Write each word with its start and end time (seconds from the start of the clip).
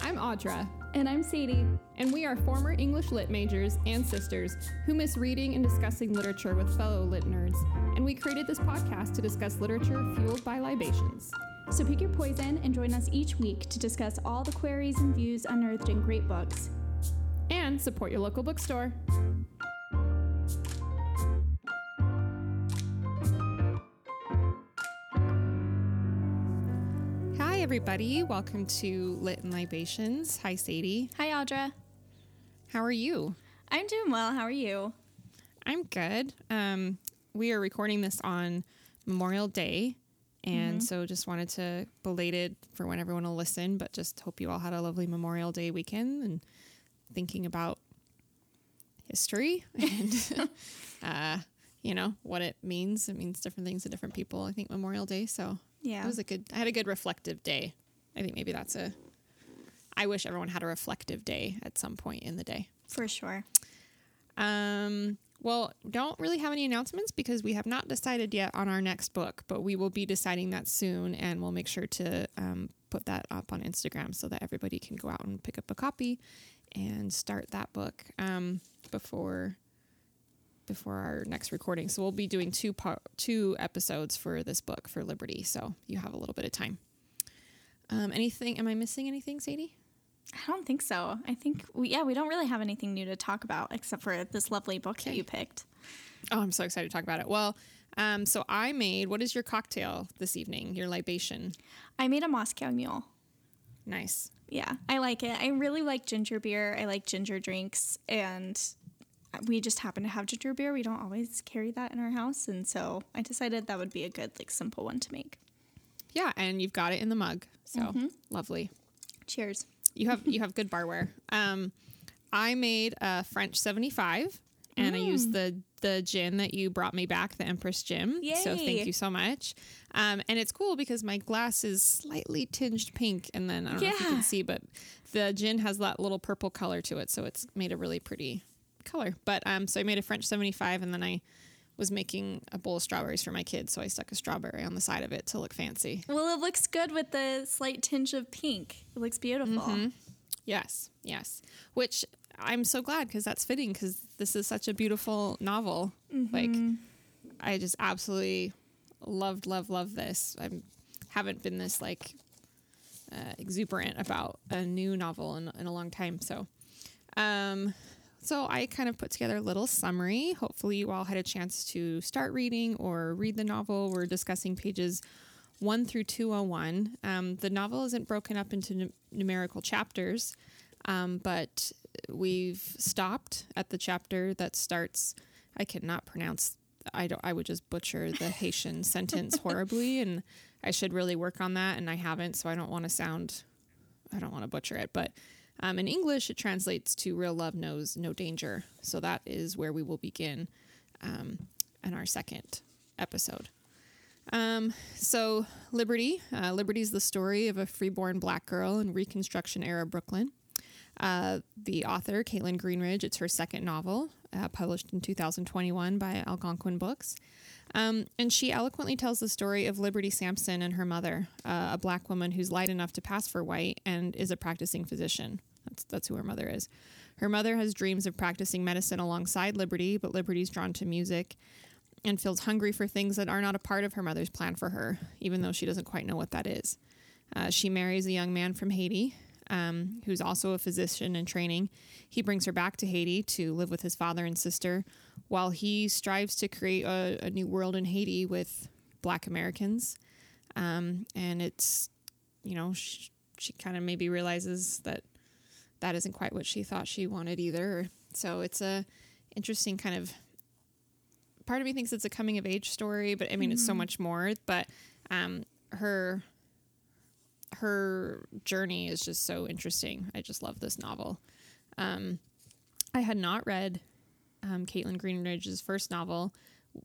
I'm 0.00 0.16
Audra, 0.16 0.68
And 0.94 1.08
I'm 1.08 1.22
Sadie. 1.22 1.64
and 1.98 2.12
we 2.12 2.24
are 2.24 2.36
former 2.36 2.72
English 2.72 3.12
lit 3.12 3.30
majors 3.30 3.78
and 3.86 4.04
sisters 4.04 4.56
who 4.84 4.94
miss 4.94 5.16
reading 5.16 5.54
and 5.54 5.62
discussing 5.62 6.12
literature 6.12 6.54
with 6.54 6.76
fellow 6.76 7.02
lit 7.04 7.24
nerds. 7.24 7.56
And 7.96 8.04
we 8.04 8.14
created 8.14 8.46
this 8.46 8.58
podcast 8.58 9.14
to 9.14 9.22
discuss 9.22 9.58
literature 9.60 10.02
fueled 10.16 10.44
by 10.44 10.58
libations. 10.58 11.30
So 11.70 11.84
pick 11.84 12.00
your 12.00 12.10
poison 12.10 12.60
and 12.64 12.74
join 12.74 12.92
us 12.94 13.08
each 13.12 13.36
week 13.38 13.60
to 13.68 13.78
discuss 13.78 14.18
all 14.24 14.42
the 14.42 14.52
queries 14.52 14.98
and 14.98 15.14
views 15.14 15.46
unearthed 15.48 15.88
in 15.88 16.00
great 16.00 16.26
books. 16.26 16.70
And 17.50 17.80
support 17.80 18.10
your 18.10 18.20
local 18.20 18.42
bookstore. 18.42 18.92
Everybody. 27.66 28.22
Welcome 28.22 28.64
to 28.66 29.18
Lit 29.20 29.42
and 29.42 29.52
Libations. 29.52 30.38
Hi, 30.44 30.54
Sadie. 30.54 31.10
Hi, 31.16 31.30
Audra. 31.30 31.72
How 32.68 32.78
are 32.78 32.92
you? 32.92 33.34
I'm 33.68 33.88
doing 33.88 34.12
well. 34.12 34.30
How 34.30 34.42
are 34.42 34.52
you? 34.52 34.92
I'm 35.66 35.82
good. 35.82 36.32
Um, 36.48 36.98
we 37.34 37.50
are 37.50 37.58
recording 37.58 38.02
this 38.02 38.20
on 38.22 38.62
Memorial 39.04 39.48
Day. 39.48 39.96
And 40.44 40.80
so 40.80 41.06
just 41.06 41.26
wanted 41.26 41.48
to 41.48 41.88
belated 42.04 42.54
for 42.72 42.86
when 42.86 43.00
everyone 43.00 43.24
will 43.24 43.34
listen, 43.34 43.78
but 43.78 43.92
just 43.92 44.20
hope 44.20 44.40
you 44.40 44.48
all 44.48 44.60
had 44.60 44.72
a 44.72 44.80
lovely 44.80 45.08
Memorial 45.08 45.50
Day 45.50 45.72
weekend 45.72 46.22
and 46.22 46.46
thinking 47.14 47.46
about 47.46 47.80
history 49.08 49.64
and, 49.74 50.48
uh, 51.02 51.38
you 51.82 51.96
know, 51.96 52.14
what 52.22 52.42
it 52.42 52.54
means. 52.62 53.08
It 53.08 53.16
means 53.16 53.40
different 53.40 53.66
things 53.66 53.82
to 53.82 53.88
different 53.88 54.14
people, 54.14 54.44
I 54.44 54.52
think, 54.52 54.70
Memorial 54.70 55.04
Day. 55.04 55.26
So 55.26 55.58
Yeah. 55.86 56.02
it 56.02 56.06
was 56.06 56.18
a 56.18 56.24
good, 56.24 56.46
I 56.52 56.56
had 56.56 56.66
a 56.66 56.72
good 56.72 56.86
reflective 56.86 57.42
day. 57.42 57.74
I 58.16 58.22
think 58.22 58.34
maybe 58.34 58.52
that's 58.52 58.74
a, 58.74 58.92
I 59.96 60.06
wish 60.06 60.26
everyone 60.26 60.48
had 60.48 60.62
a 60.62 60.66
reflective 60.66 61.24
day 61.24 61.58
at 61.62 61.78
some 61.78 61.96
point 61.96 62.22
in 62.22 62.36
the 62.36 62.44
day. 62.44 62.68
For 62.88 63.06
sure. 63.06 63.44
Um, 64.36 65.18
well, 65.40 65.72
don't 65.88 66.18
really 66.18 66.38
have 66.38 66.52
any 66.52 66.64
announcements 66.64 67.12
because 67.12 67.42
we 67.42 67.52
have 67.52 67.66
not 67.66 67.88
decided 67.88 68.34
yet 68.34 68.50
on 68.54 68.68
our 68.68 68.80
next 68.80 69.10
book, 69.10 69.44
but 69.48 69.62
we 69.62 69.76
will 69.76 69.90
be 69.90 70.06
deciding 70.06 70.50
that 70.50 70.66
soon, 70.66 71.14
and 71.14 71.40
we'll 71.40 71.52
make 71.52 71.68
sure 71.68 71.86
to 71.86 72.26
um, 72.36 72.70
put 72.90 73.06
that 73.06 73.26
up 73.30 73.52
on 73.52 73.62
Instagram 73.62 74.14
so 74.14 74.28
that 74.28 74.42
everybody 74.42 74.78
can 74.78 74.96
go 74.96 75.08
out 75.08 75.24
and 75.24 75.42
pick 75.42 75.58
up 75.58 75.70
a 75.70 75.74
copy 75.74 76.18
and 76.74 77.12
start 77.12 77.50
that 77.50 77.72
book 77.72 78.04
um, 78.18 78.60
before 78.90 79.56
before 80.66 80.94
our 80.94 81.24
next 81.26 81.52
recording. 81.52 81.88
So 81.88 82.02
we'll 82.02 82.12
be 82.12 82.26
doing 82.26 82.50
two 82.50 82.72
part, 82.72 83.00
two 83.16 83.56
episodes 83.58 84.16
for 84.16 84.42
this 84.42 84.60
book 84.60 84.88
for 84.88 85.02
Libertie, 85.02 85.46
so 85.46 85.74
you 85.86 85.98
have 85.98 86.14
a 86.14 86.16
little 86.16 86.34
bit 86.34 86.44
of 86.44 86.52
time. 86.52 86.78
Um, 87.90 88.12
anything? 88.12 88.58
Am 88.58 88.66
I 88.66 88.74
missing 88.74 89.06
anything, 89.06 89.40
Sadie? 89.40 89.74
I 90.34 90.38
don't 90.46 90.66
think 90.66 90.82
so. 90.82 91.18
I 91.26 91.34
think, 91.34 91.64
we, 91.72 91.88
yeah, 91.88 92.02
we 92.02 92.14
don't 92.14 92.28
really 92.28 92.46
have 92.46 92.60
anything 92.60 92.94
new 92.94 93.04
to 93.04 93.16
talk 93.16 93.44
about 93.44 93.72
except 93.72 94.02
for 94.02 94.24
this 94.24 94.50
lovely 94.50 94.78
book 94.78 95.02
that 95.02 95.14
you 95.14 95.22
picked. 95.22 95.64
Oh, 96.32 96.40
I'm 96.40 96.50
so 96.50 96.64
excited 96.64 96.90
to 96.90 96.92
talk 96.92 97.04
about 97.04 97.20
it. 97.20 97.28
Well, 97.28 97.56
um, 97.96 98.26
so 98.26 98.44
I 98.48 98.72
made 98.72 99.08
what 99.08 99.22
is 99.22 99.34
your 99.34 99.44
cocktail 99.44 100.08
this 100.18 100.36
evening? 100.36 100.74
Your 100.74 100.88
libation. 100.88 101.52
I 101.98 102.08
made 102.08 102.24
a 102.24 102.28
Moscow 102.28 102.70
Mule. 102.70 103.04
Nice. 103.86 104.30
Yeah, 104.48 104.74
I 104.88 104.98
like 104.98 105.22
it. 105.22 105.40
I 105.40 105.48
really 105.48 105.82
like 105.82 106.06
ginger 106.06 106.40
beer. 106.40 106.76
I 106.78 106.84
like 106.84 107.06
ginger 107.06 107.38
drinks. 107.38 107.98
And 108.08 108.60
we 109.46 109.60
just 109.60 109.80
happen 109.80 110.02
to 110.02 110.08
have 110.08 110.26
ginger 110.26 110.54
beer. 110.54 110.72
We 110.72 110.82
don't 110.82 111.00
always 111.00 111.42
carry 111.44 111.70
that 111.72 111.92
in 111.92 111.98
our 111.98 112.10
house. 112.10 112.48
And 112.48 112.66
so 112.66 113.02
I 113.14 113.22
decided 113.22 113.66
that 113.66 113.78
would 113.78 113.92
be 113.92 114.04
a 114.04 114.08
good, 114.08 114.32
like, 114.38 114.50
simple 114.50 114.84
one 114.84 115.00
to 115.00 115.12
make. 115.12 115.38
Yeah, 116.12 116.32
and 116.36 116.62
you've 116.62 116.72
got 116.72 116.92
it 116.92 117.00
in 117.02 117.08
the 117.08 117.14
mug. 117.14 117.44
So 117.64 117.94
lovely. 118.30 118.70
Cheers. 119.26 119.66
You 119.94 120.08
have 120.10 120.22
you 120.26 120.40
have 120.40 120.54
good 120.54 120.70
barware. 120.70 121.08
Um, 121.30 121.72
I 122.32 122.54
made 122.54 122.94
a 123.00 123.24
French 123.24 123.58
75 123.58 124.40
and 124.76 124.94
I 124.94 124.98
used 124.98 125.32
the 125.32 125.60
the 125.82 126.02
gin 126.02 126.38
that 126.38 126.54
you 126.54 126.70
brought 126.70 126.94
me 126.94 127.06
back, 127.06 127.36
the 127.36 127.44
Empress 127.44 127.82
Gin. 127.82 128.20
Yay. 128.22 128.34
So 128.36 128.56
thank 128.56 128.86
you 128.86 128.92
so 128.92 129.10
much. 129.10 129.54
Um, 129.94 130.22
and 130.28 130.38
it's 130.38 130.52
cool 130.52 130.76
because 130.76 131.04
my 131.04 131.18
glass 131.18 131.64
is 131.64 131.82
slightly 131.82 132.46
tinged 132.46 132.92
pink, 132.94 133.30
and 133.34 133.48
then 133.48 133.66
I 133.66 133.72
don't 133.72 133.82
know 133.82 133.88
if 133.88 134.00
you 134.00 134.06
can 134.06 134.22
see, 134.22 134.42
but 134.42 134.62
the 135.12 135.32
gin 135.32 135.58
has 135.58 135.78
that 135.78 136.00
little 136.00 136.18
purple 136.18 136.50
color 136.50 136.80
to 136.82 136.98
it, 136.98 137.10
so 137.10 137.24
it's 137.24 137.46
made 137.54 137.72
a 137.72 137.76
really 137.76 138.00
pretty 138.00 138.44
color. 138.86 139.14
But 139.24 139.42
um, 139.46 139.66
so 139.66 139.80
I 139.80 139.82
made 139.82 139.98
a 139.98 140.02
French 140.02 140.24
75, 140.24 140.82
and 140.82 140.92
then 140.94 141.02
I 141.02 141.20
was 141.76 141.90
making 141.90 142.40
a 142.52 142.58
bowl 142.58 142.76
of 142.76 142.82
strawberries 142.82 143.22
for 143.22 143.32
my 143.32 143.42
kids, 143.42 143.72
so 143.72 143.82
I 143.82 143.88
stuck 143.88 144.10
a 144.10 144.14
strawberry 144.14 144.64
on 144.64 144.74
the 144.74 144.80
side 144.80 145.02
of 145.02 145.12
it 145.12 145.26
to 145.26 145.38
look 145.38 145.52
fancy. 145.52 146.04
Well, 146.08 146.34
it 146.34 146.40
looks 146.40 146.66
good 146.66 146.90
with 146.90 147.10
the 147.10 147.44
slight 147.46 147.82
tinge 147.82 148.14
of 148.14 148.30
pink. 148.30 148.84
It 148.96 149.00
looks 149.00 149.18
beautiful. 149.18 149.62
Yes, 150.46 150.88
yes. 151.02 151.42
Which 151.74 152.04
I'm 152.38 152.64
so 152.64 152.80
glad 152.80 153.08
because 153.08 153.24
that's 153.24 153.44
fitting 153.44 153.72
because 153.72 154.00
this 154.16 154.34
is 154.36 154.46
such 154.46 154.68
a 154.68 154.74
beautiful 154.74 155.36
novel. 155.40 155.92
Like, 156.32 156.50
I 157.40 157.58
just 157.58 157.76
absolutely 157.78 158.52
loved, 159.04 159.46
love, 159.46 159.68
love 159.68 159.94
this. 159.94 160.34
I 160.40 160.48
haven't 161.08 161.42
been 161.42 161.58
this 161.58 161.82
like 161.82 162.14
uh, 163.12 163.32
exuberant 163.38 163.94
about 163.98 164.38
a 164.50 164.64
new 164.64 164.96
novel 164.96 165.36
in, 165.36 165.50
in 165.58 165.66
a 165.66 165.72
long 165.72 165.90
time. 165.90 166.20
So, 166.20 166.46
um, 167.16 167.74
so 168.26 168.46
I 168.50 168.66
kind 168.66 168.88
of 168.88 168.98
put 168.98 169.10
together 169.10 169.36
a 169.36 169.40
little 169.40 169.66
summary. 169.66 170.32
Hopefully, 170.32 170.76
you 170.76 170.90
all 170.90 171.04
had 171.04 171.16
a 171.16 171.22
chance 171.22 171.64
to 171.66 172.00
start 172.00 172.32
reading 172.32 172.74
or 172.76 173.14
read 173.14 173.36
the 173.36 173.44
novel. 173.44 173.90
We're 173.90 174.06
discussing 174.06 174.56
pages 174.56 175.02
1 175.60 175.84
through 175.86 176.04
201. 176.04 176.96
Um, 177.04 177.36
the 177.36 177.50
novel 177.50 177.84
isn't 177.84 178.08
broken 178.08 178.36
up 178.36 178.52
into 178.52 178.74
nu- 178.74 178.92
numerical 179.12 179.62
chapters, 179.62 180.34
um, 180.86 181.18
but 181.18 181.72
we've 182.10 182.74
stopped 182.78 183.46
at 183.56 183.70
the 183.70 183.78
chapter 183.78 184.34
that 184.34 184.56
starts. 184.56 185.14
I 185.56 185.64
cannot 185.64 186.04
pronounce. 186.04 186.56
I 186.92 187.06
don't. 187.06 187.20
I 187.24 187.32
would 187.32 187.46
just 187.46 187.68
butcher 187.70 188.12
the 188.12 188.28
Haitian 188.28 188.82
sentence 188.84 189.38
horribly, 189.38 190.00
and 190.00 190.22
I 190.62 190.70
should 190.70 190.92
really 190.92 191.16
work 191.16 191.40
on 191.40 191.54
that, 191.54 191.78
and 191.78 191.88
I 191.88 191.94
haven't. 191.94 192.34
So 192.34 192.48
I 192.48 192.54
don't 192.54 192.70
want 192.70 192.84
to 192.84 192.90
sound. 192.90 193.44
I 194.12 194.18
don't 194.18 194.32
want 194.32 194.44
to 194.44 194.48
butcher 194.48 194.76
it, 194.76 194.90
but 194.92 195.12
um, 195.60 195.78
in 195.78 195.88
English 195.88 196.30
it 196.30 196.36
translates 196.36 196.94
to 196.96 197.16
"real 197.16 197.34
love 197.34 197.54
knows 197.54 197.96
no 197.96 198.12
danger." 198.12 198.64
So 198.82 199.00
that 199.00 199.22
is 199.26 199.56
where 199.56 199.72
we 199.72 199.82
will 199.82 199.98
begin 199.98 200.48
um, 201.02 201.48
in 201.84 201.94
our 201.94 202.06
second 202.06 202.60
episode. 202.98 203.48
Um, 204.32 204.74
so 204.96 205.46
Libertie, 205.72 206.20
uh, 206.32 206.50
Libertie 206.52 206.80
is 206.80 206.90
the 206.90 207.00
story 207.00 207.48
of 207.48 207.58
a 207.58 207.66
freeborn 207.66 208.18
black 208.18 208.46
girl 208.46 208.80
in 208.80 208.92
Reconstruction 208.92 209.62
era 209.62 209.86
Brooklyn. 209.86 210.32
Uh, 210.98 211.40
the 211.56 211.84
author, 211.84 212.24
Kaitlyn 212.24 212.60
Greenidge, 212.60 213.04
it's 213.04 213.18
her 213.18 213.28
second 213.28 213.64
novel, 213.64 214.08
uh, 214.32 214.48
published 214.48 214.92
in 214.92 215.00
2021 215.00 215.98
by 215.98 216.22
Algonquin 216.26 216.78
Books. 216.78 217.16
Um, 217.74 218.06
and 218.18 218.32
she 218.32 218.52
eloquently 218.52 218.96
tells 218.96 219.20
the 219.20 219.28
story 219.28 219.66
of 219.66 219.76
Libertie 219.78 220.12
Sampson 220.12 220.62
and 220.62 220.74
her 220.74 220.84
mother, 220.84 221.28
uh, 221.44 221.70
a 221.72 221.78
black 221.78 222.08
woman 222.08 222.32
who's 222.32 222.50
light 222.50 222.68
enough 222.68 222.92
to 222.92 223.02
pass 223.02 223.28
for 223.28 223.44
white 223.44 223.80
and 223.84 224.16
is 224.16 224.30
a 224.30 224.36
practicing 224.36 224.84
physician. 224.84 225.40
That's, 225.68 225.84
that's 225.84 226.08
who 226.08 226.16
her 226.16 226.22
mother 226.22 226.48
is. 226.48 226.68
Her 227.18 227.28
mother 227.28 227.56
has 227.56 227.74
dreams 227.74 228.06
of 228.06 228.16
practicing 228.16 228.64
medicine 228.64 229.00
alongside 229.00 229.56
Libertie, 229.56 230.00
but 230.00 230.12
Libertie's 230.12 230.50
drawn 230.50 230.72
to 230.74 230.86
music 230.86 231.36
and 232.04 232.20
feels 232.20 232.40
hungry 232.40 232.72
for 232.72 232.86
things 232.86 233.16
that 233.16 233.28
are 233.28 233.42
not 233.42 233.54
a 233.54 233.58
part 233.58 233.84
of 233.84 233.94
her 233.94 234.02
mother's 234.02 234.30
plan 234.30 234.54
for 234.54 234.70
her, 234.70 234.98
even 235.20 235.42
though 235.42 235.52
she 235.52 235.66
doesn't 235.66 235.84
quite 235.84 236.06
know 236.06 236.16
what 236.16 236.30
that 236.30 236.46
is. 236.46 236.78
Uh, 237.34 237.50
she 237.50 237.68
marries 237.68 238.06
a 238.06 238.12
young 238.12 238.32
man 238.32 238.54
from 238.54 238.70
Haiti 238.70 239.14
um, 239.50 240.00
who's 240.04 240.20
also 240.20 240.52
a 240.52 240.58
physician 240.58 241.16
in 241.16 241.24
training. 241.24 241.68
He 242.08 242.22
brings 242.22 242.44
her 242.46 242.52
back 242.52 242.76
to 242.78 242.86
Haiti 242.86 243.22
to 243.22 243.54
live 243.54 243.70
with 243.70 243.82
his 243.82 243.94
father 243.94 244.24
and 244.24 244.38
sister 244.38 244.84
while 245.28 245.50
he 245.50 245.88
strives 245.88 246.34
to 246.36 246.48
create 246.48 246.84
a, 246.84 247.18
a 247.22 247.30
new 247.30 247.46
world 247.46 247.76
in 247.76 247.84
Haiti 247.84 248.26
with 248.26 248.68
black 249.02 249.26
Americans. 249.26 249.96
Um, 250.54 251.06
and 251.14 251.42
it's, 251.42 251.90
you 252.42 252.54
know, 252.54 252.72
she, 252.72 253.10
she 253.38 253.52
kind 253.54 253.76
of 253.76 253.82
maybe 253.82 254.08
realizes 254.08 254.80
that 254.80 255.02
that 255.80 255.94
isn't 255.94 256.12
quite 256.12 256.32
what 256.32 256.46
she 256.46 256.62
thought 256.62 256.88
she 256.88 257.06
wanted 257.06 257.38
either. 257.38 257.90
So 258.14 258.40
it's 258.40 258.60
a 258.60 258.84
interesting 259.34 259.76
kind 259.76 259.96
of 259.96 260.12
part 261.44 261.60
of 261.60 261.66
me 261.66 261.72
thinks 261.72 261.92
it's 261.92 262.04
a 262.04 262.10
coming 262.10 262.38
of 262.38 262.46
age 262.46 262.70
story, 262.70 263.14
but 263.14 263.30
I 263.32 263.36
mean 263.36 263.52
it's 263.52 263.64
so 263.64 263.74
much 263.74 263.98
more. 263.98 264.32
But 264.46 264.66
um, 265.10 265.44
her 265.72 266.22
her 267.60 268.28
journey 268.44 268.88
is 268.88 269.00
just 269.00 269.26
so 269.26 269.46
interesting. 269.46 270.10
I 270.14 270.20
just 270.20 270.42
love 270.42 270.60
this 270.60 270.78
novel. 270.78 271.18
Um, 271.78 272.18
I 272.94 273.00
had 273.00 273.16
not 273.16 273.46
read 273.46 273.80
um, 274.42 274.66
Kaitlyn 274.66 274.98
Greenidge's 274.98 275.60
first 275.60 275.90
novel, 275.90 276.34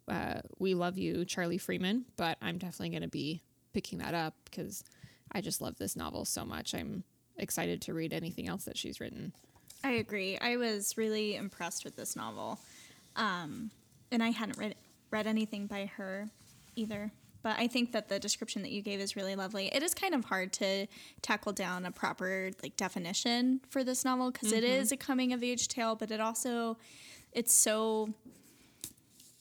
uh, 0.08 0.42
"We 0.60 0.74
Love 0.74 0.98
You," 0.98 1.26
Charlie 1.26 1.58
Freeman, 1.58 2.06
but 2.18 2.38
I'm 2.42 2.58
definitely 2.58 2.90
going 2.90 3.02
to 3.04 3.08
be 3.08 3.42
picking 3.74 4.00
that 4.00 4.14
up 4.14 4.36
because 4.46 4.84
I 5.32 5.42
just 5.42 5.62
love 5.62 5.78
this 5.78 5.96
novel 5.96 6.26
so 6.26 6.46
much. 6.46 6.74
I'm 6.74 7.04
excited 7.38 7.82
to 7.84 7.94
read 7.94 8.14
anything 8.14 8.48
else 8.48 8.66
that 8.66 8.78
she's 8.78 9.00
written. 9.00 9.34
I 9.84 9.92
agree. 9.94 10.38
I 10.38 10.58
was 10.58 10.98
really 10.98 11.36
impressed 11.36 11.86
with 11.86 11.96
this 11.96 12.16
novel. 12.16 12.60
Um, 13.16 13.72
and 14.12 14.22
I 14.22 14.30
hadn't 14.30 14.58
read 14.58 14.76
read 15.10 15.28
anything 15.28 15.68
by 15.68 15.88
her 15.98 16.30
either. 16.76 17.12
But 17.44 17.58
I 17.58 17.68
think 17.68 17.92
that 17.94 18.10
the 18.10 18.20
description 18.20 18.62
that 18.62 18.72
you 18.72 18.82
gave 18.82 19.00
is 19.00 19.16
really 19.16 19.36
lovely. 19.36 19.68
It 19.74 19.84
is 19.84 19.94
kind 19.94 20.14
of 20.14 20.26
hard 20.26 20.54
to 20.54 20.88
tackle 21.22 21.54
down 21.54 21.86
a 21.86 21.92
proper 21.92 22.52
like 22.62 22.78
definition 22.78 23.62
for 23.70 23.84
this 23.84 24.06
novel 24.06 24.32
because 24.32 24.52
Mm-hmm. 24.52 24.64
is 24.64 24.92
a 24.92 24.98
coming 24.98 25.34
of 25.34 25.44
age 25.44 25.68
tale, 25.68 25.96
but 25.96 26.12
it 26.12 26.20
also 26.20 26.78
it's 27.34 27.54
so 27.54 28.10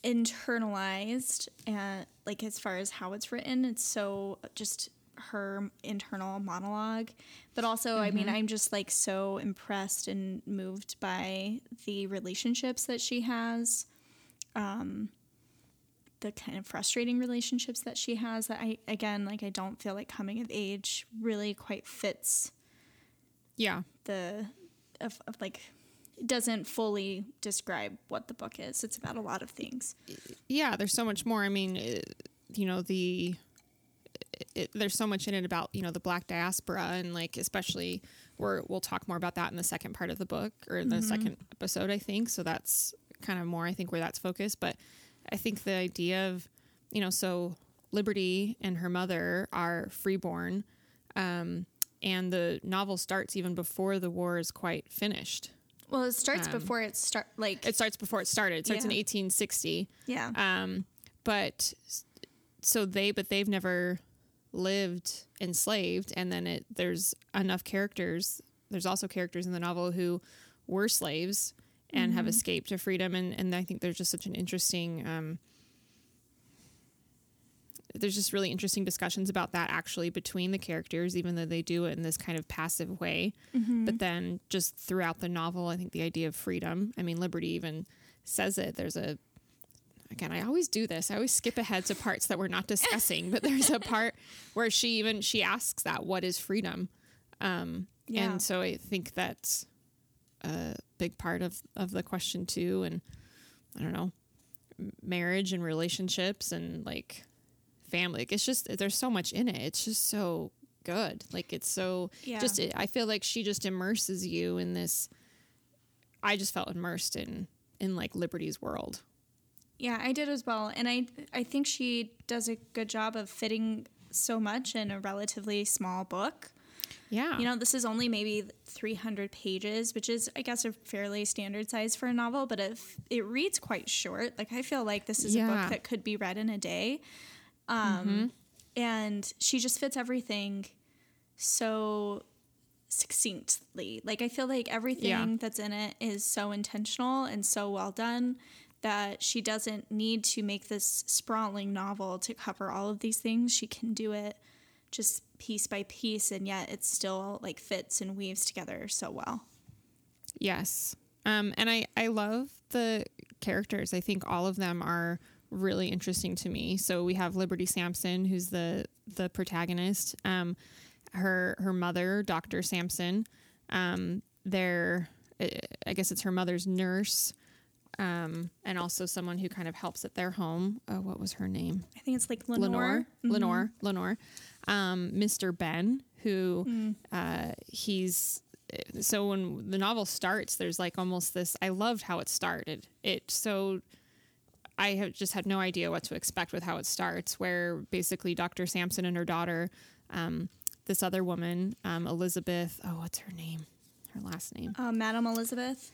internalized 0.02 1.48
and 1.66 2.06
like 2.26 2.42
as 2.42 2.58
far 2.58 2.78
as 2.78 2.90
how 2.90 3.12
it's 3.12 3.32
written, 3.32 3.64
it's 3.64 3.84
so 3.84 4.38
just 4.54 4.88
her 5.16 5.70
internal 5.82 6.38
monologue. 6.40 7.10
But 7.54 7.64
also, 7.64 7.98
I 7.98 8.10
mean, 8.10 8.28
I'm 8.28 8.46
just 8.46 8.72
like 8.72 8.90
so 8.90 9.36
impressed 9.38 10.08
and 10.08 10.40
moved 10.46 10.96
by 11.00 11.60
the 11.84 12.06
relationships 12.06 12.86
that 12.86 13.00
she 13.00 13.20
has 13.22 13.86
the 16.20 16.32
kind 16.32 16.58
of 16.58 16.66
frustrating 16.66 17.18
relationships 17.18 17.80
that 17.80 17.96
she 17.96 18.16
has 18.16 18.46
that 18.48 18.58
I 18.60 18.78
again 18.86 19.24
like 19.24 19.42
I 19.42 19.50
don't 19.50 19.80
feel 19.80 19.94
like 19.94 20.08
coming 20.08 20.40
of 20.40 20.46
age 20.50 21.06
really 21.20 21.54
quite 21.54 21.86
fits 21.86 22.52
Yeah. 23.56 23.82
the 24.04 24.46
of, 25.00 25.20
of 25.26 25.40
like 25.40 25.60
it 26.16 26.26
doesn't 26.26 26.66
fully 26.66 27.24
describe 27.40 27.96
what 28.08 28.28
the 28.28 28.34
book 28.34 28.60
is. 28.60 28.84
It's 28.84 28.98
about 28.98 29.16
a 29.16 29.22
lot 29.22 29.40
of 29.40 29.50
things. 29.50 29.96
yeah 30.48 30.76
there's 30.76 30.94
so 30.94 31.04
much 31.04 31.24
more 31.24 31.42
i 31.42 31.48
mean 31.48 31.76
it, 31.76 32.28
you 32.52 32.66
know 32.66 32.82
the 32.82 33.34
it, 34.54 34.70
there's 34.74 34.96
so 34.96 35.06
much 35.06 35.28
in 35.28 35.34
it 35.34 35.44
about 35.44 35.70
you 35.72 35.82
know 35.82 35.90
the 35.90 36.00
black 36.00 36.26
diaspora 36.26 36.90
and 36.92 37.14
like 37.14 37.36
especially 37.36 38.02
where 38.36 38.62
we'll 38.68 38.80
talk 38.80 39.06
more 39.06 39.16
about 39.16 39.34
that 39.34 39.50
in 39.50 39.56
the 39.56 39.64
second 39.64 39.92
part 39.94 40.10
of 40.10 40.18
the 40.18 40.26
book 40.26 40.52
or 40.68 40.78
in 40.78 40.88
the 40.88 40.96
mm-hmm. 40.96 41.04
second 41.08 41.36
episode 41.52 41.90
i 41.90 41.98
think 41.98 42.28
so 42.28 42.42
that's 42.42 42.94
kind 43.22 43.38
of 43.38 43.46
more 43.46 43.66
i 43.66 43.72
think 43.72 43.92
where 43.92 44.00
that's 44.00 44.18
focused 44.18 44.60
but 44.60 44.76
i 45.32 45.36
think 45.36 45.64
the 45.64 45.72
idea 45.72 46.28
of 46.28 46.48
you 46.90 47.00
know 47.00 47.10
so 47.10 47.56
libertie 47.92 48.56
and 48.60 48.78
her 48.78 48.88
mother 48.88 49.48
are 49.52 49.88
freeborn 49.90 50.64
um, 51.16 51.66
and 52.02 52.32
the 52.32 52.60
novel 52.62 52.96
starts 52.96 53.36
even 53.36 53.54
before 53.54 53.98
the 53.98 54.10
war 54.10 54.38
is 54.38 54.50
quite 54.50 54.88
finished 54.88 55.50
Well, 55.90 56.04
it 56.04 56.12
starts 56.12 56.46
Um, 56.46 56.52
before 56.52 56.80
it 56.82 56.96
start 56.96 57.26
like 57.36 57.66
it 57.66 57.74
starts 57.74 57.96
before 57.96 58.20
it 58.20 58.28
started 58.28 58.60
it 58.60 58.66
starts 58.66 58.84
in 58.84 58.90
1860 58.90 59.88
yeah. 60.06 60.30
um, 60.36 60.84
but 61.24 61.74
so 62.62 62.84
they, 62.84 63.10
but 63.10 63.28
they've 63.28 63.48
never 63.48 64.00
lived 64.52 65.24
enslaved. 65.40 66.12
And 66.16 66.32
then 66.32 66.46
it, 66.46 66.66
there's 66.74 67.14
enough 67.34 67.64
characters. 67.64 68.40
There's 68.70 68.86
also 68.86 69.08
characters 69.08 69.46
in 69.46 69.52
the 69.52 69.60
novel 69.60 69.92
who 69.92 70.20
were 70.66 70.88
slaves 70.88 71.54
and 71.92 72.12
have 72.14 72.26
escaped 72.28 72.68
to 72.68 72.78
freedom. 72.78 73.14
And, 73.14 73.38
and 73.38 73.54
I 73.54 73.62
think 73.64 73.80
there's 73.80 73.96
just 73.96 74.10
such 74.10 74.26
an 74.26 74.34
interesting, 74.34 75.06
um, 75.06 75.38
there's 77.94 78.14
just 78.14 78.32
really 78.32 78.50
interesting 78.50 78.84
discussions 78.84 79.28
about 79.28 79.50
that 79.52 79.68
actually 79.70 80.10
between 80.10 80.52
the 80.52 80.58
characters, 80.58 81.16
even 81.16 81.34
though 81.34 81.44
they 81.44 81.62
do 81.62 81.86
it 81.86 81.96
in 81.96 82.02
this 82.02 82.16
kind 82.16 82.38
of 82.38 82.46
passive 82.46 83.00
way. 83.00 83.32
But 83.84 83.98
then 83.98 84.38
just 84.48 84.76
throughout 84.76 85.18
the 85.18 85.28
novel, 85.28 85.66
I 85.66 85.76
think 85.76 85.90
the 85.92 86.02
idea 86.02 86.28
of 86.28 86.36
freedom, 86.36 86.92
I 86.96 87.02
mean, 87.02 87.18
Libertie 87.18 87.44
even 87.44 87.86
says 88.24 88.58
it. 88.58 88.76
There's 88.76 88.96
a, 88.96 89.18
again, 90.12 90.30
I 90.30 90.42
always 90.42 90.68
do 90.68 90.86
this. 90.86 91.10
I 91.10 91.16
always 91.16 91.32
skip 91.32 91.58
ahead 91.58 91.84
to 91.86 91.96
parts 91.96 92.28
that 92.28 92.38
we're 92.38 92.46
not 92.46 92.68
discussing, 92.68 93.30
but 93.32 93.42
there's 93.42 93.70
a 93.70 93.80
part 93.80 94.14
where 94.54 94.70
she 94.70 94.98
even, 94.98 95.20
she 95.20 95.42
asks 95.42 95.82
that, 95.82 96.06
what 96.06 96.22
is 96.22 96.38
freedom? 96.38 96.88
Um, 97.40 97.88
Yeah. 98.06 98.30
And 98.30 98.42
so 98.42 98.60
I 98.60 98.76
think 98.76 99.14
that's 99.14 99.66
a 100.42 100.76
big 101.00 101.18
part 101.18 101.42
of, 101.42 101.60
of 101.76 101.90
the 101.90 102.02
question 102.02 102.46
too. 102.46 102.82
And 102.84 103.00
I 103.78 103.82
don't 103.82 103.92
know, 103.92 104.12
marriage 105.02 105.52
and 105.52 105.62
relationships 105.64 106.52
and 106.52 106.84
like 106.86 107.24
family. 107.90 108.20
Like, 108.20 108.32
it's 108.32 108.44
just, 108.44 108.68
there's 108.78 108.94
so 108.94 109.10
much 109.10 109.32
in 109.32 109.48
it. 109.48 109.56
It's 109.56 109.84
just 109.84 110.08
so 110.08 110.52
good. 110.84 111.24
Like 111.32 111.52
it's 111.52 111.68
so 111.68 112.10
Yeah. 112.22 112.38
just, 112.38 112.60
I 112.74 112.86
feel 112.86 113.06
like 113.06 113.24
she 113.24 113.42
just 113.42 113.64
immerses 113.64 114.26
you 114.26 114.58
in 114.58 114.74
this. 114.74 115.08
I 116.22 116.36
just 116.36 116.52
felt 116.52 116.68
immersed 116.68 117.16
in, 117.16 117.48
in 117.80 117.96
like 117.96 118.14
Libertie's 118.14 118.60
world. 118.60 119.02
Yeah, 119.78 119.98
I 120.02 120.12
did 120.12 120.28
as 120.28 120.44
well. 120.44 120.70
And 120.76 120.86
I 120.86 121.06
I 121.32 121.42
think 121.42 121.66
she 121.66 122.12
does 122.26 122.48
a 122.50 122.56
good 122.74 122.90
job 122.90 123.16
of 123.16 123.30
fitting 123.30 123.86
so 124.10 124.38
much 124.38 124.74
in 124.74 124.90
a 124.90 125.00
relatively 125.00 125.64
small 125.64 126.04
book. 126.04 126.52
Yeah. 127.10 127.38
You 127.38 127.44
know, 127.44 127.56
this 127.56 127.74
is 127.74 127.84
only 127.84 128.08
maybe 128.08 128.44
300 128.66 129.32
pages, 129.32 129.94
which 129.94 130.08
is, 130.08 130.30
I 130.36 130.42
guess, 130.42 130.64
a 130.64 130.72
fairly 130.72 131.24
standard 131.24 131.68
size 131.68 131.94
for 131.96 132.06
a 132.06 132.12
novel, 132.12 132.46
but 132.46 132.60
it, 132.60 132.78
it 133.10 133.24
reads 133.26 133.58
quite 133.58 133.88
short. 133.90 134.38
Like, 134.38 134.52
I 134.52 134.62
feel 134.62 134.84
like 134.84 135.06
this 135.06 135.24
is 135.24 135.34
a 135.36 135.40
book 135.40 135.70
that 135.70 135.82
could 135.84 136.02
be 136.04 136.16
read 136.16 136.38
in 136.38 136.48
a 136.48 136.56
day. 136.58 137.00
Um, 137.68 138.32
And 138.76 139.30
she 139.40 139.58
just 139.58 139.78
fits 139.80 139.96
everything 139.96 140.66
so 141.36 142.22
succinctly. 142.88 144.00
Like, 144.04 144.22
I 144.22 144.28
feel 144.28 144.46
like 144.46 144.68
everything 144.72 145.08
Yeah. 145.10 145.26
that's 145.38 145.58
in 145.58 145.72
it 145.72 145.94
is 146.00 146.24
so 146.24 146.52
intentional 146.52 147.24
and 147.24 147.44
so 147.44 147.70
well 147.70 147.90
done 147.90 148.36
that 148.82 149.22
she 149.22 149.40
doesn't 149.40 149.90
need 149.90 150.24
to 150.24 150.42
make 150.42 150.68
this 150.68 151.04
sprawling 151.06 151.72
novel 151.72 152.18
to 152.20 152.34
cover 152.34 152.70
all 152.70 152.88
of 152.88 153.00
these 153.00 153.18
things. 153.18 153.52
She 153.52 153.66
can 153.66 153.92
do 153.94 154.12
it 154.12 154.36
just 154.90 155.22
piece 155.40 155.66
by 155.66 155.84
piece 155.88 156.30
and 156.30 156.46
yet 156.46 156.70
it 156.70 156.84
still 156.84 157.40
like 157.42 157.58
fits 157.58 158.00
and 158.00 158.16
weaves 158.16 158.44
together 158.44 158.86
so 158.86 159.10
well. 159.10 159.42
Yes. 160.38 160.94
Um, 161.26 161.52
and 161.56 161.68
I, 161.68 161.86
I 161.96 162.06
love 162.06 162.48
the 162.70 163.04
characters. 163.40 163.92
I 163.92 164.00
think 164.00 164.22
all 164.30 164.46
of 164.46 164.56
them 164.56 164.82
are 164.82 165.18
really 165.50 165.88
interesting 165.88 166.36
to 166.36 166.48
me. 166.48 166.76
So 166.76 167.02
we 167.02 167.14
have 167.14 167.34
Libertie 167.34 167.68
Sampson, 167.68 168.24
who's 168.24 168.48
the 168.50 168.84
the 169.16 169.28
protagonist. 169.28 170.14
Um, 170.24 170.56
her 171.12 171.56
her 171.58 171.72
mother, 171.72 172.22
Doctor 172.22 172.62
Sampson. 172.62 173.26
Um, 173.68 174.22
their 174.44 175.08
I 175.86 175.94
guess 175.94 176.10
it's 176.10 176.22
her 176.22 176.30
mother's 176.30 176.66
nurse, 176.66 177.32
um, 177.98 178.50
and 178.64 178.78
also 178.78 179.06
someone 179.06 179.38
who 179.38 179.48
kind 179.48 179.68
of 179.68 179.74
helps 179.74 180.04
at 180.04 180.14
their 180.14 180.30
home. 180.30 180.80
Uh, 180.86 181.00
what 181.00 181.18
was 181.18 181.34
her 181.34 181.48
name? 181.48 181.84
I 181.96 182.00
think 182.00 182.16
it's 182.16 182.30
like 182.30 182.48
Lenore. 182.48 182.70
Lenore, 182.70 183.06
Lenore, 183.22 183.72
Lenore, 183.82 184.18
um, 184.68 185.10
Mr. 185.14 185.56
Ben, 185.56 186.02
who 186.22 186.94
uh, 187.12 187.52
he's 187.66 188.42
so 189.00 189.28
when 189.28 189.70
the 189.70 189.78
novel 189.78 190.04
starts, 190.04 190.56
there's 190.56 190.78
like 190.78 190.96
almost 190.98 191.34
this. 191.34 191.56
I 191.60 191.70
loved 191.70 192.02
how 192.02 192.20
it 192.20 192.28
started. 192.28 192.86
It 193.02 193.30
so 193.30 193.80
I 194.78 194.90
have 194.94 195.12
just 195.12 195.32
had 195.32 195.44
no 195.46 195.58
idea 195.58 195.90
what 195.90 196.04
to 196.04 196.14
expect 196.14 196.52
with 196.52 196.62
how 196.62 196.76
it 196.76 196.86
starts. 196.86 197.40
Where 197.40 197.78
basically 197.90 198.34
Dr. 198.34 198.66
Sampson 198.66 199.04
and 199.04 199.16
her 199.16 199.24
daughter, 199.24 199.70
um, 200.10 200.48
this 200.86 201.02
other 201.02 201.24
woman, 201.24 201.74
um, 201.84 202.06
Elizabeth. 202.06 202.80
Oh, 202.84 202.98
what's 203.00 203.18
her 203.18 203.32
name? 203.32 203.66
Her 204.14 204.20
last 204.20 204.54
name 204.56 204.72
Uh, 204.78 204.90
Madam 204.92 205.26
Elizabeth. 205.26 205.90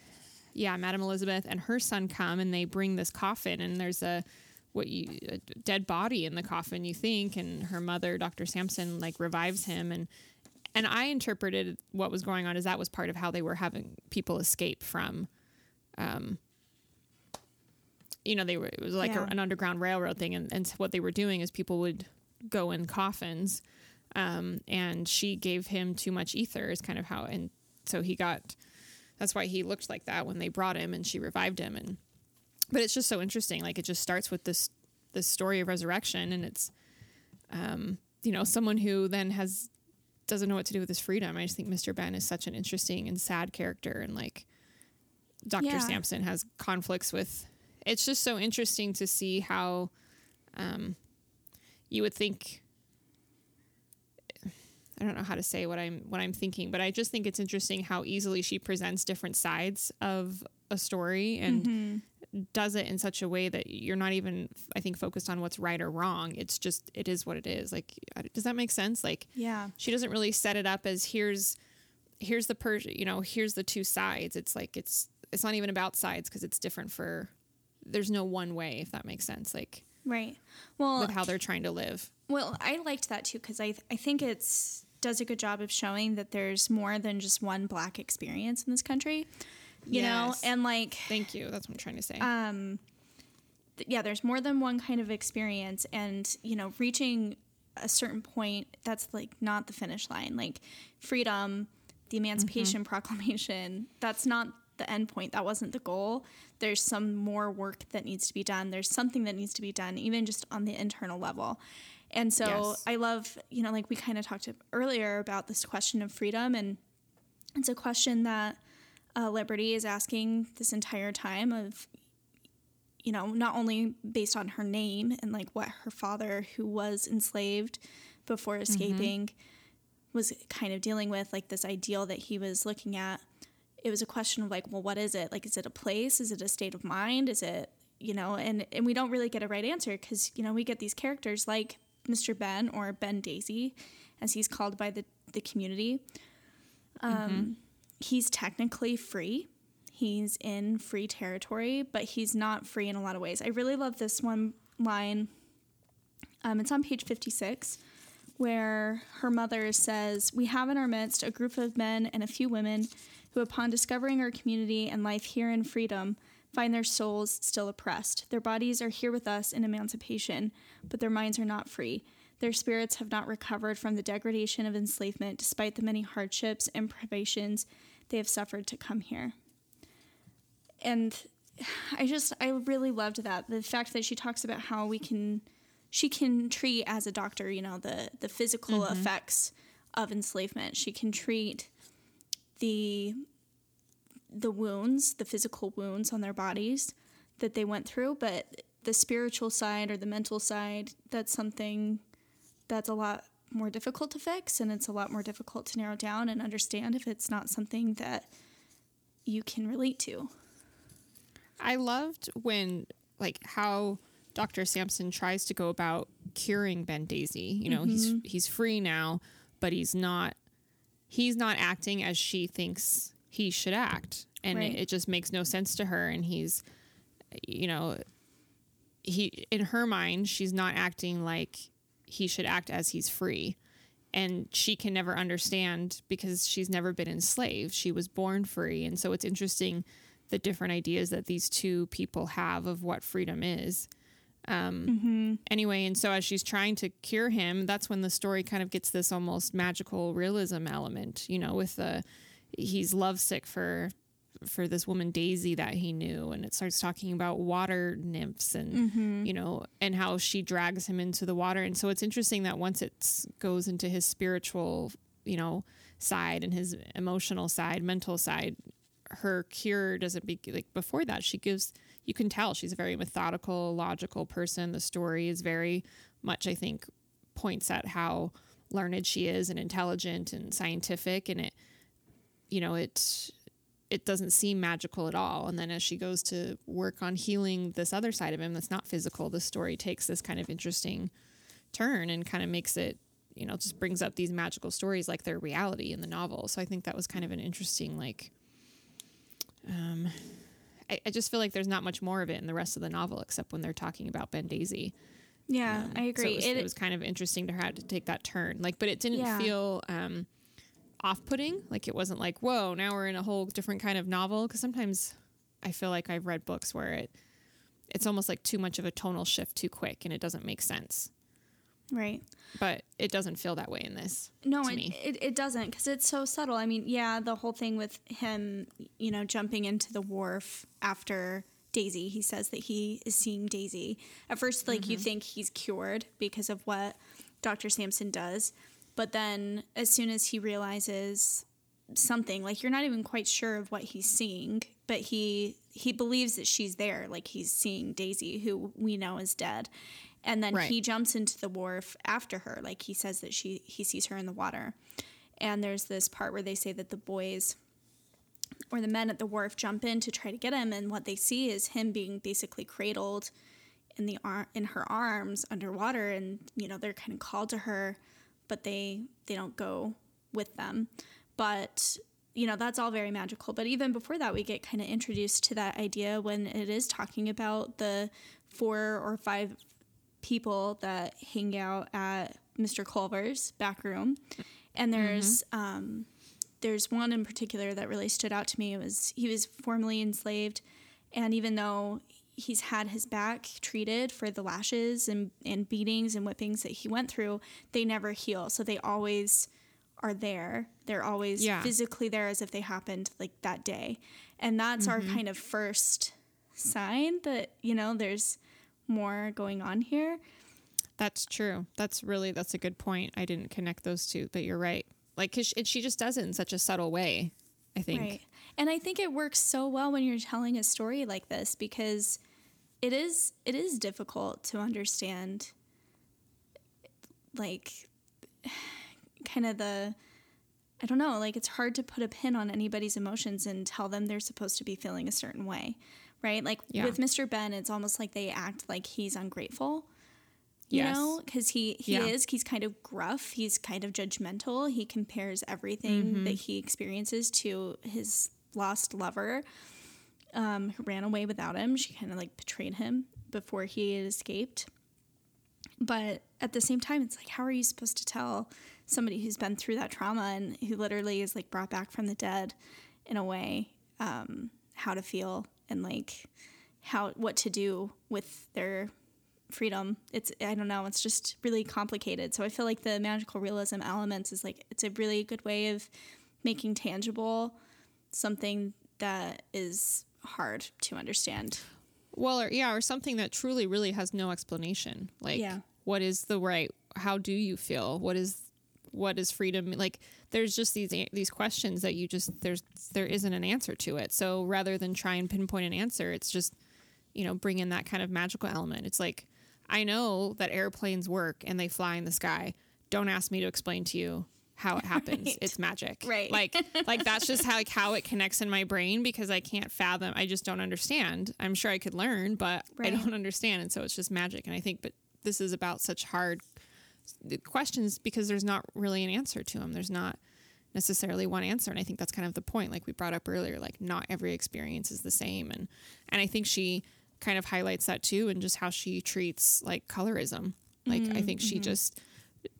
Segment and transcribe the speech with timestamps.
[0.54, 4.22] yeah, Madam Elizabeth and her son come and they bring this coffin and there's a
[4.76, 8.46] what you a dead body in the coffin you think and her mother Dr.
[8.46, 10.06] Sampson like revives him and
[10.74, 13.54] and I interpreted what was going on as that was part of how they were
[13.54, 15.28] having people escape from
[15.98, 16.38] um
[18.24, 20.74] you know they were it was like a, an underground railroad thing and, and so
[20.76, 22.06] what they were doing is people would
[22.48, 23.62] go in coffins
[24.14, 27.50] um and she gave him too much ether is kind of how and
[27.86, 28.54] so he got
[29.18, 31.96] that's why he looked like that when they brought him and she revived him and
[32.70, 34.70] but it's just so interesting like it just starts with this
[35.12, 36.70] this story of resurrection and it's
[37.50, 39.70] um you know someone who then has
[40.26, 42.46] doesn't know what to do with his freedom i just think mr ben is such
[42.46, 44.46] an interesting and sad character and like
[45.46, 45.78] dr Yeah.
[45.78, 47.46] sampson has conflicts with
[47.86, 49.90] it's just so interesting to see how
[50.56, 50.96] um
[51.88, 52.62] you would think
[54.98, 57.26] I don't know how to say what I'm what I'm thinking, but I just think
[57.26, 61.66] it's interesting how easily she presents different sides of a story and
[62.52, 65.58] does it in such a way that you're not even I think focused on what's
[65.58, 66.34] right or wrong.
[66.36, 67.72] It's just it is what it is.
[67.72, 69.02] Like uh, does that make sense?
[69.04, 69.68] Like Yeah.
[69.76, 71.56] she doesn't really set it up as here's
[72.20, 74.36] here's the per you know here's the two sides.
[74.36, 77.28] It's like it's it's not even about sides because it's different for
[77.84, 79.54] there's no one way if that makes sense.
[79.54, 80.36] Like Right.
[80.78, 82.10] Well, with how they're trying to live.
[82.28, 85.70] Well, I liked that too because I I think it's does a good job of
[85.70, 89.26] showing that there's more than just one black experience in this country.
[89.88, 91.50] You know, and like Thank you.
[91.50, 92.18] That's what I'm trying to say.
[92.20, 92.78] um
[93.76, 97.36] th- yeah, there's more than one kind of experience and you know, reaching
[97.76, 100.36] a certain point that's like not the finish line.
[100.36, 100.60] Like
[100.98, 101.68] freedom,
[102.10, 105.32] the Emancipation Proclamation, that's not the end point.
[105.32, 106.24] That wasn't the goal.
[106.58, 108.70] There's some more work that needs to be done.
[108.70, 111.60] There's something that needs to be done, even just on the internal level.
[112.10, 112.82] And so Yes.
[112.86, 116.54] I love, you know, like we kind of talked earlier about this question of freedom,
[116.54, 116.76] and
[117.54, 118.56] it's a question that
[119.16, 121.88] uh, Libertie is asking this entire time of,
[123.02, 127.08] you know, not only based on her name and like what her father, who was
[127.08, 127.78] enslaved
[128.26, 129.30] before escaping,
[130.12, 133.20] was kind of dealing with, like this ideal that he was looking at.
[133.82, 135.32] It was a question of like, well, what is it?
[135.32, 136.20] Like, is it a place?
[136.20, 137.28] Is it a state of mind?
[137.28, 137.70] Is it,
[138.00, 140.64] you know, and, and we don't really get a right answer because, you know, we
[140.64, 142.36] get these characters like Mr.
[142.36, 143.74] Ben or Ben Daisy,
[144.20, 146.00] as he's called by the, the community.
[147.00, 147.56] Um,
[148.00, 149.48] He's technically free.
[149.92, 153.40] He's in free territory, but he's not free in a lot of ways.
[153.40, 155.28] I really love this one line.
[156.44, 157.78] Um, it's on page 56,
[158.36, 162.26] where her mother says, We have in our midst a group of men and a
[162.26, 162.88] few women
[163.32, 166.16] who, upon discovering our community and life here in freedom,
[166.54, 168.26] find their souls still oppressed.
[168.30, 170.52] Their bodies are here with us in emancipation,
[170.88, 172.04] but their minds are not free.
[172.40, 176.90] Their spirits have not recovered from the degradation of enslavement despite the many hardships and
[176.90, 177.66] privations
[178.08, 179.32] they have suffered to come here.
[180.82, 181.18] And
[181.98, 183.48] I just, I really loved that.
[183.48, 185.40] The fact that she talks about how we can,
[185.90, 188.92] she can treat as a doctor, you know, the, the physical mm-hmm.
[188.92, 189.52] effects
[189.94, 190.76] of enslavement.
[190.76, 191.68] She can treat
[192.58, 193.14] the
[194.28, 196.94] the wounds, the physical wounds on their bodies
[197.38, 202.00] that they went through, but the spiritual side or the mental side, that's something
[202.68, 205.96] that's a lot more difficult to fix and it's a lot more difficult to narrow
[205.96, 208.24] down and understand if it's not something that
[209.24, 210.28] you can relate to.
[211.60, 212.86] I loved when
[213.18, 213.98] like how
[214.34, 214.64] Dr.
[214.64, 217.58] Sampson tries to go about curing Ben Daisy.
[217.62, 218.18] You know, he's mm-hmm.
[218.24, 219.20] he's free now,
[219.60, 220.34] but he's not
[221.08, 224.26] he's not acting as she thinks he should act.
[224.44, 224.74] And Right.
[224.74, 226.62] it, it just makes no sense to her and he's
[227.46, 227.96] you know
[229.02, 231.70] he in her mind she's not acting like
[232.06, 233.56] he should act as he's free.
[234.14, 237.74] And she can never understand because she's never been enslaved.
[237.74, 238.84] She was born free.
[238.84, 239.84] And so it's interesting
[240.30, 243.88] the different ideas that these two people have of what freedom is.
[244.48, 248.62] Um, Anyway, and so as she's trying to cure him, that's when the story kind
[248.62, 252.02] of gets this almost magical realism element, you know, with the
[252.56, 253.90] he's lovesick for
[254.48, 258.90] for this woman Daisy that he knew, and it starts talking about water nymphs and
[258.90, 259.26] mm-hmm.
[259.26, 262.58] you know, and how she drags him into the water, and so it's interesting that
[262.58, 264.92] once it goes into his spiritual,
[265.24, 265.64] you know,
[265.98, 268.56] side and his emotional side, mental side,
[269.10, 271.72] her cure doesn't be like before that she gives
[272.04, 274.72] you can tell she's a very methodical logical person.
[274.72, 275.84] The story is very
[276.22, 276.88] much i think
[277.34, 278.32] points at how
[278.72, 281.28] learned she is and intelligent and scientific.
[281.28, 281.54] And it
[282.48, 283.30] you know it
[283.90, 287.70] it doesn't seem magical at all and then as she goes to work on healing
[287.72, 291.10] this other side of him that's not physical the story takes this kind of interesting
[291.72, 292.98] turn and kind of makes it
[293.34, 296.60] you know just brings up these magical stories like their reality in the novel so
[296.60, 298.32] i think that was kind of an interesting like
[299.68, 300.08] um,
[300.88, 302.82] I, I just feel like there's not much more of it in the rest of
[302.82, 304.94] the novel except when they're talking about Ben Daisy.
[305.48, 306.32] Yeah, Um, I so agree.
[306.32, 308.58] it, was, it was kind of interesting to have to take that turn.
[308.60, 309.38] Like, but it didn't Yeah.
[309.38, 310.26] feel um,
[311.06, 311.62] off-putting.
[311.70, 314.46] Like it wasn't like, whoa, now we're in a whole different kind of novel.
[314.46, 315.14] Because sometimes
[315.62, 317.10] I feel like I've read books where it
[317.88, 320.60] it's almost like too much of a tonal shift too quick, and it doesn't make
[320.60, 321.10] sense.
[321.92, 322.20] right.
[322.58, 324.30] But it doesn't feel that way in this.
[324.44, 326.56] No, it, it, it doesn't because it's so subtle.
[326.56, 328.66] I mean, yeah, the whole thing with him,
[328.98, 333.98] you know, jumping into the wharf after Daisy, he says that he is seeing Daisy.
[334.28, 335.04] At first, like, you mm-hmm.
[335.04, 336.96] think he's cured because of what
[337.42, 337.68] Dr.
[337.68, 338.52] Sampson does.
[338.96, 341.44] But then, as soon as he realizes
[341.94, 346.36] something, like, you're not even quite sure of what he's seeing, but he he believes
[346.36, 349.68] that she's there, like he's seeing Daisy, who we know is dead.
[350.24, 350.68] And then Right.
[350.70, 354.16] he jumps into the wharf after her, like he says that she he sees her
[354.16, 354.74] in the water.
[355.38, 357.56] And there's this part where they say that the boys
[358.72, 361.04] or the men at the wharf jump in to try to get him, and what
[361.04, 363.30] they see is him being basically cradled
[363.98, 367.58] in the ar- in her arms underwater, and you know they're kind of called to
[367.58, 367.98] her,
[368.48, 369.94] but they they don't go
[370.32, 370.88] with them.
[371.36, 371.96] But
[372.34, 373.52] you know that's all very magical.
[373.52, 376.86] But even before that, we get kind of introduced to that idea when it is
[376.86, 378.10] talking about the
[378.48, 379.56] four or five
[380.22, 382.84] people that hang out at Mr.
[382.84, 384.16] Culver's back room,
[384.74, 386.06] and there's um,
[386.60, 388.74] there's one in particular that really stood out to me.
[388.74, 390.60] It was he was formerly enslaved,
[391.12, 392.00] and even though
[392.36, 396.88] he's had his back treated for the lashes and, and beatings and whippings that he
[396.88, 397.40] went through,
[397.72, 398.50] they never heal.
[398.50, 399.48] So they always
[400.02, 400.68] are there.
[400.84, 401.62] They're always Yeah.
[401.62, 403.98] physically there as if they happened like that day.
[404.38, 405.14] And that's our mm-hmm.
[405.14, 406.12] kind of first
[406.54, 408.38] sign that, you know, there's
[408.86, 410.18] more going on here.
[410.98, 411.66] That's true.
[411.76, 413.12] That's really that's a good point.
[413.16, 414.86] I didn't connect those two, but you're right.
[415.16, 417.32] Like 'cause she, she just does it in such a subtle way.
[417.76, 418.00] I think.
[418.00, 418.20] Right.
[418.58, 422.18] And I think it works so well when you're telling a story like this because
[422.82, 425.52] it is it is difficult to understand
[427.36, 427.72] like
[429.24, 429.94] kind of the
[430.82, 433.88] I don't know, like it's hard to put a pin on anybody's emotions and tell
[433.88, 435.76] them they're supposed to be feeling a certain way.
[436.22, 436.44] Right?
[436.44, 436.84] Like Yeah.
[436.84, 437.28] with Mr.
[437.28, 439.86] Ben, it's almost like they act like he's ungrateful.
[440.68, 440.96] You Yes.
[440.96, 442.06] know, because he he Yeah.
[442.06, 443.32] is he's kind of gruff.
[443.32, 444.70] He's kind of judgmental.
[444.70, 446.24] He compares everything Mm-hmm.
[446.24, 449.42] that he experiences to his lost lover,
[450.34, 451.76] um, who ran away without him.
[451.76, 454.66] She kind of like betrayed him before he had escaped.
[455.80, 458.48] But at the same time, it's like, how are you supposed to tell
[458.86, 462.14] somebody who's been through that trauma and who literally is like brought back from the
[462.14, 462.54] dead
[463.04, 463.70] in a way,
[464.00, 466.26] um, how to feel and like
[466.82, 468.90] how what to do with their
[469.50, 469.96] freedom.
[470.12, 472.34] It's I don't know, it's just really complicated.
[472.34, 475.68] So I feel like the magical realism elements is like it's a really good way
[475.68, 475.88] of
[476.44, 477.54] making tangible
[478.16, 481.60] something that is hard to understand.
[482.14, 485.10] Well, or yeah, or something that truly really has no explanation.
[485.20, 485.60] Like Yeah.
[485.84, 487.98] what is the right how do you feel?
[487.98, 488.40] What is
[488.90, 489.70] what is freedom?
[489.72, 490.00] Like
[490.30, 494.12] there's just these these questions that you just there's there isn't an answer to it.
[494.12, 496.54] So rather than try and pinpoint an answer, it's just
[497.12, 498.86] you know, bring in that kind of magical element.
[498.86, 499.26] It's like
[499.68, 502.54] I know that airplanes work and they fly in the sky.
[502.88, 504.24] Don't ask me to explain to you
[504.56, 505.26] how it happens.
[505.26, 505.38] Right.
[505.40, 506.02] It's magic.
[506.06, 506.30] Right.
[506.30, 509.70] Like like that's just how like how it connects in my brain because I can't
[509.70, 510.12] fathom.
[510.16, 511.32] I just don't understand.
[511.38, 514.56] I'm sure I could learn, but I don't understand and so it's just magic and
[514.56, 514.92] I think but
[515.22, 516.40] this is about such hard
[517.46, 519.72] questions because there's not really an answer to them.
[519.72, 520.18] There's not
[520.74, 523.28] necessarily one answer and I think that's kind of the point like we brought up
[523.28, 525.68] earlier like not every experience is the same and
[526.08, 526.82] and I think she
[527.20, 530.54] kind of highlights that too and just how she treats like colorism.
[530.86, 531.62] Like I think she mm-hmm.
[531.62, 532.00] just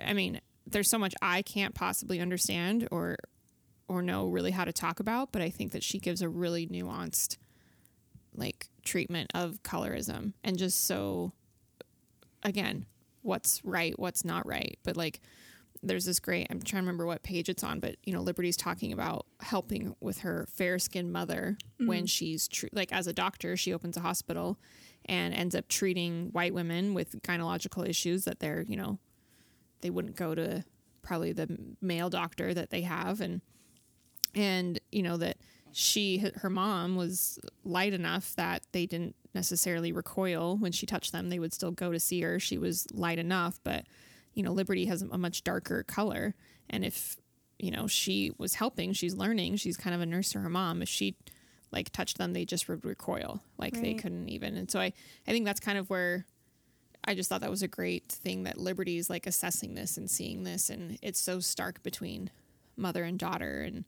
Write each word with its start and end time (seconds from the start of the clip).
I 0.05 0.13
mean 0.13 0.41
there's 0.67 0.91
so 0.91 0.99
much 0.99 1.15
I 1.23 1.43
can't 1.43 1.75
possibly 1.75 2.21
understand 2.21 2.89
or 2.91 3.17
or 3.89 4.03
know 4.03 4.27
really 4.27 4.51
how 4.51 4.65
to 4.65 4.73
talk 4.73 4.99
about, 4.99 5.31
but 5.31 5.41
I 5.41 5.49
think 5.51 5.73
that 5.73 5.85
she 5.85 6.01
gives 6.01 6.21
a 6.21 6.29
really 6.29 6.67
nuanced 6.67 7.37
like 8.35 8.69
treatment 8.85 9.31
of 9.35 9.63
colorism 9.63 10.33
and 10.43 10.59
just 10.59 10.85
so 10.85 11.33
again, 12.43 12.87
what's 13.23 13.65
right, 13.65 13.99
what's 13.99 14.25
not 14.25 14.47
right. 14.47 14.79
But 14.85 14.97
like 14.97 15.21
there's 15.83 16.05
this 16.05 16.19
great 16.19 16.49
I'm 16.51 16.61
trying 16.61 16.83
to 16.83 16.87
remember 16.87 17.07
what 17.07 17.23
page 17.23 17.49
it's 17.49 17.63
on, 17.63 17.81
but 17.81 17.97
you 18.03 18.13
know, 18.13 18.21
Libertie's 18.21 18.57
talking 18.57 18.93
about 18.93 19.27
helping 19.41 19.95
with 20.01 20.19
her 20.21 20.47
fair 20.51 20.79
skinned 20.79 21.13
mother 21.13 21.57
when 21.79 21.99
mm-hmm. 21.99 22.07
she's 22.07 22.49
tr- 22.49 22.67
like 22.73 22.93
as 22.93 23.07
a 23.07 23.13
doctor, 23.13 23.57
she 23.57 23.73
opens 23.73 23.97
a 23.97 24.01
hospital 24.01 24.59
and 25.05 25.33
ends 25.33 25.55
up 25.55 25.69
treating 25.69 26.31
white 26.33 26.53
women 26.55 26.93
with 26.93 27.23
gynecological 27.23 27.89
issues 27.89 28.25
that 28.25 28.41
they're, 28.41 28.63
you 28.63 28.77
know, 28.77 28.99
they 29.87 29.91
wouldn't 29.91 30.17
go 30.17 30.35
to 30.35 30.65
probably 31.01 31.31
the 31.31 31.47
male 31.81 32.11
doctor 32.11 32.53
that 32.53 32.71
they 32.71 32.81
have. 32.83 33.21
And 33.21 33.41
and 34.35 34.81
you 34.91 35.05
know 35.05 35.17
that 35.19 35.37
she 35.71 36.19
her 36.35 36.51
mom 36.51 36.97
was 36.97 37.39
light 37.63 37.93
enough 37.93 38.35
that 38.35 38.65
they 38.73 38.85
didn't 38.85 39.15
necessarily 39.33 39.93
recoil 39.93 40.57
when 40.57 40.73
she 40.73 40.87
touched 40.87 41.13
them. 41.13 41.29
They 41.29 41.39
would 41.39 41.55
still 41.55 41.71
go 41.71 41.93
to 41.93 42.01
see 42.01 42.21
her. 42.23 42.41
She 42.41 42.59
was 42.59 42.89
light 42.93 43.21
enough 43.21 43.61
but 43.63 43.85
you 44.35 44.43
know 44.43 44.53
libertie 44.53 44.89
has 44.89 45.03
a 45.03 45.19
much 45.19 45.45
darker 45.45 45.85
color. 45.85 46.35
And 46.69 46.85
if 46.85 47.17
you 47.61 47.71
know 47.71 47.87
she 47.87 48.33
was 48.39 48.55
helping 48.55 48.93
she's 48.93 49.15
learning 49.15 49.55
she's 49.57 49.77
kind 49.77 49.95
of 49.95 50.01
a 50.01 50.07
nurse 50.07 50.31
to 50.31 50.41
her 50.41 50.49
mom. 50.49 50.83
If 50.83 50.89
she 50.89 51.15
like 51.71 51.93
touched 51.93 52.19
them 52.19 52.33
they 52.33 52.45
just 52.45 52.69
would 52.69 52.85
recoil. 52.85 53.41
Like 53.57 53.81
they 53.81 53.95
couldn't 53.95 54.31
even. 54.31 54.57
And 54.57 54.69
so 54.69 54.81
i 54.81 54.93
i 55.29 55.31
think 55.31 55.45
that's 55.45 55.61
kind 55.61 55.79
of 55.79 55.89
where 55.89 56.27
I 57.07 57.15
just 57.15 57.29
thought 57.29 57.41
that 57.41 57.51
was 57.51 57.63
a 57.63 57.69
great 57.69 58.11
thing 58.11 58.45
that 58.45 58.57
Libertie 58.57 58.99
is 58.99 59.09
like 59.09 59.27
assessing 59.27 59.75
this 59.75 59.97
and 59.97 60.11
seeing 60.11 60.45
this, 60.45 60.71
and 60.71 60.99
it's 61.03 61.21
so 61.21 61.41
stark 61.41 61.83
between 61.83 62.31
mother 62.77 63.05
and 63.05 63.19
daughter, 63.19 63.61
and 63.61 63.85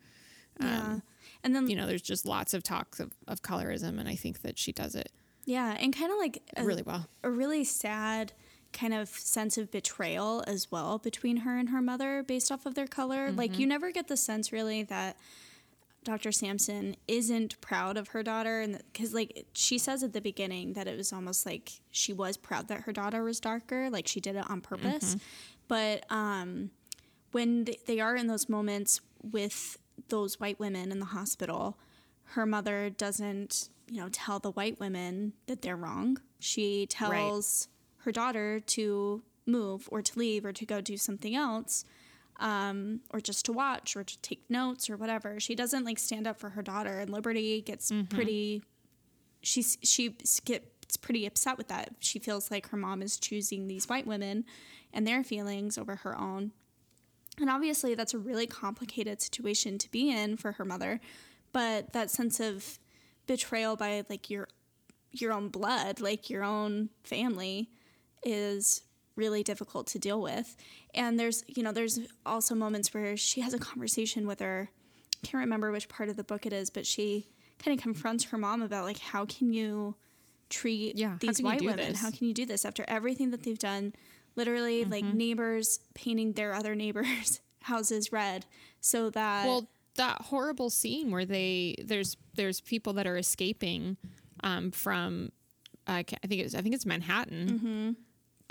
Yeah. 0.61 0.81
Um, 0.81 1.03
and 1.45 1.55
then 1.55 1.69
you 1.69 1.77
know, 1.77 1.87
there's 1.87 2.03
just 2.03 2.27
lots 2.27 2.53
of 2.53 2.63
talks 2.63 2.99
of, 2.99 3.13
of 3.29 3.43
colorism, 3.43 4.01
and 4.01 4.09
I 4.09 4.17
think 4.17 4.43
that 4.43 4.59
she 4.59 4.73
does 4.73 4.95
it 4.95 5.13
yeah, 5.49 5.79
and 5.81 5.97
kind 5.97 6.13
of 6.13 6.19
like 6.19 6.43
a, 6.59 6.63
really 6.63 6.83
well. 6.83 7.09
a 7.25 7.31
really 7.31 7.65
sad 7.65 8.35
kind 8.75 8.93
of 8.93 9.09
sense 9.09 9.57
of 9.57 9.71
betrayal 9.71 10.45
as 10.47 10.71
well 10.71 10.99
between 10.99 11.39
her 11.39 11.57
and 11.57 11.71
her 11.71 11.81
mother 11.81 12.23
based 12.23 12.53
off 12.53 12.67
of 12.67 12.75
their 12.75 12.87
color. 12.87 13.33
Like 13.33 13.53
mm-hmm. 13.53 13.63
you 13.63 13.67
never 13.67 13.91
get 13.91 14.09
the 14.09 14.17
sense 14.19 14.53
really 14.53 14.83
that 14.83 15.17
Dr. 16.09 16.33
Sampson 16.33 16.97
isn't 17.07 17.61
proud 17.61 17.99
of 17.99 18.09
her 18.09 18.23
daughter 18.23 18.61
and 18.63 18.83
cuz 18.95 19.13
like 19.13 19.47
she 19.53 19.77
says 19.77 20.03
at 20.03 20.15
the 20.15 20.23
beginning 20.23 20.73
that 20.73 20.89
it 20.89 20.97
was 20.97 21.13
almost 21.13 21.45
like 21.45 21.71
she 21.91 22.15
was 22.15 22.39
proud 22.39 22.69
that 22.69 22.81
her 22.83 22.93
daughter 22.93 23.23
was 23.23 23.41
darker, 23.41 23.91
like 23.91 24.09
she 24.09 24.19
did 24.19 24.35
it 24.35 24.49
on 24.49 24.63
purpose. 24.63 25.17
But 25.69 26.11
um 26.11 26.71
when 27.33 27.65
they, 27.65 27.79
they 27.87 28.01
are 28.01 28.17
in 28.17 28.27
those 28.27 28.49
moments 28.49 29.03
with 29.23 29.77
those 30.09 30.41
white 30.41 30.59
women 30.59 30.91
in 30.91 30.99
the 30.99 31.07
hospital, 31.19 31.79
her 32.33 32.47
mother 32.47 32.89
doesn't, 32.89 33.69
you 33.91 34.01
know, 34.01 34.09
tell 34.11 34.39
the 34.39 34.53
white 34.53 34.81
women 34.81 35.35
that 35.47 35.61
they're 35.61 35.77
wrong. 35.77 36.19
She 36.41 36.87
tells 36.87 37.69
her 37.99 38.13
daughter 38.13 38.61
to 38.61 39.23
move 39.45 39.89
or 39.93 40.01
to 40.01 40.19
leave 40.19 40.47
or 40.47 40.53
to 40.55 40.65
go 40.65 40.81
do 40.81 40.97
something 40.97 41.35
else 41.35 41.85
um, 42.39 43.01
or 43.11 43.21
just 43.21 43.45
to 43.47 43.53
watch 43.53 43.97
or 43.97 44.05
to 44.05 44.19
take 44.19 44.49
notes 44.49 44.89
or 44.89 44.97
whatever. 44.97 45.41
She 45.41 45.55
doesn't 45.55 45.85
like 45.85 45.99
stand 45.99 46.27
up 46.27 46.39
for 46.39 46.51
her 46.51 46.63
daughter, 46.63 47.01
and 47.01 47.11
Libertie 47.11 47.65
gets 47.65 47.93
pretty. 48.09 48.63
She 49.43 49.63
she 49.63 50.17
gets 50.45 50.97
pretty 50.97 51.27
upset 51.27 51.59
with 51.59 51.69
that. 51.69 51.95
She 52.01 52.19
feels 52.19 52.51
like 52.51 52.69
her 52.71 52.77
mom 52.77 53.03
is 53.03 53.19
choosing 53.19 53.69
these 53.69 53.89
white 53.89 54.07
women 54.07 54.45
and 54.93 55.07
their 55.07 55.23
feelings 55.23 55.77
over 55.77 55.97
her 55.97 56.19
own. 56.19 56.53
And 57.41 57.49
obviously, 57.51 57.95
that's 57.95 58.15
a 58.15 58.19
really 58.19 58.47
complicated 58.47 59.21
situation 59.21 59.79
to 59.79 59.91
be 59.91 60.11
in 60.11 60.37
for 60.37 60.53
her 60.53 60.65
mother. 60.65 61.01
But 61.53 61.93
that 61.93 62.11
sense 62.11 62.41
of 62.41 62.79
betrayal 63.27 63.77
by 63.77 64.05
like 64.09 64.29
your 64.31 64.49
your 65.13 65.33
own 65.33 65.49
blood, 65.49 66.01
like 66.01 66.29
your 66.29 66.45
own 66.45 66.91
family, 67.03 67.71
is 68.25 68.83
really 69.19 69.43
difficult 69.43 69.87
to 69.89 69.99
deal 69.99 70.23
with. 70.23 70.57
And 70.95 71.19
there's 71.21 71.45
you 71.47 71.63
know 71.63 71.73
there's 71.73 71.99
also 72.25 72.55
moments 72.55 72.95
where 72.95 73.17
she 73.17 73.41
has 73.43 73.53
a 73.53 73.59
conversation 73.59 74.27
with 74.27 74.41
her. 74.41 74.71
I 75.23 75.27
can't 75.27 75.41
remember 75.43 75.71
which 75.73 75.89
part 75.89 76.09
of 76.09 76.17
the 76.17 76.25
book 76.25 76.47
it 76.47 76.53
is, 76.53 76.71
but 76.71 76.87
she 76.87 77.29
kind 77.59 77.77
of 77.77 77.83
confronts 77.83 78.25
her 78.25 78.39
mom 78.39 78.63
about 78.63 78.85
like 78.85 78.99
how 78.99 79.27
can 79.27 79.53
you 79.53 79.97
treat 80.49 80.97
Yeah, 80.97 81.17
these 81.21 81.43
white 81.43 81.61
women? 81.61 81.77
this? 81.93 82.01
How 82.01 82.11
can 82.11 82.27
you 82.29 82.33
do 82.33 82.47
this 82.47 82.65
after 82.65 82.85
everything 82.89 83.31
that 83.33 83.43
they've 83.43 83.59
done? 83.59 83.93
Literally, 84.37 84.85
like 84.85 85.05
Mm-hmm. 85.05 85.19
neighbors 85.19 85.81
painting 85.95 86.33
their 86.35 86.55
other 86.55 86.75
neighbors' 86.77 87.41
houses 87.63 88.13
red 88.13 88.47
so 88.81 89.11
that 89.11 89.45
well 89.45 89.69
that 89.97 90.23
horrible 90.23 90.71
scene 90.71 91.11
where 91.11 91.25
they 91.27 91.75
there's 91.85 92.17
there's 92.37 92.61
people 92.61 92.93
that 92.95 93.07
are 93.07 93.17
escaping 93.19 93.97
um, 94.45 94.71
from 94.71 95.33
uh, 95.89 96.03
I 96.23 96.27
think 96.29 96.43
it's 96.43 96.55
I 96.55 96.63
think 96.63 96.75
it's 96.77 96.87
Manhattan. 96.87 97.97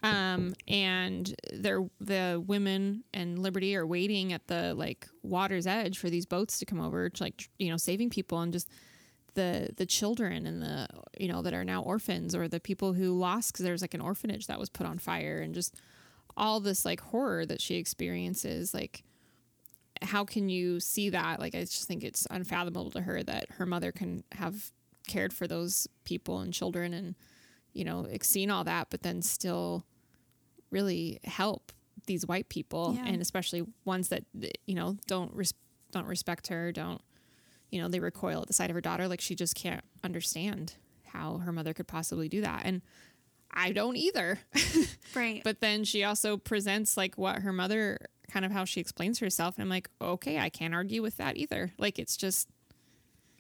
Um, 0.04 0.54
and 0.68 1.36
they're 1.52 1.88
the 2.00 2.44
women 2.46 3.04
and 3.14 3.40
Libertie 3.40 3.76
are 3.76 3.86
waiting 3.86 4.32
at 4.32 4.48
the 4.48 4.76
like 4.76 5.08
water's 5.24 5.66
edge 5.66 5.98
for 5.98 6.10
these 6.10 6.26
boats 6.26 6.60
to 6.60 6.66
come 6.66 6.80
over, 6.80 7.10
to, 7.10 7.24
like 7.24 7.50
you 7.58 7.70
know, 7.70 7.78
saving 7.78 8.10
people 8.12 8.40
and 8.40 8.54
just 8.54 8.70
the 9.34 9.70
the 9.76 9.86
children 9.86 10.46
and 10.46 10.62
the 10.62 10.88
you 11.20 11.28
know 11.28 11.42
that 11.42 11.54
are 11.54 11.64
now 11.64 11.82
orphans 11.82 12.36
or 12.36 12.48
the 12.48 12.60
people 12.60 12.94
who 12.94 13.18
lost 13.18 13.54
because 13.54 13.64
there's 13.64 13.82
like 13.82 13.94
an 13.94 14.02
orphanage 14.02 14.48
that 14.48 14.60
was 14.60 14.70
put 14.70 14.88
on 14.88 14.98
fire 14.98 15.40
and 15.40 15.54
just 15.54 15.76
all 16.36 16.60
this 16.60 16.86
like 16.86 17.02
horror 17.02 17.46
that 17.46 17.62
she 17.62 17.76
experiences 17.76 18.74
like 18.74 19.04
how 20.02 20.26
can 20.26 20.50
you 20.50 20.80
see 20.80 21.10
that? 21.10 21.40
Like, 21.40 21.56
I 21.56 21.62
just 21.62 21.86
think 21.88 22.04
it's 22.04 22.28
unfathomable 22.30 22.92
to 22.92 23.02
her 23.02 23.24
that 23.24 23.48
her 23.52 23.66
mother 23.66 23.92
can 23.92 24.24
have 24.34 24.72
cared 25.08 25.34
for 25.34 25.48
those 25.48 25.88
people 26.04 26.40
and 26.40 26.54
children 26.54 26.94
and, 26.94 27.16
you 27.78 27.84
know, 27.86 28.08
seen 28.22 28.50
all 28.50 28.64
that, 28.64 28.88
but 28.90 29.04
then 29.04 29.22
still 29.22 29.86
really 30.72 31.20
help 31.24 31.72
these 32.08 32.26
white 32.26 32.50
people 32.50 32.96
Yeah. 32.98 33.06
and 33.06 33.22
especially 33.22 33.64
ones 33.86 34.10
that, 34.10 34.24
you 34.66 34.76
know, 34.76 34.98
don't, 35.08 35.34
res- 35.34 35.54
don't 35.92 36.08
respect 36.08 36.48
her, 36.48 36.72
don't, 36.72 37.02
you 37.70 37.82
know, 37.82 37.88
they 37.88 38.00
recoil 38.00 38.42
at 38.42 38.48
the 38.48 38.54
sight 38.54 38.70
of 38.70 38.76
her 38.76 38.82
daughter. 38.82 39.08
Like, 39.08 39.22
she 39.22 39.36
just 39.36 39.56
can't 39.56 39.84
understand 40.04 40.76
how 41.06 41.38
her 41.40 41.52
mother 41.52 41.74
could 41.74 41.88
possibly 41.88 42.30
do 42.30 42.42
that. 42.42 42.62
And 42.66 42.82
I 43.52 43.72
don't 43.72 43.96
either. 43.98 44.40
right. 45.16 45.42
But 45.44 45.62
then 45.62 45.84
she 45.84 46.04
also 46.04 46.38
presents 46.38 46.98
like 46.98 47.18
what 47.18 47.40
her 47.40 47.54
mother 47.54 47.98
kind 48.30 48.46
of 48.46 48.52
how 48.52 48.66
she 48.66 48.80
explains 48.82 49.20
herself. 49.20 49.56
And 49.56 49.64
I'm 49.64 49.70
like, 49.70 49.90
okay, 50.02 50.38
I 50.38 50.50
can't 50.50 50.74
argue 50.74 51.02
with 51.02 51.18
that 51.18 51.38
either. 51.38 51.72
Like 51.78 51.98
it's 52.00 52.18
just 52.18 52.48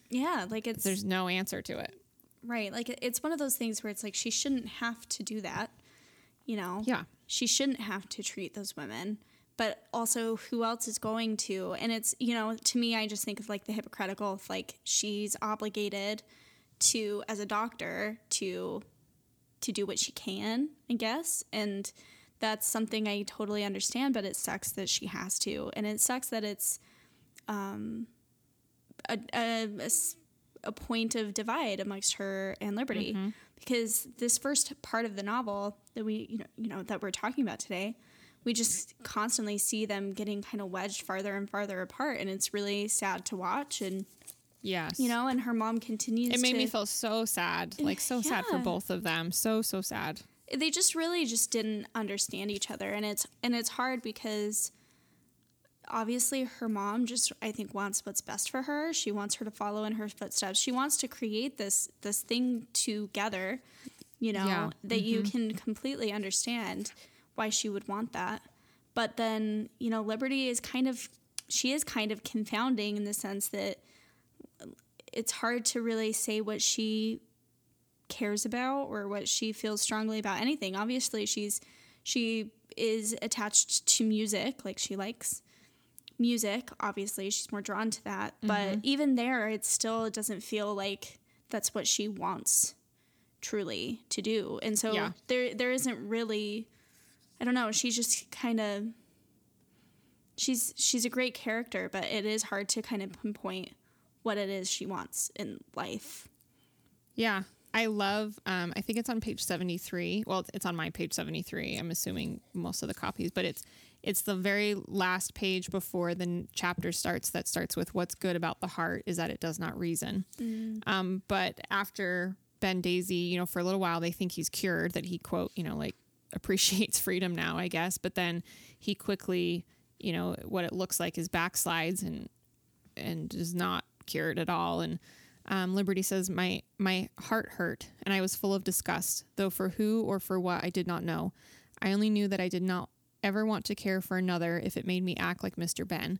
yeah, 0.10 0.45
like 0.50 0.67
it's 0.67 0.84
there's 0.84 1.04
no 1.04 1.28
answer 1.28 1.62
to 1.62 1.78
it. 1.80 1.93
Right. 2.43 2.71
Like 2.71 2.97
it's 3.02 3.21
one 3.23 3.32
of 3.32 3.39
those 3.39 3.56
things 3.56 3.84
where 3.84 3.91
it's 3.91 4.04
like 4.04 4.15
she 4.15 4.30
shouldn't 4.30 4.67
have 4.67 5.08
to 5.10 5.23
do 5.23 5.41
that. 5.41 5.71
You 6.45 6.58
know. 6.58 6.82
Yeah. 6.86 7.04
she 7.26 7.45
shouldn't 7.45 7.82
have 7.82 8.08
to 8.10 8.23
treat 8.23 8.54
those 8.54 8.76
women 8.78 9.17
but 9.58 9.84
also 9.91 10.36
who 10.36 10.63
else 10.63 10.88
is 10.88 10.97
going 11.00 11.36
to 11.36 11.73
and 11.80 11.91
it's 11.91 12.15
you 12.19 12.34
know 12.34 12.56
to 12.63 12.78
me 12.78 12.95
i 12.95 13.06
just 13.08 13.26
think 13.26 13.39
of 13.39 13.50
like 13.50 13.65
the 13.65 13.73
hypocritical 13.73 14.34
of 14.34 14.50
like 14.50 14.76
she's 14.84 15.36
obligated 15.41 16.23
to 16.80 17.23
as 17.28 17.39
a 17.39 17.45
doctor 17.45 18.19
to 18.30 18.82
to 19.60 19.71
do 19.71 19.86
what 19.86 20.00
she 20.00 20.12
can 20.12 20.69
i 20.89 20.93
guess 20.93 21.43
and 21.52 21.91
that's 22.39 22.67
something 22.67 23.08
i 23.08 23.23
totally 23.23 23.63
understand 23.63 24.13
but 24.13 24.23
it 24.23 24.36
sucks 24.36 24.71
that 24.71 24.88
she 24.88 25.08
has 25.08 25.38
to 25.39 25.69
and 25.73 25.86
it 25.86 26.00
sucks 26.00 26.30
that 26.30 26.43
it's 26.43 26.80
um 27.47 28.08
a, 29.10 29.17
a, 29.34 29.67
a 29.80 29.89
a 30.67 30.71
point 30.71 31.15
of 31.15 31.34
divide 31.34 31.80
amongst 31.80 32.15
her 32.15 32.56
and 32.62 32.77
libertie 32.77 33.13
mm-hmm. 33.13 33.30
because 33.58 34.08
this 34.17 34.38
first 34.38 34.80
part 34.82 35.06
of 35.06 35.15
the 35.15 35.23
novel 35.23 35.77
that 35.95 36.06
we 36.06 36.27
you 36.30 36.38
know, 36.39 36.45
you 36.58 36.69
know 36.69 36.84
that 36.84 37.01
we're 37.01 37.12
talking 37.12 37.43
about 37.43 37.60
today 37.60 37.95
we 38.43 38.53
just 38.53 38.93
constantly 39.03 39.58
see 39.58 39.86
them 39.86 40.13
getting 40.13 40.41
kind 40.41 40.62
of 40.62 40.69
wedged 40.69 41.01
farther 41.01 41.36
and 41.36 41.49
farther 41.49 41.82
apart 41.82 42.19
and 42.19 42.30
it's 42.30 42.53
really 42.53 42.88
sad 42.88 43.25
to 43.25 43.36
watch 43.36 43.82
and 43.82 44.06
Yes. 44.62 44.99
you 44.99 45.08
know 45.08 45.27
and 45.27 45.41
her 45.41 45.53
mom 45.53 45.80
continues 45.80 46.30
to 46.30 46.36
it 46.36 46.41
made 46.41 46.53
to, 46.53 46.58
me 46.58 46.65
feel 46.65 46.86
so 46.86 47.25
sad. 47.25 47.75
Eh, 47.80 47.84
like 47.84 47.99
so 47.99 48.21
sad 48.21 48.45
for 48.45 48.58
both 48.58 48.89
of 48.89 49.03
them. 49.03 49.32
So, 49.32 49.62
so 49.62 49.82
sad. 49.82 50.21
they 50.53 50.69
just 50.69 50.95
really 50.95 51.25
just 51.25 51.51
didn't 51.51 51.86
understand 51.95 52.51
each 52.51 52.69
other 52.69 52.89
and 52.89 53.06
it's 53.06 53.27
and 53.43 53.56
it's 53.56 53.69
hard 53.69 54.01
because 54.01 54.71
obviously 55.89 56.43
her 56.43 56.67
mom 56.69 57.06
just 57.06 57.32
i 57.41 57.52
think 57.52 57.73
wants 57.73 58.06
what's 58.06 58.21
best 58.21 58.50
for 58.50 58.63
her. 58.63 58.93
She 58.93 59.12
wants 59.12 59.36
her 59.36 59.45
to 59.45 59.52
follow 59.52 59.84
in 59.86 59.93
her 59.93 60.10
footsteps. 60.10 60.60
She 60.60 60.71
wants 60.71 60.97
to 60.97 61.08
create 61.08 61.58
this 61.58 61.89
this 62.02 62.21
thing 62.21 62.67
together 62.73 63.62
you 64.19 64.34
know 64.34 64.45
Yeah. 64.45 64.69
that 64.86 65.02
you 65.02 65.21
mm-hmm. 65.21 65.30
can 65.30 65.54
completely 65.56 66.12
understand 66.12 66.91
why 67.36 67.50
she 67.50 67.69
would 67.69 67.88
want 67.88 68.13
that. 68.13 68.41
But 68.93 69.17
then 69.17 69.69
you 69.80 69.89
know 69.89 70.04
libertie 70.04 70.47
is 70.47 70.60
kind 70.60 70.88
of 70.88 71.10
she 71.50 71.71
is 71.71 71.84
kind 71.84 72.12
of 72.12 72.23
confounding 72.23 72.97
in 72.97 73.06
the 73.06 73.13
sense 73.13 73.47
that 73.50 73.78
it's 75.13 75.32
hard 75.32 75.65
to 75.65 75.82
really 75.82 76.13
say 76.13 76.41
what 76.41 76.62
she 76.62 77.21
cares 78.10 78.45
about 78.45 78.86
or 78.86 79.08
what 79.08 79.28
she 79.28 79.52
feels 79.52 79.82
strongly 79.82 80.19
about 80.19 80.41
anything. 80.41 80.76
Obviously, 80.76 81.26
she's 81.26 81.62
she 82.04 82.52
is 82.76 83.15
attached 83.21 83.86
to 83.88 84.04
music, 84.04 84.63
like 84.63 84.78
she 84.78 84.95
likes 84.95 85.41
music. 86.19 86.69
Obviously, 86.80 87.30
she's 87.30 87.51
more 87.51 87.62
drawn 87.62 87.89
to 87.91 88.03
that. 88.03 88.36
But 88.41 88.80
even 88.84 89.15
there, 89.15 89.47
it 89.49 89.65
still 89.65 90.10
doesn't 90.10 90.41
feel 90.41 90.73
like 90.73 91.19
that's 91.49 91.73
what 91.73 91.88
she 91.88 92.08
wants 92.08 92.75
truly 93.41 94.01
to 94.10 94.21
do. 94.21 94.60
And 94.63 94.77
so 94.77 94.93
Yeah. 94.93 95.12
there 95.27 95.53
there 95.53 95.71
isn't 95.71 96.08
really 96.08 96.67
I 97.39 97.45
don't 97.45 97.53
know, 97.53 97.71
she's 97.71 97.95
just 97.95 98.32
kind 98.32 98.60
of 98.60 98.88
she's 100.38 100.73
she's 100.77 101.06
a 101.06 101.10
great 101.10 101.34
character, 101.34 101.89
but 101.91 102.06
it 102.06 102.25
is 102.25 102.43
hard 102.43 102.69
to 102.69 102.82
kind 102.82 103.01
of 103.01 103.12
pinpoint 103.21 103.69
what 104.23 104.38
it 104.38 104.49
is 104.49 104.69
she 104.69 104.86
wants 104.86 105.32
in 105.36 105.60
life. 105.75 106.27
Yeah. 107.15 107.43
I 107.73 107.86
love, 107.88 108.39
um, 108.45 108.73
I 108.75 108.82
think 108.82 108.97
it's 108.97 109.10
on 109.10 109.21
page 109.21 109.43
73. 109.43 110.23
Well, 110.25 110.45
it's 110.53 110.65
on 110.65 110.75
my 110.75 110.89
page 110.89 111.13
73. 111.13 111.77
I'm 111.77 111.91
assuming 111.91 112.39
most 112.53 112.82
of 112.82 112.88
the 112.88 112.93
copies, 112.95 113.30
but 113.30 113.45
it's, 113.45 113.62
it's 114.08 114.22
the 114.22 114.36
very 114.36 114.74
last 114.88 115.34
page 115.34 115.70
before 115.70 116.15
the 116.15 116.24
n- 116.24 116.48
chapter 116.54 116.93
starts 116.93 117.32
that 117.32 117.46
starts 117.46 117.76
with 117.76 117.93
what's 117.93 118.15
good 118.15 118.38
about 118.38 118.62
the 118.62 118.67
heart 118.67 119.04
is 119.06 119.17
that 119.17 119.30
it 119.30 119.41
does 119.41 119.60
not 119.60 119.78
reason. 119.78 120.24
Um, 120.88 121.24
but 121.28 121.60
after 121.70 122.38
Ben 122.62 122.80
Daisy, 122.80 123.15
you 123.15 123.38
know, 123.38 123.46
for 123.46 123.60
a 123.60 123.65
little 123.65 123.82
while, 123.82 124.00
they 124.00 124.12
think 124.12 124.32
he's 124.32 124.48
cured, 124.48 124.93
that 124.93 125.04
he, 125.06 125.17
quote, 125.17 125.52
you 125.58 125.63
know, 125.63 125.76
like 125.76 125.96
appreciates 126.34 126.98
freedom 126.98 127.36
now, 127.36 127.58
I 127.58 127.67
guess. 127.67 127.98
But 127.98 128.15
then 128.15 128.43
he 128.80 128.96
quickly, 128.96 129.65
you 130.00 130.13
know, 130.13 130.38
what 130.46 130.63
it 130.63 130.72
looks 130.72 131.02
like 131.02 131.17
is 131.17 131.28
backslides 131.28 132.02
and, 132.02 132.30
and 132.96 133.34
is 133.36 133.54
not 133.54 133.84
cured 134.06 134.39
at 134.39 134.50
all. 134.50 134.80
And 134.80 135.00
um, 135.50 135.76
Libertie 135.76 136.06
says, 136.06 136.30
"My 136.30 136.62
my 136.78 137.10
heart 137.20 137.50
hurt, 137.58 137.88
and 138.04 138.13
I 138.13 138.22
was 138.22 138.36
full 138.36 138.54
of 138.54 138.63
disgust, 138.63 139.26
though 139.36 139.50
for 139.50 139.70
who 139.70 140.04
or 140.04 140.20
for 140.20 140.39
what 140.39 140.63
I 140.63 140.70
did 140.70 140.88
not 140.88 141.04
know. 141.04 141.34
I 141.82 141.93
only 141.93 142.10
knew 142.10 142.28
that 142.28 142.39
I 142.39 142.50
did 142.50 142.63
not 142.63 142.89
ever 143.23 143.45
want 143.45 143.65
to 143.65 143.75
care 143.75 144.01
for 144.01 144.17
another 144.17 144.60
if 144.60 144.77
it 144.77 144.88
made 144.88 145.03
me 145.03 145.15
act 145.15 145.43
like 145.43 145.56
Mr. 145.56 145.88
Ben, 145.88 146.19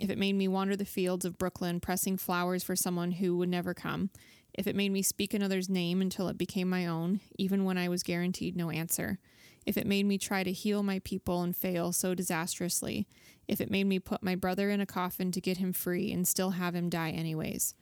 if 0.00 0.10
it 0.10 0.18
made 0.18 0.34
me 0.34 0.48
wander 0.48 0.76
the 0.76 0.84
fields 0.84 1.24
of 1.24 1.38
Brooklyn 1.38 1.80
pressing 1.80 2.16
flowers 2.16 2.62
for 2.62 2.76
someone 2.76 3.12
who 3.12 3.36
would 3.36 3.48
never 3.48 3.74
come, 3.74 4.10
if 4.54 4.66
it 4.66 4.76
made 4.76 4.92
me 4.92 5.02
speak 5.02 5.34
another's 5.34 5.68
name 5.68 6.00
until 6.00 6.28
it 6.28 6.38
became 6.38 6.68
my 6.68 6.86
own, 6.86 7.20
even 7.36 7.64
when 7.64 7.78
I 7.78 7.88
was 7.88 8.02
guaranteed 8.02 8.56
no 8.56 8.70
answer." 8.70 9.18
If 9.66 9.76
it 9.76 9.86
made 9.86 10.06
me 10.06 10.16
try 10.16 10.44
to 10.44 10.52
heal 10.52 10.82
my 10.82 11.00
people 11.00 11.42
and 11.42 11.54
fail 11.54 11.92
so 11.92 12.14
disastrously, 12.14 13.06
if 13.46 13.60
it 13.60 13.70
made 13.70 13.84
me 13.84 13.98
put 13.98 14.22
my 14.22 14.34
brother 14.34 14.70
in 14.70 14.80
a 14.80 14.86
coffin 14.86 15.30
to 15.32 15.42
get 15.42 15.58
him 15.58 15.74
free 15.74 16.10
and 16.10 16.26
still 16.26 16.52
have 16.52 16.74
him 16.74 16.88
die 16.88 17.10
anyways. 17.10 17.74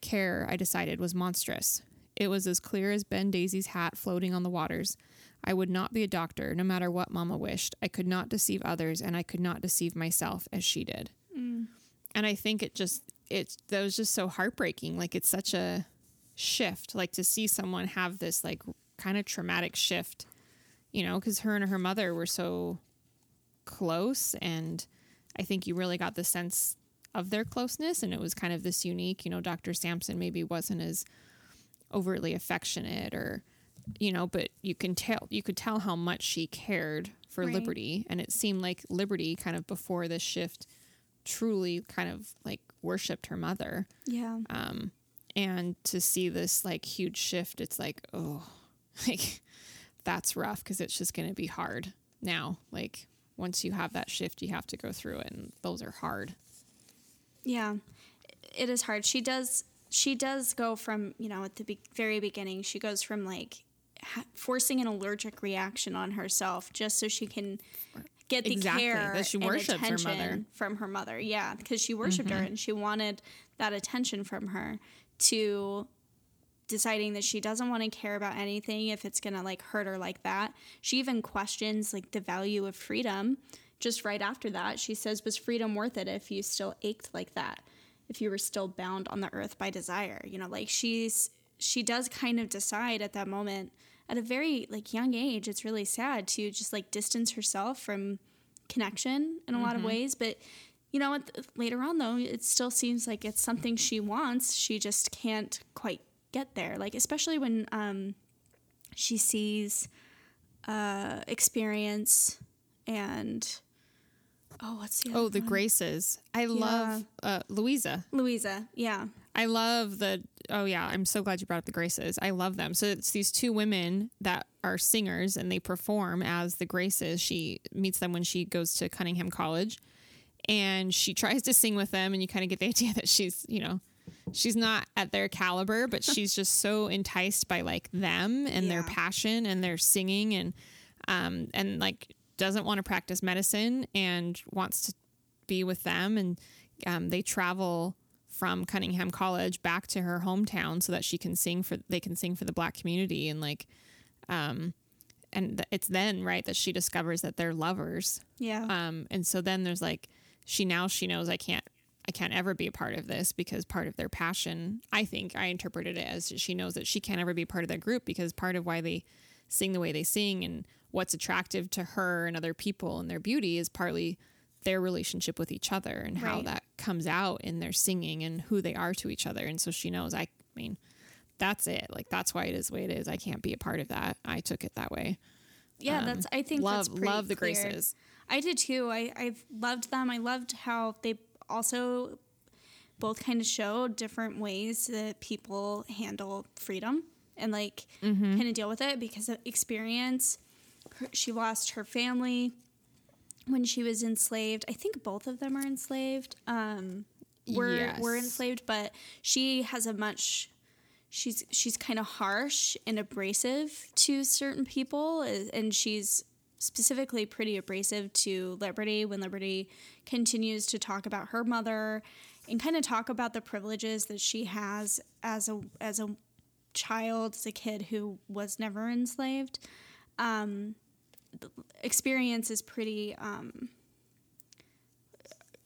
Care, 0.00 0.46
I 0.48 0.56
decided, 0.56 1.00
was 1.00 1.16
monstrous. 1.16 1.82
It 2.14 2.28
was 2.28 2.46
as 2.46 2.60
clear 2.60 2.92
as 2.92 3.02
Ben 3.02 3.30
Daisy's 3.30 3.68
hat 3.68 3.98
floating 3.98 4.34
on 4.34 4.44
the 4.44 4.50
waters. 4.50 4.96
I 5.44 5.54
would 5.54 5.70
not 5.70 5.92
be 5.92 6.02
a 6.02 6.08
doctor, 6.08 6.54
no 6.54 6.64
matter 6.64 6.90
what 6.90 7.10
Mama 7.10 7.36
wished. 7.36 7.74
I 7.82 7.88
could 7.88 8.06
not 8.06 8.28
deceive 8.28 8.62
others, 8.62 9.00
and 9.00 9.16
I 9.16 9.22
could 9.22 9.40
not 9.40 9.60
deceive 9.60 9.96
myself 9.96 10.46
as 10.52 10.62
she 10.62 10.84
did. 10.84 11.10
Mm. 11.36 11.66
And 12.14 12.26
I 12.26 12.34
think 12.34 12.62
it 12.62 12.74
just 12.74 13.02
it 13.28 13.56
that 13.68 13.82
was 13.82 13.96
just 13.96 14.14
so 14.14 14.28
heartbreaking. 14.28 14.96
Like 14.98 15.14
it's 15.14 15.28
such 15.28 15.54
a 15.54 15.86
shift, 16.34 16.94
like 16.94 17.12
to 17.12 17.24
see 17.24 17.46
someone 17.46 17.88
have 17.88 18.18
this 18.18 18.44
like 18.44 18.62
kind 18.98 19.18
of 19.18 19.24
traumatic 19.24 19.74
shift, 19.74 20.26
you 20.92 21.02
know, 21.02 21.18
because 21.18 21.40
her 21.40 21.56
and 21.56 21.64
her 21.64 21.78
mother 21.78 22.14
were 22.14 22.26
so 22.26 22.78
close, 23.64 24.34
and 24.34 24.86
I 25.36 25.42
think 25.42 25.66
you 25.66 25.74
really 25.74 25.98
got 25.98 26.14
the 26.14 26.24
sense 26.24 26.76
of 27.14 27.30
their 27.30 27.44
closeness, 27.44 28.02
and 28.02 28.14
it 28.14 28.20
was 28.20 28.34
kind 28.34 28.52
of 28.52 28.62
this 28.62 28.84
unique. 28.84 29.24
You 29.24 29.30
know, 29.32 29.40
Dr. 29.40 29.74
Sampson 29.74 30.18
maybe 30.18 30.44
wasn't 30.44 30.82
as 30.82 31.04
overtly 31.92 32.32
affectionate 32.32 33.12
or 33.12 33.42
you 33.98 34.12
know 34.12 34.26
but 34.26 34.48
you 34.62 34.74
can 34.74 34.94
tell 34.94 35.26
you 35.30 35.42
could 35.42 35.56
tell 35.56 35.80
how 35.80 35.96
much 35.96 36.22
she 36.22 36.46
cared 36.46 37.10
for 37.28 37.44
Right. 37.44 37.54
libertie 37.54 38.04
and 38.10 38.20
it 38.20 38.30
seemed 38.32 38.60
like 38.62 38.84
libertie 38.90 39.36
kind 39.36 39.56
of 39.56 39.66
before 39.66 40.06
this 40.08 40.22
shift 40.22 40.66
truly 41.24 41.82
kind 41.88 42.10
of 42.10 42.28
like 42.44 42.60
worshiped 42.82 43.26
her 43.26 43.36
mother 43.36 43.86
Yeah. 44.06 44.38
um 44.50 44.90
and 45.34 45.76
to 45.84 46.00
see 46.00 46.28
this 46.28 46.64
like 46.64 46.84
huge 46.84 47.16
shift 47.16 47.60
it's 47.60 47.78
like 47.78 48.02
oh 48.12 48.46
like 49.08 49.40
that's 50.04 50.36
rough 50.36 50.62
because 50.62 50.80
it's 50.80 50.96
just 50.98 51.14
going 51.14 51.28
to 51.28 51.34
be 51.34 51.46
hard 51.46 51.92
now 52.20 52.58
like 52.70 53.06
once 53.36 53.64
you 53.64 53.72
have 53.72 53.92
that 53.94 54.10
shift 54.10 54.42
you 54.42 54.48
have 54.48 54.66
to 54.66 54.76
go 54.76 54.92
through 54.92 55.18
it 55.18 55.30
and 55.30 55.52
those 55.62 55.80
are 55.82 55.90
hard 55.92 56.34
Yeah, 57.44 57.76
it 58.54 58.68
is 58.68 58.82
hard. 58.82 59.04
She 59.04 59.20
does. 59.20 59.64
she 59.90 60.14
does 60.14 60.54
go 60.54 60.76
from 60.76 61.14
you 61.18 61.28
know 61.28 61.42
at 61.44 61.56
the 61.56 61.64
be- 61.64 61.80
very 61.94 62.20
beginning 62.20 62.62
she 62.62 62.78
goes 62.78 63.02
from 63.02 63.24
like 63.24 63.64
ha- 64.02 64.24
forcing 64.34 64.80
an 64.80 64.86
allergic 64.86 65.42
reaction 65.42 65.96
on 65.96 66.12
herself 66.12 66.72
just 66.72 66.98
so 66.98 67.08
she 67.08 67.26
can 67.26 67.58
get 68.28 68.44
the 68.44 68.52
Exactly, 68.52 68.82
care 68.82 69.12
that 69.14 69.26
she 69.26 69.36
and 69.36 69.46
worships 69.46 69.68
her 69.68 69.74
attention 69.76 70.18
mother. 70.18 70.42
from 70.54 70.76
her 70.76 70.88
mother. 70.88 71.18
Yeah 71.18 71.54
because 71.54 71.80
she 71.80 71.94
worshiped 71.94 72.30
her 72.30 72.36
mm-hmm. 72.36 72.46
and 72.46 72.58
she 72.58 72.72
wanted 72.72 73.22
that 73.58 73.72
attention 73.72 74.24
from 74.24 74.48
her 74.48 74.78
to 75.18 75.86
deciding 76.68 77.12
that 77.12 77.24
she 77.24 77.40
doesn't 77.40 77.68
want 77.68 77.82
to 77.82 77.90
care 77.90 78.16
about 78.16 78.36
anything 78.36 78.88
if 78.88 79.04
it's 79.04 79.20
going 79.20 79.34
to 79.34 79.42
like 79.42 79.60
hurt 79.60 79.86
her 79.86 79.98
like 79.98 80.22
that. 80.22 80.54
She 80.80 80.98
even 80.98 81.20
questions 81.20 81.92
like 81.92 82.10
the 82.12 82.20
value 82.20 82.66
of 82.66 82.74
freedom 82.74 83.38
just 83.78 84.04
right 84.04 84.22
after 84.22 84.48
that. 84.50 84.78
She 84.80 84.94
says 84.94 85.24
was 85.24 85.36
freedom 85.36 85.74
worth 85.74 85.98
it 85.98 86.08
if 86.08 86.30
you 86.30 86.42
still 86.42 86.74
ached 86.82 87.10
like 87.12 87.34
that? 87.34 87.60
If 88.08 88.20
you 88.20 88.30
were 88.30 88.38
still 88.38 88.68
bound 88.68 89.08
on 89.08 89.20
the 89.20 89.32
earth 89.34 89.58
by 89.58 89.70
desire? 89.70 90.22
You 90.24 90.38
know 90.38 90.48
like 90.48 90.68
she's 90.68 91.30
she 91.58 91.82
does 91.82 92.08
kind 92.08 92.40
of 92.40 92.48
decide 92.48 93.02
at 93.02 93.12
that 93.12 93.28
moment 93.28 93.72
at 94.08 94.18
a 94.18 94.22
very 94.22 94.66
like 94.70 94.92
young 94.92 95.14
age 95.14 95.48
it's 95.48 95.64
really 95.64 95.84
sad 95.84 96.26
to 96.28 96.50
just 96.50 96.72
like 96.72 96.90
distance 96.90 97.32
herself 97.32 97.78
from 97.78 98.18
connection 98.68 99.38
in 99.48 99.54
a 99.54 99.60
lot 99.60 99.76
of 99.76 99.84
ways 99.84 100.14
but 100.14 100.36
you 100.92 101.00
know 101.00 101.10
what 101.10 101.30
later 101.56 101.80
on 101.82 101.98
though 101.98 102.16
it 102.16 102.42
still 102.42 102.70
seems 102.70 103.06
like 103.06 103.24
it's 103.24 103.40
something 103.40 103.76
she 103.76 104.00
wants 104.00 104.54
she 104.54 104.78
just 104.78 105.10
can't 105.10 105.60
quite 105.74 106.00
get 106.32 106.54
there 106.54 106.76
like 106.78 106.94
especially 106.94 107.38
when 107.38 107.66
um 107.72 108.14
she 108.94 109.16
sees 109.16 109.88
uh 110.68 111.20
experience 111.26 112.38
and 112.86 113.60
oh 114.62 114.76
what's 114.76 115.02
the 115.02 115.10
other 115.10 115.18
Oh, 115.20 115.28
the 115.28 115.40
one? 115.40 115.48
Graces. 115.48 116.18
I 116.34 116.44
love 116.46 117.04
uh, 117.22 117.40
Louisa. 117.48 118.04
louisa 118.12 118.68
yeah 118.74 119.06
I 119.34 119.46
love 119.46 119.98
the. 119.98 120.22
Oh 120.50 120.64
yeah, 120.64 120.86
I'm 120.86 121.04
so 121.04 121.22
glad 121.22 121.40
you 121.40 121.46
brought 121.46 121.58
up 121.58 121.64
the 121.64 121.72
Graces. 121.72 122.18
I 122.20 122.30
love 122.30 122.56
them. 122.56 122.74
So 122.74 122.86
it's 122.86 123.10
these 123.10 123.30
two 123.32 123.52
women 123.52 124.10
that 124.20 124.46
are 124.64 124.78
singers 124.78 125.36
and 125.36 125.50
they 125.50 125.58
perform 125.58 126.22
as 126.22 126.56
the 126.56 126.66
Graces. 126.66 127.20
She 127.20 127.60
meets 127.72 127.98
them 127.98 128.12
when 128.12 128.22
she 128.22 128.44
goes 128.44 128.74
to 128.74 128.88
Cunningham 128.88 129.30
College, 129.30 129.78
and 130.48 130.94
she 130.94 131.14
tries 131.14 131.42
to 131.42 131.54
sing 131.54 131.74
with 131.76 131.90
them, 131.90 132.12
and 132.12 132.22
you 132.22 132.28
kind 132.28 132.42
of 132.42 132.48
get 132.48 132.60
the 132.60 132.66
idea 132.68 132.94
that 132.94 133.08
she's, 133.08 133.44
you 133.48 133.60
know, 133.60 133.80
she's 134.32 134.56
not 134.56 134.86
at 134.96 135.12
their 135.12 135.28
caliber, 135.28 135.86
but 135.86 136.04
she's 136.04 136.34
just 136.34 136.60
so 136.60 136.88
enticed 136.88 137.48
by 137.48 137.60
like 137.60 137.88
them 137.92 138.46
and 138.46 138.70
their 138.70 138.82
passion 138.82 139.46
and 139.46 139.62
their 139.62 139.78
singing 139.78 140.34
and 140.34 140.54
um 141.08 141.48
and 141.52 141.80
like 141.80 142.14
doesn't 142.36 142.64
want 142.64 142.78
to 142.78 142.82
practice 142.84 143.24
medicine 143.24 143.84
and 143.92 144.40
wants 144.52 144.82
to 144.82 144.94
be 145.48 145.64
with 145.64 145.82
them 145.82 146.16
and 146.16 146.40
um, 146.86 147.08
they 147.10 147.22
travel 147.22 147.96
from 148.32 148.64
Cunningham 148.64 149.10
College 149.10 149.62
back 149.62 149.86
to 149.88 150.02
her 150.02 150.22
hometown 150.24 150.82
so 150.82 150.90
that 150.92 151.04
she 151.04 151.18
can 151.18 151.36
sing 151.36 151.62
for 151.62 151.76
they 151.88 152.00
can 152.00 152.16
sing 152.16 152.34
for 152.34 152.44
the 152.44 152.52
black 152.52 152.74
community 152.74 153.28
and 153.28 153.40
like 153.40 153.66
um 154.28 154.74
and 155.32 155.58
th- 155.58 155.68
it's 155.70 155.88
then 155.88 156.24
right 156.24 156.44
that 156.44 156.56
she 156.56 156.72
discovers 156.72 157.20
that 157.22 157.36
they're 157.36 157.54
lovers. 157.54 158.20
Yeah. 158.38 158.64
Um 158.68 159.06
and 159.10 159.26
so 159.26 159.40
then 159.40 159.64
there's 159.64 159.82
like 159.82 160.08
she 160.44 160.64
now 160.64 160.88
she 160.88 161.06
knows 161.06 161.28
I 161.28 161.36
can't 161.36 161.64
I 162.08 162.10
can't 162.10 162.32
ever 162.32 162.54
be 162.54 162.66
a 162.66 162.72
part 162.72 162.94
of 162.94 163.06
this 163.06 163.32
because 163.32 163.64
part 163.64 163.86
of 163.86 163.96
their 163.96 164.08
passion 164.08 164.80
I 164.92 165.04
think 165.04 165.36
I 165.36 165.46
interpreted 165.46 165.98
it 165.98 166.06
as 166.06 166.32
she 166.36 166.54
knows 166.54 166.74
that 166.74 166.86
she 166.86 167.00
can't 167.00 167.20
ever 167.20 167.34
be 167.34 167.44
part 167.44 167.64
of 167.64 167.68
that 167.68 167.80
group 167.80 168.04
because 168.04 168.32
part 168.32 168.56
of 168.56 168.66
why 168.66 168.80
they 168.80 169.04
sing 169.48 169.72
the 169.72 169.80
way 169.80 169.92
they 169.92 170.02
sing 170.02 170.42
and 170.42 170.66
what's 170.90 171.14
attractive 171.14 171.70
to 171.70 171.84
her 171.84 172.26
and 172.26 172.36
other 172.36 172.54
people 172.54 172.98
and 172.98 173.10
their 173.10 173.20
beauty 173.20 173.58
is 173.58 173.68
partly 173.68 174.18
their 174.64 174.80
relationship 174.80 175.38
with 175.38 175.50
each 175.52 175.72
other 175.72 175.90
and 175.90 176.18
how 176.18 176.36
Right. 176.36 176.44
that 176.46 176.62
comes 176.78 177.06
out 177.06 177.40
in 177.42 177.58
their 177.60 177.72
singing 177.72 178.22
and 178.22 178.42
who 178.42 178.60
they 178.60 178.74
are 178.74 178.94
to 178.94 179.08
each 179.10 179.26
other. 179.26 179.44
And 179.46 179.60
so 179.60 179.70
she 179.70 179.90
knows, 179.90 180.14
I 180.14 180.28
mean, 180.54 180.76
that's 181.38 181.66
it. 181.66 181.86
Like, 181.90 182.08
that's 182.08 182.32
why 182.34 182.44
it 182.44 182.54
is 182.54 182.68
the 182.68 182.74
way 182.74 182.84
it 182.84 182.90
is. 182.90 183.08
I 183.08 183.16
can't 183.16 183.42
be 183.42 183.52
a 183.52 183.58
part 183.58 183.80
of 183.80 183.88
that. 183.88 184.16
I 184.24 184.40
took 184.40 184.62
it 184.64 184.74
that 184.76 184.90
way. 184.92 185.18
yeah 185.78 186.04
that's 186.04 186.26
i 186.32 186.42
think 186.42 186.60
Um, 186.60 186.64
Love, 186.64 186.88
love 187.00 187.28
the 187.28 187.34
clear. 187.36 187.52
Graces. 187.54 187.94
I 188.30 188.40
did 188.40 188.56
too. 188.58 188.90
I, 188.90 189.12
I've 189.16 189.44
loved 189.50 189.90
them. 189.90 190.10
I 190.10 190.18
loved 190.18 190.52
how 190.52 190.94
they 191.02 191.18
also 191.48 192.18
both 193.00 193.22
kind 193.24 193.40
of 193.40 193.46
show 193.46 193.88
different 193.88 194.38
ways 194.38 194.86
that 194.86 195.18
people 195.20 195.84
handle 195.98 196.46
freedom 196.56 197.02
and 197.36 197.50
like 197.50 197.86
Mm-hmm. 198.02 198.36
kind 198.36 198.48
of 198.48 198.54
deal 198.54 198.68
with 198.68 198.80
it 198.80 199.00
because 199.00 199.28
of 199.28 199.38
experience. 199.44 200.38
Her, 200.96 201.06
she 201.12 201.32
lost 201.32 201.70
her 201.72 201.84
family 201.84 202.52
when 203.46 203.64
she 203.64 203.82
was 203.82 204.02
enslaved. 204.02 204.64
I 204.68 204.72
think 204.72 205.02
both 205.02 205.26
of 205.26 205.40
them 205.40 205.56
are 205.56 205.66
enslaved. 205.66 206.36
Um, 206.46 207.04
were 207.48 207.92
were 208.00 208.14
Yes. 208.16 208.24
enslaved, 208.24 208.62
but 208.66 208.92
she 209.20 209.62
has 209.62 209.86
a 209.86 209.92
much 209.92 210.48
she's 211.10 211.44
she's 211.50 211.76
kind 211.76 211.98
of 211.98 212.06
harsh 212.06 212.76
and 212.86 212.98
abrasive 212.98 213.88
to 213.94 214.24
certain 214.24 214.64
people 214.64 215.20
and 215.22 215.74
she's 215.74 216.24
specifically 216.58 217.26
pretty 217.26 217.56
abrasive 217.58 218.10
to 218.14 218.56
Libertie 218.60 219.04
when 219.04 219.20
Libertie 219.20 219.66
continues 220.06 220.64
to 220.66 220.78
talk 220.78 221.04
about 221.04 221.28
her 221.28 221.44
mother 221.44 222.02
and 222.48 222.62
kind 222.62 222.76
of 222.76 222.82
talk 222.82 223.08
about 223.10 223.34
the 223.34 223.40
privileges 223.42 224.06
that 224.06 224.20
she 224.20 224.44
has 224.44 225.00
as 225.22 225.48
a 225.50 225.60
as 225.80 225.98
a 226.00 226.08
child 226.72 227.34
as 227.34 227.44
a 227.44 227.52
kid 227.52 227.82
who 227.82 228.18
was 228.28 228.58
never 228.58 228.88
enslaved 228.88 229.58
um, 230.18 230.74
experience 231.82 232.50
is 232.50 232.62
pretty 232.62 233.14
um, 233.16 233.68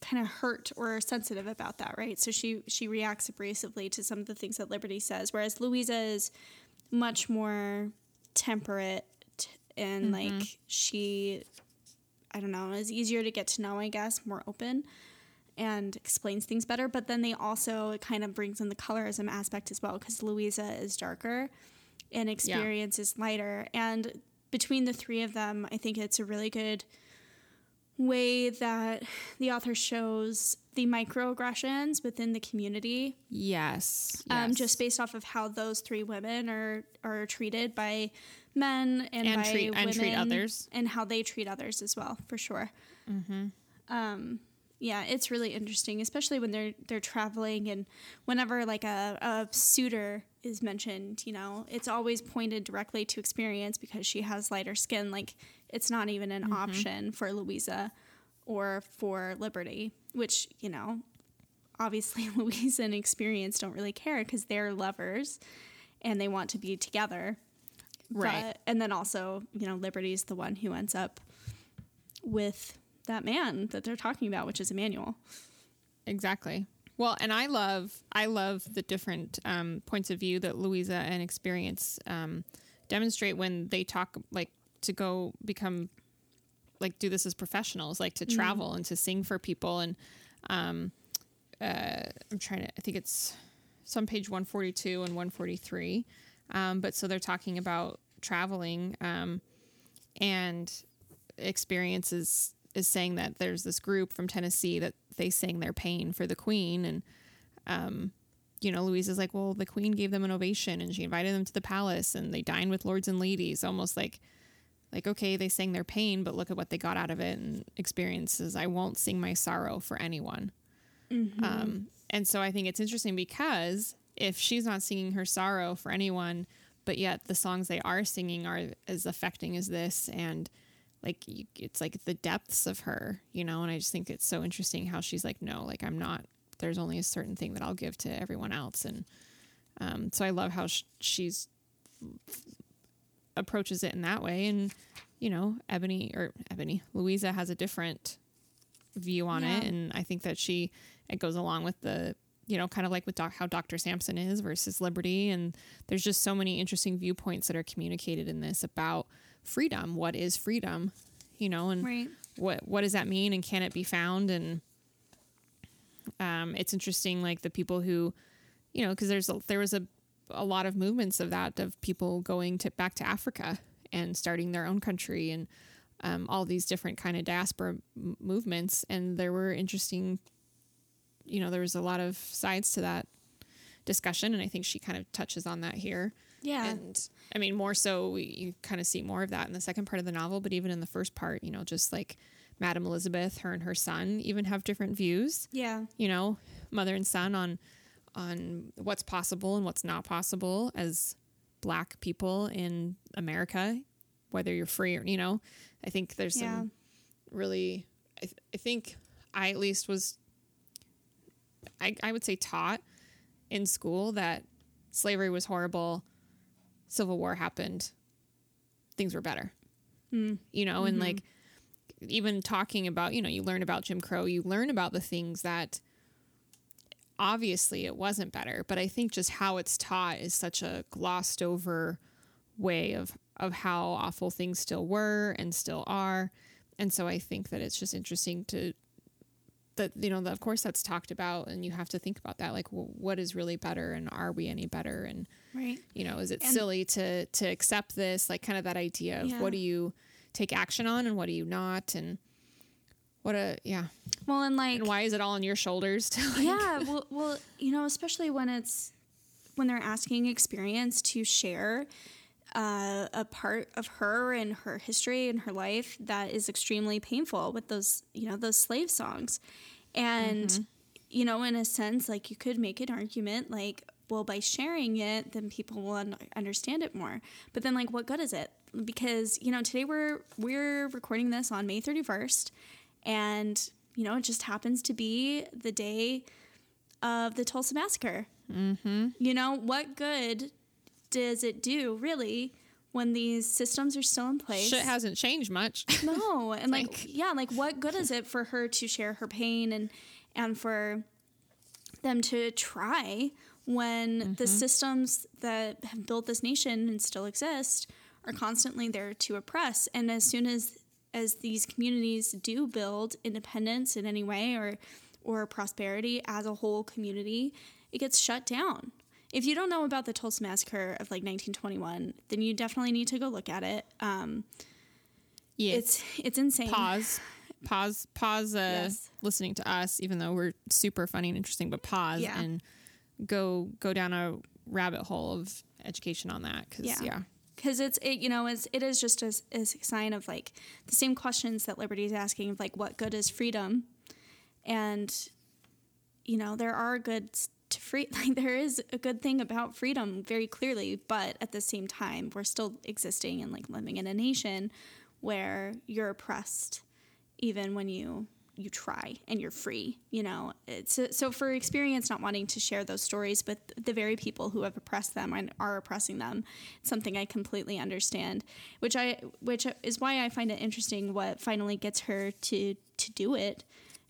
kind 0.01 0.23
of 0.23 0.29
hurt 0.29 0.73
or 0.77 1.01
sensitive 1.01 1.47
about 1.47 1.79
that, 1.79 1.95
right? 1.99 2.19
So 2.19 2.31
she 2.31 2.63
she 2.67 2.89
reacts 2.89 3.31
abrasively 3.31 3.91
to 3.93 4.05
some 4.05 4.19
of 4.19 4.27
the 4.27 4.35
things 4.35 4.57
that 4.59 4.69
Libertie 4.69 5.03
says, 5.03 5.33
whereas 5.33 5.61
Louisa 5.61 5.97
is 5.97 6.31
much 6.91 7.29
more 7.29 7.91
temperate 8.35 9.05
and 9.77 10.13
like 10.13 10.59
she 10.67 11.45
I 12.33 12.41
don't 12.41 12.51
know, 12.51 12.73
is 12.73 12.93
easier 12.93 13.23
to 13.23 13.31
get 13.31 13.47
to 13.49 13.63
know, 13.63 13.79
I 13.79 13.89
guess, 13.89 14.21
more 14.27 14.43
open 14.47 14.85
and 15.57 15.97
explains 15.97 16.45
things 16.45 16.67
better. 16.67 16.87
But 16.87 17.09
then 17.09 17.23
they 17.23 17.33
also 17.33 17.91
it 17.91 18.01
kind 18.01 18.23
of 18.23 18.35
brings 18.35 18.61
in 18.61 18.69
the 18.69 18.77
colorism 18.77 19.29
aspect 19.29 19.71
as 19.71 19.83
well 19.83 19.99
because 19.99 20.23
Louisa 20.23 20.75
is 20.75 20.97
darker 20.97 21.49
and 22.13 22.29
experience 22.29 22.99
is 22.99 23.19
lighter. 23.19 23.67
And 23.73 24.21
between 24.59 24.85
the 24.85 24.93
three 24.93 25.23
of 25.23 25.33
them, 25.35 25.67
I 25.71 25.77
think 25.77 25.99
it's 25.99 26.19
a 26.19 26.25
really 26.25 26.49
good 26.51 26.85
way 27.99 28.51
that 28.51 29.03
the 29.39 29.51
author 29.53 29.75
shows 29.75 30.57
the 30.75 30.87
microaggressions 30.87 32.05
within 32.05 32.33
the 32.35 32.41
community 32.41 33.17
Yes. 33.31 34.23
um, 34.31 34.49
yes. 34.51 34.55
just 34.59 34.79
based 34.79 35.01
off 35.01 35.15
of 35.15 35.25
how 35.25 35.49
those 35.49 35.81
three 35.81 36.03
women 36.03 36.51
are 36.51 36.85
are 37.03 37.25
treated 37.27 37.75
by 37.75 38.11
men 38.55 39.09
and, 39.13 39.27
And 39.27 39.43
by 39.43 39.51
treat- 39.51 39.71
women 39.71 39.89
and 39.89 39.95
treat 39.97 40.15
others. 40.15 40.69
and 40.73 40.89
how 40.89 41.05
they 41.07 41.23
treat 41.23 41.49
others 41.49 41.83
as 41.83 41.97
well 41.97 42.19
for 42.29 42.37
sure 42.39 42.71
Mm-hmm. 43.11 43.47
um, 43.89 44.41
yeah 44.81 45.05
it's 45.05 45.31
really 45.31 45.51
interesting 45.55 46.01
especially 46.03 46.39
when 46.41 46.51
they're 46.51 46.75
they're 46.89 47.01
traveling 47.15 47.69
and 47.71 47.87
whenever 48.27 48.67
like 48.67 48.85
a, 48.85 49.17
a 49.23 49.49
suitor 49.53 50.25
is 50.47 50.63
mentioned 50.63 51.23
you 51.27 51.33
know 51.33 51.67
it's 51.69 51.89
always 51.89 52.23
pointed 52.23 52.65
directly 52.65 53.05
to 53.05 53.21
experience 53.21 53.77
because 53.79 54.07
she 54.07 54.23
has 54.23 54.51
lighter 54.51 54.75
skin 54.75 55.11
like 55.11 55.35
it's 55.69 55.91
not 55.91 56.09
even 56.09 56.31
Mm-hmm. 56.31 56.45
an 56.45 56.53
option 56.53 57.13
for 57.13 57.33
louisa 57.33 57.93
or 58.47 58.83
for 58.99 59.35
libertie 59.39 59.91
which 60.13 60.49
you 60.61 60.69
know 60.69 61.01
obviously 61.79 62.31
Louisa 62.37 62.85
and 62.85 62.95
Experience 62.95 63.59
don't 63.59 63.75
really 63.75 63.93
care 63.93 64.19
because 64.19 64.47
they're 64.47 64.73
lovers 64.73 65.39
and 66.03 66.19
they 66.21 66.29
want 66.29 66.49
to 66.51 66.59
be 66.59 66.77
together. 66.77 67.37
Right. 68.11 68.45
But, 68.47 68.59
and 68.67 68.81
then 68.81 68.93
also, 68.93 69.43
you 69.53 69.67
know, 69.67 69.77
Libertie's 69.77 70.25
the 70.25 70.35
one 70.35 70.57
who 70.57 70.73
ends 70.73 70.95
up 70.95 71.21
with 72.23 72.79
that 73.07 73.25
man 73.25 73.67
that 73.73 73.85
they're 73.85 73.97
talking 73.97 74.29
about, 74.29 74.47
which 74.47 74.61
is 74.61 74.71
Emmanuel. 74.71 75.17
Exactly. 76.07 76.67
Well, 76.99 77.17
and 77.21 77.33
I 77.33 77.47
love 77.47 77.93
I 78.13 78.27
love 78.27 78.63
the 78.73 78.83
different 78.83 79.39
um, 79.45 79.83
points 79.87 80.11
of 80.11 80.19
view 80.19 80.41
that 80.41 80.57
Louisa 80.57 80.95
and 80.95 81.23
Experience 81.23 81.99
um, 82.07 82.45
demonstrate 82.89 83.37
when 83.37 83.69
they 83.69 83.85
talk 83.85 84.17
like 84.33 84.51
to 84.83 84.93
go 84.93 85.33
become 85.45 85.91
like 86.81 86.99
do 86.99 87.09
this 87.09 87.27
as 87.27 87.35
professionals, 87.35 88.01
like 88.01 88.15
to 88.15 88.27
travel 88.27 88.75
and 88.75 88.85
to 88.87 88.97
sing 88.97 89.23
for 89.23 89.39
people. 89.39 89.81
And 89.81 89.97
um, 90.49 90.93
uh, 91.61 92.03
I'm 92.31 92.39
trying 92.39 92.61
to 92.63 92.69
I 92.69 92.81
think 92.83 92.97
it's 92.97 93.35
some 93.85 94.07
page 94.07 94.29
142 94.29 95.03
and 95.03 95.15
143. 95.15 96.05
Um, 96.51 96.81
but 96.81 96.95
so 96.95 97.07
they're 97.07 97.19
talking 97.19 97.59
about 97.59 98.01
traveling 98.21 98.97
um, 99.01 99.41
and 100.21 100.73
experience 101.39 102.13
is 102.77 102.87
saying 102.87 103.17
that 103.17 103.39
there's 103.39 103.65
this 103.65 103.81
group 103.81 104.13
from 104.13 104.29
Tennessee 104.29 104.79
that 104.79 104.95
they 105.17 105.31
sang 105.31 105.61
their 105.61 105.73
pain 105.73 106.13
for 106.13 106.27
the 106.27 106.37
Queen. 106.37 106.85
And 106.85 107.03
um 107.67 108.13
you 108.61 108.71
know 108.71 108.85
Louise 108.85 109.09
is 109.09 109.19
like 109.19 109.35
well 109.35 109.55
the 109.55 109.67
Queen 109.67 109.93
gave 109.93 110.11
them 110.11 110.25
an 110.25 110.31
ovation 110.31 110.81
and 110.81 110.95
she 110.95 111.03
invited 111.03 111.35
them 111.35 111.45
to 111.45 111.53
the 111.53 111.61
palace 111.61 112.15
and 112.15 112.33
they 112.33 112.43
dined 112.43 112.71
with 112.71 112.85
lords 112.85 113.09
and 113.09 113.19
ladies 113.19 113.65
almost 113.65 113.97
like 113.97 114.21
like 114.93 115.07
okay 115.07 115.37
they 115.37 115.49
sang 115.49 115.73
their 115.73 115.85
pain 115.85 116.23
but 116.23 116.35
look 116.35 116.51
at 116.51 116.57
what 116.57 116.71
they 116.71 116.79
got 116.79 116.97
out 116.97 117.11
of 117.11 117.19
it 117.21 117.39
and 117.39 117.65
experiences. 117.77 118.55
I 118.55 118.67
won't 118.67 118.99
sing 118.99 119.21
my 119.21 119.35
sorrow 119.35 119.81
for 119.81 120.01
anyone. 120.01 120.53
Um 121.43 121.89
and 122.11 122.29
so 122.29 122.41
I 122.41 122.53
think 122.53 122.69
it's 122.69 122.81
interesting 122.81 123.17
because 123.17 123.97
if 124.17 124.39
she's 124.39 124.65
not 124.65 124.83
singing 124.83 125.13
her 125.13 125.25
sorrow 125.25 125.75
for 125.75 125.91
anyone, 125.91 126.47
but 126.85 126.99
yet 126.99 127.23
the 127.27 127.35
songs 127.35 127.69
they 127.69 127.81
are 127.81 128.05
singing 128.05 128.47
are 128.47 128.71
as 128.89 129.07
affecting 129.07 129.57
as 129.57 129.69
this, 129.69 130.09
and 130.13 130.49
like 131.07 131.25
it's 131.55 131.81
like 131.81 132.05
the 132.05 132.15
depths 132.15 132.67
of 132.67 132.81
her, 132.81 133.23
you 133.33 133.45
know. 133.45 133.63
And 133.63 133.71
I 133.71 133.79
just 133.79 133.93
think 133.93 134.11
it's 134.11 134.27
so 134.27 134.43
interesting 134.43 134.87
how 134.87 135.01
she's 135.01 135.25
like, 135.25 135.41
no, 135.41 135.65
like 135.65 135.85
I'm 135.85 135.99
not. 135.99 136.25
There's 136.59 136.79
only 136.79 136.99
a 136.99 137.03
certain 137.03 137.37
thing 137.37 137.55
that 137.55 137.63
I'll 137.63 137.75
give 137.75 137.97
to 137.99 138.21
everyone 138.21 138.53
else, 138.53 138.85
and 138.85 139.05
um, 139.81 140.11
so 140.13 140.25
I 140.25 140.31
love 140.31 140.53
how 140.53 140.67
sh- 140.67 140.83
she's 141.01 141.49
approaches 143.37 143.85
it 143.85 143.95
in 143.95 144.03
that 144.03 144.23
way, 144.23 144.47
and 144.47 144.73
you 145.21 145.31
know, 145.31 145.57
Ebony 145.69 146.13
or 146.15 146.33
Ebony 146.51 146.83
Louisa 146.93 147.33
has 147.33 147.51
a 147.51 147.55
different 147.55 148.19
view 148.97 149.29
on 149.29 149.43
yeah. 149.43 149.59
it, 149.59 149.65
and 149.65 149.93
I 149.95 150.03
think 150.03 150.23
that 150.23 150.39
she 150.39 150.73
it 151.09 151.21
goes 151.21 151.37
along 151.37 151.63
with 151.63 151.81
the 151.83 152.17
you 152.49 152.57
know, 152.57 152.69
kind 152.69 152.87
of 152.87 152.93
like 152.93 153.05
with 153.07 153.17
doc- 153.17 153.35
how 153.35 153.47
Dr. 153.47 153.77
Sampson 153.77 154.17
is 154.17 154.39
versus 154.39 154.79
Libertie. 154.79 155.33
And 155.33 155.57
there's 155.89 156.05
just 156.05 156.23
so 156.23 156.33
many 156.33 156.61
interesting 156.61 156.97
viewpoints 156.97 157.49
that 157.49 157.57
are 157.57 157.65
communicated 157.65 158.29
in 158.29 158.41
this 158.41 158.63
about 158.63 159.09
freedom. 159.47 159.95
What 159.95 160.15
is 160.15 160.37
freedom? 160.37 160.93
You 161.39 161.49
know, 161.49 161.71
and 161.71 161.85
right. 161.85 162.09
what 162.37 162.67
what 162.67 162.81
does 162.83 162.93
that 162.93 163.07
mean? 163.07 163.33
And 163.33 163.43
can 163.43 163.63
it 163.63 163.73
be 163.73 163.83
found? 163.83 164.31
And 164.31 164.61
um, 166.21 166.55
it's 166.57 166.73
interesting, 166.73 167.23
like 167.23 167.43
the 167.43 167.51
people 167.51 167.81
who, 167.81 168.15
you 168.73 168.85
know, 168.85 168.91
because 168.91 169.09
there's 169.09 169.29
a, 169.29 169.41
there 169.47 169.59
was 169.59 169.75
a 169.75 169.83
a 170.31 170.45
lot 170.45 170.67
of 170.67 170.75
movements 170.75 171.21
of 171.21 171.31
that 171.31 171.61
of 171.61 171.81
people 171.81 172.21
going 172.21 172.59
to 172.59 172.71
back 172.73 172.95
to 172.95 173.07
Africa 173.07 173.59
and 173.93 174.17
starting 174.17 174.53
their 174.53 174.67
own 174.67 174.81
country 174.81 175.31
and 175.31 175.47
um, 176.01 176.27
all 176.29 176.45
these 176.45 176.67
different 176.67 176.99
kind 176.99 177.17
of 177.17 177.25
diaspora 177.25 177.77
m- 177.97 178.17
movements. 178.21 178.85
And 178.89 179.19
there 179.19 179.33
were 179.33 179.53
interesting 179.53 180.19
you 181.27 181.41
know, 181.41 181.51
there 181.51 181.61
was 181.61 181.75
a 181.75 181.81
lot 181.81 182.01
of 182.01 182.17
sides 182.17 182.73
to 182.73 182.81
that 182.81 183.07
discussion, 183.85 184.33
and 184.33 184.43
I 184.43 184.49
think 184.49 184.65
she 184.65 184.79
kind 184.79 184.97
of 184.97 185.11
touches 185.13 185.47
on 185.47 185.61
that 185.61 185.75
here. 185.75 186.15
Yeah. 186.47 186.67
And 186.67 187.09
I 187.35 187.39
mean, 187.39 187.55
more 187.57 187.75
so, 187.75 188.11
we, 188.11 188.23
you 188.23 188.55
kind 188.63 188.81
of 188.81 188.87
see 188.87 189.03
more 189.03 189.23
of 189.23 189.31
that 189.31 189.49
in 189.49 189.53
the 189.53 189.61
second 189.61 189.87
part 189.87 189.99
of 189.99 190.07
the 190.07 190.13
novel, 190.13 190.41
but 190.41 190.53
even 190.53 190.71
in 190.71 190.81
the 190.81 190.87
first 190.87 191.15
part, 191.15 191.43
you 191.43 191.51
know, 191.51 191.65
just 191.65 191.93
like 191.93 192.17
Madame 192.61 192.87
Elizabeth, 192.87 193.39
her 193.39 193.53
and 193.53 193.65
her 193.65 193.75
son 193.75 194.21
even 194.21 194.45
have 194.45 194.63
different 194.63 194.97
views. 194.97 195.49
Yeah. 195.51 195.87
You 195.97 196.09
know, 196.09 196.39
mother 196.71 196.95
and 196.95 197.07
son 197.07 197.35
on 197.35 197.59
on 198.15 198.73
what's 198.77 199.03
possible 199.03 199.57
and 199.57 199.65
what's 199.65 199.85
not 199.85 200.05
possible 200.05 200.71
as 200.75 201.17
black 201.61 202.01
people 202.01 202.47
in 202.47 202.97
America, 203.15 203.79
whether 204.31 204.55
you're 204.55 204.65
free 204.65 204.97
or, 204.97 205.05
you 205.05 205.19
know, 205.19 205.41
I 205.85 205.91
think 205.91 206.15
there's 206.15 206.41
yeah. 206.41 206.61
some 206.61 206.71
really, 207.31 207.87
I, 208.17 208.21
th- 208.21 208.39
I 208.55 208.57
think 208.57 208.97
I 209.35 209.51
at 209.51 209.59
least 209.59 209.87
was 209.87 210.17
I, 211.81 211.95
I 212.03 212.13
would 212.13 212.25
say 212.25 212.37
taught 212.37 212.81
in 213.51 213.67
school 213.67 214.13
that 214.13 214.45
slavery 214.93 215.29
was 215.29 215.45
horrible, 215.45 216.03
Civil 216.89 217.19
War 217.19 217.35
happened, 217.35 217.91
things 218.97 219.15
were 219.15 219.21
better. 219.21 219.53
Mm. 220.13 220.39
You 220.53 220.65
know, 220.65 220.81
mm-hmm. 220.81 220.87
and 220.87 221.01
like 221.01 221.23
even 222.01 222.43
talking 222.43 222.87
about, 222.87 223.15
you 223.15 223.23
know, 223.23 223.29
you 223.29 223.43
learn 223.43 223.63
about 223.63 223.83
Jim 223.83 224.01
Crow, 224.01 224.25
you 224.25 224.43
learn 224.43 224.71
about 224.71 224.93
the 224.93 225.01
things 225.01 225.43
that 225.43 225.81
obviously 227.19 227.87
it 227.87 227.97
wasn't 227.97 228.33
better, 228.33 228.65
but 228.67 228.79
I 228.79 228.89
think 228.89 229.13
just 229.13 229.31
how 229.31 229.57
it's 229.57 229.79
taught 229.79 230.19
is 230.19 230.35
such 230.35 230.63
a 230.63 230.85
glossed 230.91 231.43
over 231.43 231.99
way 232.59 232.93
of 232.93 233.13
of 233.39 233.53
how 233.53 233.89
awful 233.89 234.31
things 234.31 234.59
still 234.59 234.87
were 234.87 235.37
and 235.39 235.55
still 235.55 235.85
are. 235.87 236.33
And 236.79 236.91
so 236.93 237.07
I 237.07 237.19
think 237.19 237.51
that 237.51 237.61
it's 237.61 237.79
just 237.79 237.93
interesting 237.93 238.45
to 238.47 238.73
that 239.77 239.93
you 240.01 240.11
know 240.11 240.21
that 240.21 240.33
of 240.33 240.41
course 240.41 240.63
that's 240.63 240.83
talked 240.83 241.11
about 241.11 241.49
and 241.49 241.65
you 241.65 241.71
have 241.71 241.89
to 241.91 241.99
think 241.99 242.19
about 242.19 242.39
that 242.39 242.53
like 242.53 242.71
well, 242.73 242.89
what 242.97 243.19
is 243.19 243.35
really 243.35 243.57
better 243.57 243.93
and 243.93 244.09
are 244.13 244.33
we 244.33 244.49
any 244.49 244.67
better? 244.67 245.05
And 245.05 245.27
right. 245.55 245.79
you 245.95 246.05
know 246.05 246.19
is 246.19 246.31
it 246.31 246.43
and 246.43 246.53
silly 246.53 246.85
to 246.87 247.27
to 247.27 247.47
accept 247.47 247.97
this? 247.97 248.29
Like 248.29 248.43
kind 248.43 248.59
of 248.59 248.65
that 248.65 248.77
idea 248.77 249.23
of 249.23 249.29
yeah. 249.29 249.41
what 249.41 249.53
do 249.53 249.59
you 249.59 249.93
take 250.33 250.53
action 250.53 250.87
on 250.87 251.07
and 251.07 251.17
what 251.17 251.27
do 251.27 251.33
you 251.33 251.45
not? 251.45 251.95
And 251.95 252.19
what 253.23 253.35
a 253.35 253.57
yeah. 253.65 253.87
Well 254.27 254.43
and 254.43 254.57
like 254.57 254.79
and 254.79 254.87
why 254.87 255.03
is 255.03 255.13
it 255.13 255.21
all 255.21 255.33
on 255.33 255.43
your 255.43 255.57
shoulders 255.57 256.11
to 256.11 256.21
like 256.31 256.45
yeah 256.45 256.79
well 256.81 257.07
well 257.11 257.39
you 257.59 257.73
know 257.73 257.85
especially 257.85 258.31
when 258.31 258.49
it's 258.49 258.93
when 259.57 259.67
they're 259.69 259.79
asking 259.79 260.27
experience 260.27 261.03
to 261.03 261.25
share 261.25 261.87
uh, 262.57 263.07
a 263.13 263.25
part 263.27 263.69
of 263.77 263.87
her 263.87 264.33
and 264.33 264.55
her 264.55 264.79
history 264.79 265.29
and 265.29 265.41
her 265.41 265.53
life 265.53 265.99
that 266.01 266.31
is 266.31 266.49
extremely 266.49 266.99
painful 266.99 267.53
with 267.53 267.69
those 267.69 268.03
you 268.15 268.29
know 268.29 268.37
those 268.37 268.57
slave 268.57 268.91
songs 268.91 269.41
and 269.95 270.49
mm-hmm. 270.49 270.63
you 271.11 271.25
know 271.25 271.43
in 271.43 271.55
a 271.55 271.67
sense 271.67 272.09
like 272.09 272.31
you 272.31 272.37
could 272.37 272.59
make 272.59 272.81
an 272.81 272.91
argument 272.91 273.51
like 273.51 273.83
well 274.09 274.25
by 274.25 274.41
sharing 274.41 274.97
it 274.97 275.33
then 275.33 275.51
people 275.51 275.83
will 275.83 275.93
un- 275.93 276.17
understand 276.35 276.83
it 276.83 276.95
more 276.95 277.21
but 277.53 277.63
then 277.63 277.75
like 277.75 277.93
what 277.93 278.07
good 278.07 278.21
is 278.21 278.33
it 278.33 278.51
because 278.87 279.39
you 279.43 279.53
know 279.53 279.61
today 279.61 279.85
we're 279.85 280.23
we're 280.39 280.89
recording 280.89 281.29
this 281.29 281.53
on 281.53 281.67
May 281.67 281.83
31st 281.83 282.53
and 283.05 283.71
you 283.97 284.05
know 284.05 284.17
it 284.17 284.25
just 284.25 284.45
happens 284.45 284.81
to 284.81 284.95
be 284.95 285.45
the 285.53 285.73
day 285.73 286.25
of 287.03 287.35
the 287.35 287.45
Tulsa 287.45 287.75
massacre 287.75 288.27
mm-hmm. 288.51 289.09
you 289.19 289.35
know 289.35 289.57
what 289.57 289.95
good 289.95 290.51
does 291.11 291.45
it 291.45 291.63
do 291.63 291.97
really 291.97 292.53
when 292.93 293.13
these 293.13 293.51
systems 293.51 293.97
are 293.97 294.03
still 294.03 294.29
in 294.29 294.39
place? 294.39 294.69
Shit 294.69 294.83
hasn't 294.83 295.17
changed 295.17 295.51
much. 295.51 295.85
No, 296.05 296.53
and 296.53 296.71
like, 296.71 296.87
like 296.89 297.07
yeah, 297.09 297.33
like 297.35 297.51
what 297.53 297.81
good 297.81 297.95
is 297.95 298.11
it 298.11 298.27
for 298.27 298.45
her 298.45 298.69
to 298.69 298.89
share 298.89 299.15
her 299.15 299.27
pain 299.27 299.73
and 299.73 299.91
and 300.35 300.57
for 300.59 301.05
them 302.03 302.21
to 302.23 302.51
try 302.53 303.31
when 303.67 304.21
mm-hmm. 304.21 304.33
the 304.35 304.47
systems 304.47 305.27
that 305.41 305.85
have 305.85 306.07
built 306.07 306.27
this 306.27 306.43
nation 306.43 306.89
and 306.89 307.03
still 307.03 307.27
exist 307.27 307.91
are 308.25 308.33
constantly 308.33 308.89
there 308.89 309.13
to 309.15 309.37
oppress 309.37 309.89
and 309.93 310.11
as 310.11 310.25
soon 310.25 310.47
as 310.47 310.79
as 311.13 311.37
these 311.37 311.67
communities 311.67 312.33
do 312.33 312.67
build 312.67 313.17
independence 313.25 313.97
in 313.97 314.07
any 314.07 314.23
way 314.23 314.55
or 314.55 314.79
or 315.23 315.47
prosperity 315.47 316.23
as 316.27 316.47
a 316.47 316.55
whole 316.55 316.85
community 316.85 317.53
it 317.93 317.99
gets 317.99 318.19
shut 318.19 318.47
down 318.47 318.93
if 319.33 319.45
you 319.45 319.55
don't 319.55 319.69
know 319.69 319.85
about 319.85 320.07
the 320.07 320.13
Tulsa 320.13 320.43
Massacre 320.43 320.97
of 321.01 321.11
like 321.11 321.23
1921, 321.23 322.15
then 322.29 322.43
you 322.43 322.55
definitely 322.55 322.93
need 322.93 323.09
to 323.09 323.19
go 323.19 323.29
look 323.29 323.49
at 323.49 323.63
it. 323.63 323.85
Um, 324.01 324.45
yeah, 325.57 325.75
it's 325.75 326.03
it's 326.19 326.39
insane. 326.39 326.69
Pause, 326.71 327.21
pause, 327.65 328.07
pause. 328.15 328.55
Uh, 328.55 328.59
yes. 328.59 329.11
Listening 329.23 329.55
to 329.55 329.69
us, 329.69 330.01
even 330.01 330.19
though 330.19 330.33
we're 330.33 330.55
super 330.71 331.07
funny 331.07 331.29
and 331.29 331.37
interesting, 331.37 331.71
but 331.71 331.83
pause 331.83 332.21
yeah. 332.21 332.39
and 332.39 332.63
go 333.25 333.71
go 333.81 333.93
down 333.93 334.13
a 334.13 334.37
rabbit 334.67 335.03
hole 335.03 335.33
of 335.33 335.63
education 335.85 336.31
on 336.31 336.43
that. 336.43 336.71
Cause, 336.71 336.85
yeah. 336.87 336.99
yeah 337.03 337.19
because 337.57 337.81
it's 337.81 337.99
it 338.03 338.19
you 338.19 338.29
know 338.29 338.47
it's, 338.47 338.69
it 338.73 338.83
is 338.83 339.01
just 339.01 339.23
a, 339.23 339.35
a 339.53 339.65
sign 339.65 340.13
of 340.13 340.29
like 340.29 340.53
the 340.87 340.95
same 340.95 341.15
questions 341.15 341.65
that 341.65 341.79
libertie 341.79 342.05
is 342.05 342.13
asking 342.13 342.51
of 342.51 342.61
like 342.61 342.77
what 342.77 342.97
good 342.97 343.15
is 343.15 343.29
freedom 343.29 343.85
and 344.65 345.31
you 346.25 346.37
know 346.37 346.55
there 346.55 346.75
are 346.75 346.99
good 346.99 347.31
to 347.77 347.83
free 347.83 348.09
like 348.13 348.35
there 348.35 348.57
is 348.57 348.83
a 348.93 348.99
good 348.99 349.23
thing 349.23 349.41
about 349.41 349.77
freedom 349.77 350.23
very 350.23 350.47
clearly 350.47 351.01
but 351.09 351.37
at 351.41 351.53
the 351.53 351.61
same 351.61 351.87
time 351.87 352.31
we're 352.35 352.45
still 352.45 352.75
existing 352.85 353.41
and 353.43 353.53
like 353.53 353.69
living 353.69 353.97
in 353.97 354.07
a 354.07 354.15
nation 354.15 354.71
where 355.21 355.73
you're 355.87 356.11
oppressed 356.11 356.83
even 357.39 357.75
when 357.75 357.89
you 357.89 358.27
you 358.59 358.71
try 358.71 359.15
and 359.29 359.39
you're 359.39 359.51
free 359.51 359.99
you 360.11 360.23
know? 360.23 360.55
It's 360.67 360.99
so 361.11 361.31
for 361.31 361.53
experience 361.53 362.09
not 362.09 362.23
wanting 362.23 362.47
to 362.49 362.61
share 362.61 362.85
those 362.85 363.03
stories 363.03 363.45
with 363.47 363.59
the 363.83 363.93
very 363.93 364.17
people 364.17 364.49
who 364.49 364.63
have 364.63 364.77
oppressed 364.79 365.15
them 365.15 365.35
and 365.35 365.53
are 365.61 365.77
oppressing 365.77 366.19
them 366.19 366.45
it's 366.81 366.89
something 366.89 367.19
i 367.19 367.27
completely 367.27 367.79
understand 367.79 368.45
which 368.81 368.97
i 368.97 369.21
which 369.41 369.67
is 369.83 370.01
why 370.01 370.25
i 370.25 370.31
find 370.31 370.51
it 370.51 370.61
interesting 370.61 371.13
what 371.13 371.39
finally 371.39 371.77
gets 371.77 372.01
her 372.01 372.31
to 372.31 372.75
to 372.97 373.13
do 373.13 373.35
it 373.35 373.65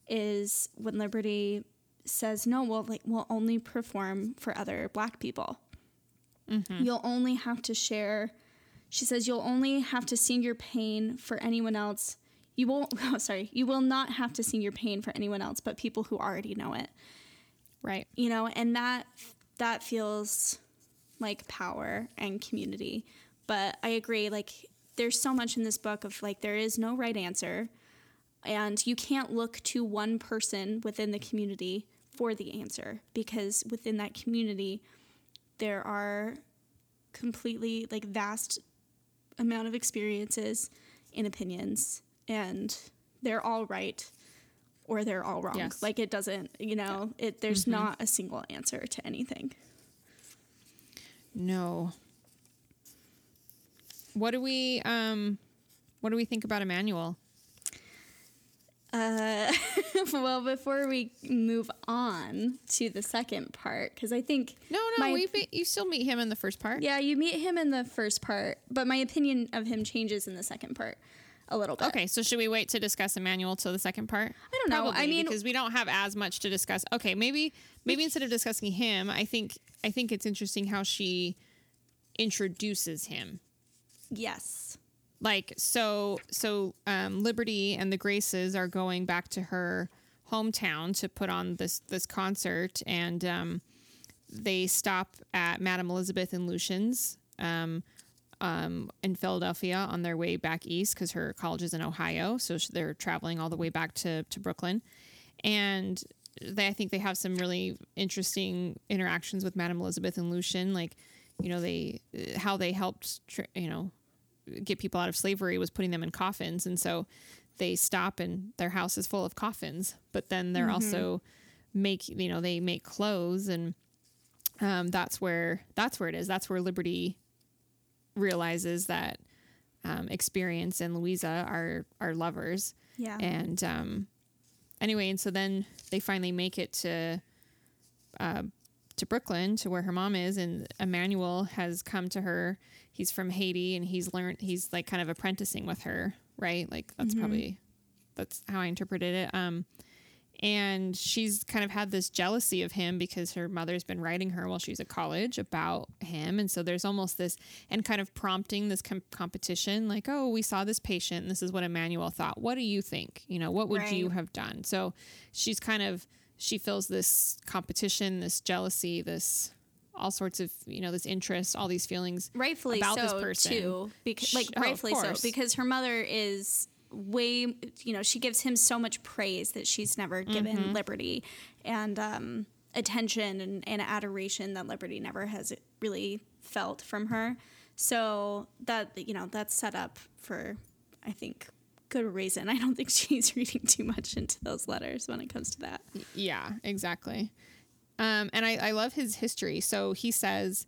is 0.08 0.68
when 0.76 0.94
libertie 0.94 1.64
says 2.08 2.46
no 2.46 2.62
we'll 2.62 2.84
like 2.84 3.02
we'll 3.04 3.26
only 3.30 3.58
perform 3.58 4.34
for 4.38 4.56
other 4.56 4.90
black 4.92 5.18
people. 5.18 5.60
Mm-hmm. 6.50 6.84
you'll 6.84 7.00
only 7.02 7.34
have 7.34 7.60
to 7.62 7.74
share 7.74 8.30
she 8.88 9.04
says 9.04 9.26
you'll 9.26 9.40
only 9.40 9.80
have 9.80 10.06
to 10.06 10.16
sing 10.16 10.44
your 10.44 10.54
pain 10.54 11.16
for 11.16 11.42
anyone 11.42 11.74
else. 11.74 12.16
You 12.54 12.68
won't 12.68 12.92
oh, 13.02 13.18
sorry 13.18 13.50
you 13.52 13.66
will 13.66 13.80
not 13.80 14.10
have 14.10 14.32
to 14.34 14.42
sing 14.42 14.62
your 14.62 14.72
pain 14.72 15.02
for 15.02 15.12
anyone 15.16 15.42
else 15.42 15.60
but 15.60 15.76
people 15.76 16.04
who 16.04 16.18
already 16.18 16.54
know 16.54 16.72
it. 16.74 16.88
Right. 17.82 18.06
You 18.14 18.28
know 18.28 18.46
and 18.46 18.76
that 18.76 19.06
that 19.58 19.82
feels 19.82 20.58
like 21.18 21.48
power 21.48 22.08
and 22.16 22.40
community. 22.40 23.04
But 23.46 23.76
i 23.82 23.88
agree 23.88 24.28
like 24.28 24.52
there's 24.96 25.20
so 25.20 25.34
much 25.34 25.56
in 25.56 25.62
this 25.62 25.78
book 25.78 26.04
of 26.04 26.22
like 26.22 26.40
there 26.40 26.56
is 26.56 26.78
no 26.78 26.96
right 26.96 27.16
answer. 27.16 27.68
And 28.44 28.84
you 28.86 28.94
can't 28.94 29.32
look 29.32 29.60
to 29.64 29.84
one 29.84 30.18
person 30.18 30.80
within 30.84 31.10
the 31.10 31.18
community 31.18 31.86
for 32.16 32.34
the 32.34 32.60
answer 32.60 33.00
because 33.14 33.62
within 33.70 33.96
that 33.98 34.14
community 34.14 34.82
there 35.58 35.86
are 35.86 36.34
completely 37.12 37.86
like 37.90 38.04
vast 38.04 38.58
amount 39.38 39.68
of 39.68 39.74
experiences 39.74 40.70
and 41.16 41.26
opinions 41.26 42.02
and 42.28 42.78
they're 43.22 43.44
all 43.44 43.66
right 43.66 44.10
or 44.84 45.04
they're 45.04 45.24
all 45.24 45.42
wrong 45.42 45.56
yes. 45.56 45.82
like 45.82 45.98
it 45.98 46.10
doesn't 46.10 46.50
you 46.58 46.76
know 46.76 47.12
yeah. 47.18 47.26
it 47.26 47.40
there's 47.40 47.62
mm-hmm. 47.62 47.72
not 47.72 47.96
a 48.00 48.06
single 48.06 48.44
answer 48.50 48.86
to 48.86 49.06
anything 49.06 49.52
No. 51.36 51.92
What 54.14 54.30
do 54.30 54.40
we 54.40 54.80
um 54.86 55.38
what 56.00 56.10
do 56.10 56.16
we 56.16 56.24
think 56.24 56.44
about 56.44 56.62
Emmanuel? 56.62 57.16
Uh, 58.96 59.52
well, 60.12 60.42
before 60.42 60.88
we 60.88 61.10
move 61.28 61.70
on 61.86 62.58
to 62.68 62.88
the 62.88 63.02
second 63.02 63.52
part, 63.52 63.94
because 63.94 64.12
I 64.12 64.22
think 64.22 64.54
No, 64.70 64.80
no, 64.98 65.12
we 65.12 65.26
be, 65.26 65.48
you 65.52 65.64
still 65.64 65.86
meet 65.86 66.04
him 66.04 66.18
in 66.18 66.28
the 66.28 66.36
first 66.36 66.58
part. 66.60 66.82
yeah, 66.82 66.98
you 66.98 67.16
meet 67.16 67.34
him 67.40 67.58
in 67.58 67.70
the 67.70 67.84
first 67.84 68.22
part, 68.22 68.58
but 68.70 68.86
my 68.86 68.96
opinion 68.96 69.48
of 69.52 69.66
him 69.66 69.84
changes 69.84 70.26
in 70.26 70.34
the 70.34 70.42
second 70.42 70.74
part 70.74 70.98
a 71.48 71.56
little 71.58 71.76
bit. 71.76 71.88
Okay, 71.88 72.06
so 72.06 72.22
should 72.22 72.38
we 72.38 72.48
wait 72.48 72.68
to 72.70 72.80
discuss 72.80 73.16
Emmanuel 73.16 73.54
till 73.54 73.72
the 73.72 73.78
second 73.78 74.08
part? 74.08 74.32
I 74.52 74.56
don't 74.66 74.70
know. 74.70 74.90
I 74.92 75.06
mean- 75.06 75.26
because 75.26 75.44
we 75.44 75.52
don't 75.52 75.72
have 75.72 75.88
as 75.88 76.16
much 76.16 76.40
to 76.40 76.48
discuss. 76.50 76.84
Okay, 76.92 77.14
maybe 77.14 77.52
maybe 77.84 78.02
instead 78.02 78.22
of 78.22 78.30
discussing 78.30 78.72
him, 78.72 79.10
I 79.10 79.24
think 79.24 79.58
I 79.84 79.90
think 79.90 80.10
it's 80.10 80.26
interesting 80.26 80.66
how 80.66 80.82
she 80.82 81.36
introduces 82.18 83.04
him. 83.06 83.40
Yes. 84.10 84.78
Like 85.20 85.54
so 85.56 86.18
so 86.30 86.74
um, 86.86 87.22
Libertie 87.22 87.76
and 87.78 87.92
the 87.92 87.96
Graces 87.96 88.54
are 88.54 88.68
going 88.68 89.06
back 89.06 89.28
to 89.28 89.42
her 89.42 89.88
hometown 90.30 90.98
to 91.00 91.08
put 91.08 91.30
on 91.30 91.56
this 91.56 91.80
this 91.88 92.04
concert 92.06 92.82
and 92.86 93.24
um, 93.24 93.60
they 94.30 94.66
stop 94.66 95.16
at 95.32 95.60
Madame 95.60 95.90
Elizabeth 95.90 96.32
and 96.32 96.46
Lucian's 96.46 97.18
um, 97.38 97.82
um, 98.40 98.90
in 99.02 99.14
Philadelphia 99.14 99.76
on 99.76 100.02
their 100.02 100.16
way 100.16 100.36
back 100.36 100.66
east 100.66 100.94
because 100.94 101.12
her 101.12 101.32
college 101.34 101.62
is 101.62 101.72
in 101.72 101.82
Ohio. 101.82 102.36
So 102.38 102.58
they're 102.70 102.94
traveling 102.94 103.40
all 103.40 103.48
the 103.48 103.56
way 103.56 103.70
back 103.70 103.94
to, 103.94 104.24
to 104.24 104.40
Brooklyn. 104.40 104.82
And 105.42 106.02
they, 106.42 106.66
I 106.66 106.72
think 106.72 106.90
they 106.90 106.98
have 106.98 107.16
some 107.16 107.36
really 107.36 107.78
interesting 107.94 108.78
interactions 108.90 109.44
with 109.44 109.56
Madame 109.56 109.80
Elizabeth 109.80 110.18
and 110.18 110.30
Lucian. 110.30 110.74
Like, 110.74 110.96
you 111.40 111.48
know, 111.48 111.60
they, 111.60 112.00
how 112.36 112.56
they 112.56 112.72
helped, 112.72 113.20
you 113.54 113.68
know, 113.68 113.90
get 114.64 114.78
people 114.78 115.00
out 115.00 115.08
of 115.08 115.16
slavery 115.16 115.58
was 115.58 115.70
putting 115.70 115.90
them 115.90 116.02
in 116.02 116.10
coffins. 116.10 116.66
And 116.66 116.78
so 116.78 117.06
they 117.58 117.76
stop 117.76 118.20
and 118.20 118.52
their 118.58 118.70
house 118.70 118.98
is 118.98 119.06
full 119.06 119.24
of 119.24 119.34
coffins, 119.34 119.94
but 120.12 120.28
then 120.28 120.52
they're 120.52 120.70
also 120.70 121.22
make, 121.72 122.08
you 122.08 122.28
know, 122.28 122.40
they 122.40 122.60
make 122.60 122.84
clothes 122.84 123.48
and 123.48 123.74
um, 124.60 124.88
that's 124.88 125.20
where, 125.20 125.62
that's 125.74 126.00
where 126.00 126.08
it 126.08 126.14
is. 126.14 126.26
That's 126.26 126.48
where 126.48 126.60
Libertie 126.60 127.16
realizes 128.14 128.86
that 128.86 129.18
um, 129.84 130.08
experience 130.08 130.80
and 130.80 130.96
Louisa 130.96 131.46
are 131.48 131.84
are 132.00 132.14
lovers. 132.14 132.74
Yeah. 132.96 133.16
And 133.20 133.62
um, 133.62 134.06
anyway, 134.80 135.10
and 135.10 135.20
so 135.20 135.30
then 135.30 135.64
they 135.90 136.00
finally 136.00 136.32
make 136.32 136.58
it 136.58 136.72
to 136.74 137.22
uh, 138.18 138.42
to 138.96 139.06
Brooklyn, 139.06 139.56
to 139.56 139.70
where 139.70 139.82
her 139.82 139.92
mom 139.92 140.14
is, 140.14 140.36
and 140.36 140.66
Emmanuel 140.80 141.44
has 141.44 141.82
come 141.82 142.08
to 142.10 142.20
her. 142.22 142.58
He's 142.92 143.10
from 143.10 143.30
Haiti, 143.30 143.76
and 143.76 143.84
he's 143.84 144.12
learned. 144.14 144.40
He's 144.40 144.72
like 144.72 144.86
kind 144.86 145.02
of 145.02 145.08
apprenticing 145.08 145.66
with 145.66 145.82
her, 145.82 146.14
right? 146.38 146.70
Like 146.70 146.92
that's 146.96 147.14
probably 147.14 147.58
that's 148.14 148.42
how 148.48 148.60
I 148.60 148.66
interpreted 148.66 149.14
it. 149.14 149.34
Um, 149.34 149.66
and 150.40 150.96
she's 150.96 151.44
kind 151.44 151.64
of 151.64 151.70
had 151.70 151.90
this 151.90 152.10
jealousy 152.10 152.62
of 152.62 152.72
him 152.72 152.98
because 152.98 153.32
her 153.34 153.48
mother's 153.48 153.84
been 153.84 154.00
writing 154.00 154.30
her 154.30 154.48
while 154.48 154.58
she's 154.58 154.80
at 154.80 154.88
college 154.88 155.38
about 155.38 155.88
him 156.00 156.38
and 156.38 156.50
so 156.50 156.62
there's 156.62 156.84
almost 156.84 157.16
this 157.16 157.36
and 157.70 157.84
kind 157.84 158.00
of 158.00 158.12
prompting 158.14 158.68
this 158.68 158.82
com- 158.82 159.02
competition 159.10 159.88
like 159.88 160.08
oh 160.08 160.28
we 160.28 160.42
saw 160.42 160.64
this 160.64 160.78
patient 160.78 161.22
and 161.22 161.30
this 161.30 161.42
is 161.42 161.52
what 161.52 161.62
emmanuel 161.62 162.10
thought 162.10 162.40
what 162.40 162.54
do 162.56 162.62
you 162.62 162.82
think 162.82 163.22
you 163.28 163.38
know 163.38 163.50
what 163.50 163.68
would 163.68 163.90
you 163.90 164.10
have 164.10 164.32
done 164.32 164.62
so 164.62 164.92
she's 165.32 165.58
kind 165.58 165.82
of 165.82 166.06
she 166.38 166.58
feels 166.58 166.88
this 166.88 167.38
competition 167.46 168.20
this 168.20 168.40
jealousy 168.40 169.02
this 169.02 169.52
all 169.94 170.10
sorts 170.10 170.40
of 170.40 170.50
you 170.66 170.80
know 170.80 170.92
this 170.92 171.06
interest 171.06 171.56
all 171.56 171.68
these 171.68 171.86
feelings 171.86 172.30
rightfully 172.34 172.78
about 172.78 172.96
this 172.96 173.12
person. 173.14 173.52
too 173.52 173.90
because 174.04 174.34
like 174.34 174.46
oh, 174.56 174.60
rightfully 174.60 174.94
so 174.94 175.14
because 175.22 175.54
her 175.54 175.64
mother 175.64 176.02
is 176.02 176.68
way 176.90 177.54
you 177.82 177.92
know 177.92 178.02
she 178.02 178.18
gives 178.18 178.40
him 178.42 178.54
so 178.56 178.78
much 178.78 179.02
praise 179.02 179.52
that 179.52 179.66
she's 179.66 179.96
never 179.98 180.22
given 180.22 180.56
Mm-hmm. 180.56 180.76
libertie 180.76 181.22
and 181.64 181.98
um 181.98 182.46
attention 182.74 183.40
and, 183.40 183.64
and 183.66 183.80
adoration 183.80 184.52
that 184.54 184.66
libertie 184.66 185.00
never 185.00 185.26
has 185.26 185.52
really 185.80 186.20
felt 186.42 186.82
from 186.82 187.06
her 187.06 187.36
so 187.74 188.46
that 188.64 188.92
you 188.96 189.14
know 189.14 189.26
that's 189.30 189.54
set 189.54 189.74
up 189.74 189.98
for 190.16 190.56
i 191.06 191.10
think 191.10 191.48
good 191.88 192.04
reason 192.04 192.48
i 192.48 192.56
don't 192.58 192.74
think 192.74 192.90
she's 193.00 193.36
reading 193.36 193.62
too 193.66 193.84
much 193.84 194.16
into 194.16 194.38
those 194.42 194.66
letters 194.68 195.06
when 195.08 195.20
it 195.20 195.28
comes 195.28 195.50
to 195.50 195.60
that 195.60 195.80
Yeah, 196.14 196.52
exactly. 196.64 197.30
Um, 197.98 198.28
and 198.32 198.44
I, 198.44 198.56
I 198.56 198.70
love 198.72 198.92
his 198.92 199.16
history. 199.16 199.60
So 199.60 199.92
he 199.92 200.10
says 200.10 200.66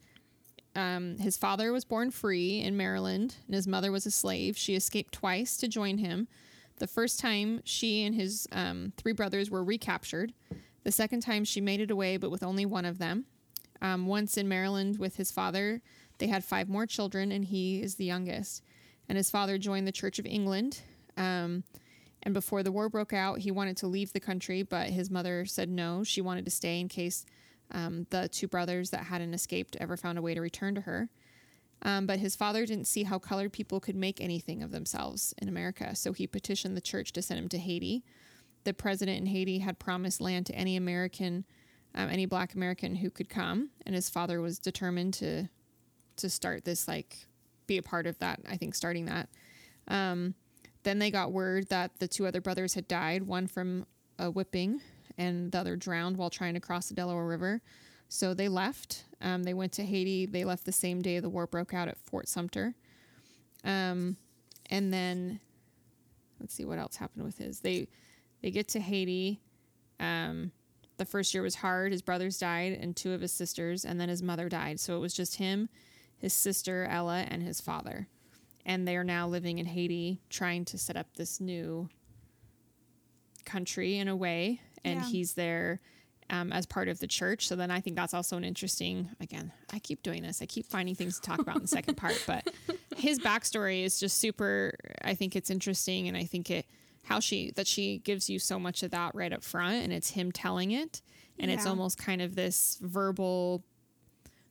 um, 0.75 1.19
his 1.19 1.37
father 1.37 1.73
was 1.73 1.85
born 1.85 2.11
free 2.11 2.61
in 2.61 2.77
Maryland 2.77 3.37
and 3.47 3.55
his 3.55 3.67
mother 3.67 3.93
was 3.93 4.07
a 4.07 4.11
slave. 4.11 4.57
She 4.57 4.75
escaped 4.75 5.13
twice 5.13 5.57
to 5.59 5.69
join 5.69 5.99
him. 5.99 6.29
The 6.79 6.87
first 6.87 7.21
time 7.21 7.61
she 7.65 8.05
and 8.05 8.15
his 8.15 8.47
um, 8.53 8.93
three 8.97 9.13
brothers 9.13 9.51
were 9.51 9.65
recaptured. 9.65 10.33
The 10.85 10.93
second 10.93 11.21
time 11.21 11.45
she 11.45 11.61
made 11.61 11.81
it 11.81 11.91
away, 11.91 12.17
but 12.17 12.31
with 12.31 12.43
only 12.43 12.65
one 12.65 12.85
of 12.85 12.99
them. 12.99 13.27
Um, 13.83 14.07
once 14.07 14.37
in 14.37 14.49
Maryland 14.49 14.99
with 14.99 15.17
his 15.17 15.31
father, 15.31 15.83
they 16.19 16.29
had 16.29 16.45
five 16.45 16.69
more 16.69 16.87
children, 16.87 17.31
and 17.31 17.45
he 17.45 17.83
is 17.83 17.97
the 17.97 18.05
youngest. 18.05 18.63
And 19.09 19.17
his 19.17 19.31
father 19.31 19.59
joined 19.59 19.87
the 19.87 19.93
Church 19.93 20.19
of 20.19 20.27
England. 20.27 20.81
Um, 21.19 21.65
and 22.23 22.33
before 22.33 22.63
the 22.63 22.73
war 22.73 22.89
broke 22.89 23.13
out, 23.13 23.41
he 23.41 23.51
wanted 23.51 23.77
to 23.79 23.87
leave 23.87 24.13
the 24.13 24.21
country, 24.21 24.63
but 24.63 24.89
his 24.89 25.11
mother 25.11 25.45
said 25.45 25.69
no. 25.69 26.03
She 26.05 26.21
wanted 26.21 26.47
to 26.47 26.51
stay 26.51 26.81
in 26.81 26.89
case 26.89 27.27
um, 27.71 28.07
the 28.11 28.29
two 28.29 28.49
brothers 28.49 28.91
that 28.91 29.05
hadn't 29.05 29.35
escaped 29.35 29.77
ever 29.81 29.97
found 29.97 30.19
a 30.19 30.23
way 30.23 30.35
to 30.35 30.41
return 30.41 30.75
to 30.75 30.81
her. 30.83 31.11
Um, 31.83 32.07
but 32.07 32.19
his 32.19 32.35
father 32.35 32.67
didn't 32.67 32.87
see 32.87 33.05
how 33.05 33.19
colored 33.19 33.53
people 33.53 33.79
could 33.79 33.95
make 33.95 34.21
anything 34.21 34.63
of 34.63 34.73
themselves 34.73 35.33
in 35.39 35.49
America, 35.49 35.95
so 35.95 36.13
he 36.13 36.27
petitioned 36.27 36.77
the 36.77 36.81
church 36.81 37.13
to 37.13 37.23
send 37.23 37.39
him 37.39 37.49
to 37.51 37.59
Haiti. 37.59 38.03
The 38.65 38.75
president 38.75 39.21
in 39.21 39.27
Haiti 39.27 39.61
had 39.61 39.79
promised 39.79 40.21
land 40.21 40.47
to 40.47 40.55
any 40.55 40.77
American, 40.77 41.45
um, 41.95 42.09
any 42.09 42.27
black 42.27 42.55
American 42.55 42.97
who 42.97 43.11
could 43.11 43.29
come, 43.29 43.71
and 43.87 43.95
his 43.95 44.11
father 44.11 44.41
was 44.41 44.59
determined 44.59 45.15
to 45.15 45.49
to 46.17 46.29
start 46.29 46.65
this, 46.65 46.89
like, 46.89 47.29
be 47.69 47.79
a 47.79 47.83
part 47.83 48.05
of 48.05 48.19
that. 48.19 48.41
I 48.51 48.57
think 48.57 48.75
starting 48.75 49.05
that. 49.05 49.29
Um, 49.87 50.35
then 50.83 50.99
they 50.99 51.11
got 51.11 51.33
word 51.33 51.69
that 51.69 51.99
the 51.99 52.09
two 52.09 52.27
other 52.27 52.41
brothers 52.41 52.75
had 52.75 52.89
died, 52.89 53.23
one 53.23 53.47
from 53.47 53.87
a 54.19 54.31
whipping 54.31 54.81
and 55.17 55.51
the 55.53 55.59
other 55.59 55.77
drowned 55.77 56.17
while 56.17 56.31
trying 56.31 56.55
to 56.55 56.61
cross 56.61 56.89
the 56.89 56.95
Delaware 56.95 57.27
River. 57.27 57.61
So 58.09 58.33
they 58.33 58.49
left. 58.49 59.05
Um, 59.21 59.43
they 59.43 59.55
went 59.55 59.73
to 59.73 59.85
Haiti. 59.85 60.27
They 60.27 60.45
left 60.45 60.65
the 60.65 60.73
same 60.73 61.03
day 61.03 61.21
the 61.21 61.29
war 61.29 61.47
broke 61.47 61.75
out 61.75 61.89
at 61.89 61.99
Fort 61.99 62.29
Sumter. 62.29 62.75
Um, 63.65 64.17
and 64.71 64.93
then 64.93 65.41
let's 66.41 66.55
see 66.55 66.65
what 66.65 66.79
else 66.79 66.97
happened 66.97 67.25
with 67.25 67.39
his. 67.39 67.61
They 67.61 67.89
they 68.41 68.51
get 68.51 68.69
to 68.69 68.81
Haiti. 68.81 69.41
Um, 69.99 70.53
the 70.97 71.05
first 71.05 71.35
year 71.35 71.43
was 71.43 71.57
hard. 71.57 71.93
His 71.93 72.03
brothers 72.03 72.39
died 72.39 72.79
and 72.81 72.97
two 72.97 73.13
of 73.13 73.21
his 73.21 73.33
sisters, 73.33 73.85
and 73.85 74.01
then 74.01 74.09
his 74.09 74.23
mother 74.23 74.49
died. 74.49 74.79
So 74.79 74.97
it 74.97 75.01
was 75.01 75.13
just 75.13 75.37
him, 75.37 75.69
his 76.17 76.33
sister 76.33 76.87
Ella, 76.89 77.27
and 77.29 77.43
his 77.43 77.61
father 77.61 78.09
and 78.69 78.87
they 78.87 78.97
are 78.97 79.03
now 79.05 79.27
living 79.27 79.59
in 79.59 79.67
Haiti 79.67 80.21
trying 80.31 80.65
to 80.67 80.79
set 80.79 80.97
up 80.97 81.07
this 81.17 81.41
new 81.41 81.89
country 83.45 83.97
in 83.99 84.07
a 84.09 84.15
way. 84.15 84.61
And 84.85 85.01
Yeah. 85.01 85.07
he's 85.07 85.35
there 85.35 85.81
um, 86.31 86.53
as 86.53 86.67
part 86.67 86.89
of 86.89 87.01
the 87.01 87.07
church. 87.07 87.49
So 87.49 87.57
then 87.57 87.71
I 87.71 87.81
think 87.81 87.97
that's 87.97 88.15
also 88.15 88.37
an 88.37 88.45
interesting 88.45 89.09
again 89.21 89.51
I 89.73 89.79
keep 89.79 90.03
doing 90.03 90.23
this. 90.23 90.41
I 90.43 90.47
keep 90.47 90.67
finding 90.67 90.95
things 90.95 91.17
to 91.19 91.23
talk 91.23 91.41
about 91.41 91.57
in 91.57 91.63
the 91.63 91.69
second 91.69 91.97
part 91.97 92.23
but 92.27 92.49
his 92.97 93.19
backstory 93.19 93.83
is 93.85 93.99
just 93.99 94.19
super 94.19 94.75
I 95.03 95.15
think 95.15 95.35
it's 95.35 95.51
interesting. 95.51 96.07
And 96.07 96.17
I 96.17 96.25
think 96.25 96.51
it 96.51 96.67
how 97.05 97.21
she 97.21 97.51
that 97.57 97.67
she 97.67 97.99
gives 97.99 98.29
you 98.29 98.39
so 98.39 98.59
much 98.59 98.83
of 98.83 98.91
that 98.91 99.15
right 99.15 99.33
up 99.33 99.43
front 99.43 99.83
and 99.83 99.93
it's 99.93 100.11
him 100.11 100.31
telling 100.31 100.71
it. 100.73 101.01
And 101.41 101.51
it's 101.53 101.67
almost 101.67 101.99
kind 101.99 102.21
of 102.21 102.35
this 102.35 102.77
verbal 102.83 103.63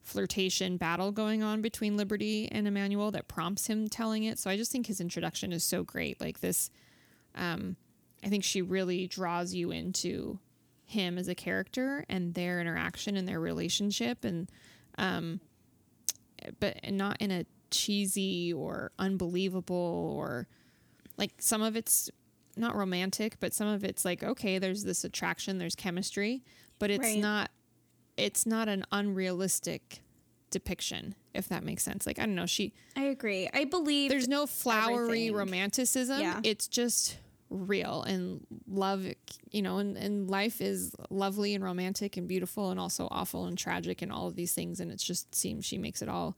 flirtation 0.08 0.78
battle 0.78 1.12
going 1.12 1.43
on 1.43 1.62
between 1.62 1.97
Libertie 1.97 2.47
and 2.51 2.66
Emmanuel 2.68 3.12
that 3.12 3.28
prompts 3.28 3.68
him 3.68 3.89
telling 3.89 4.24
it. 4.24 4.39
So 4.39 4.49
I 4.49 4.55
just 4.55 4.72
think 4.72 4.88
his 4.88 5.01
introduction 5.01 5.51
is 5.51 5.64
so 5.64 5.84
great. 5.84 6.22
Like 6.22 6.39
this, 6.39 6.70
um, 7.36 7.76
I 8.24 8.30
think 8.30 8.43
she 8.45 8.62
really 8.62 9.05
draws 9.08 9.53
you 9.53 9.72
into 9.72 10.39
him 10.86 11.18
as 11.18 11.28
a 11.28 11.36
character 11.36 12.05
and 12.08 12.34
their 12.34 12.62
interaction 12.62 13.18
and 13.18 13.28
their 13.28 13.39
relationship, 13.41 14.24
and 14.24 14.49
um, 14.97 15.41
but 16.60 16.78
not 16.91 17.18
in 17.22 17.30
a 17.32 17.45
cheesy 17.70 18.53
or 18.53 18.91
unbelievable 18.97 20.14
or 20.18 20.47
like 21.18 21.34
some 21.39 21.62
of 21.62 21.76
it's 21.76 22.10
not 22.55 22.76
romantic, 22.76 23.38
but 23.41 23.53
some 23.53 23.68
of 23.68 23.84
it's 23.84 24.05
like 24.05 24.24
okay, 24.24 24.58
there's 24.58 24.84
this 24.84 25.03
attraction, 25.03 25.58
there's 25.58 25.76
chemistry, 25.76 26.43
but 26.80 26.89
it's 26.89 27.03
Right. 27.03 27.20
not 27.20 27.51
it's 28.18 28.45
not 28.45 28.68
an 28.68 28.84
unrealistic 28.91 30.01
depiction 30.49 31.13
if 31.34 31.47
that 31.49 31.63
makes 31.63 31.84
sense 31.84 32.05
like 32.07 32.20
i 32.20 32.26
don't 32.26 32.36
know 32.36 32.45
she 32.45 32.74
i 32.95 33.03
agree 33.03 33.49
i 33.53 33.65
believe 33.65 34.09
there's 34.09 34.28
no 34.30 34.45
flowery 34.47 35.28
everything. 35.28 35.36
romanticism 35.36 36.20
Yeah. 36.22 36.39
it's 36.43 36.68
just 36.68 37.18
real 37.49 38.03
and 38.03 38.45
love 38.68 39.05
you 39.51 39.61
know 39.61 39.78
and, 39.78 39.97
and 39.97 40.30
life 40.30 40.59
is 40.61 40.93
lovely 41.09 41.53
and 41.53 41.63
romantic 41.63 42.18
and 42.18 42.28
beautiful 42.28 42.72
and 42.72 42.80
also 42.80 43.07
awful 43.11 43.45
and 43.45 43.57
tragic 43.57 44.01
and 44.01 44.11
all 44.11 44.28
of 44.28 44.36
these 44.36 44.53
things 44.53 44.80
and 44.80 44.91
it 44.91 44.97
just 44.99 45.34
seems 45.36 45.65
she 45.65 45.78
makes 45.78 46.01
it 46.01 46.09
all 46.09 46.38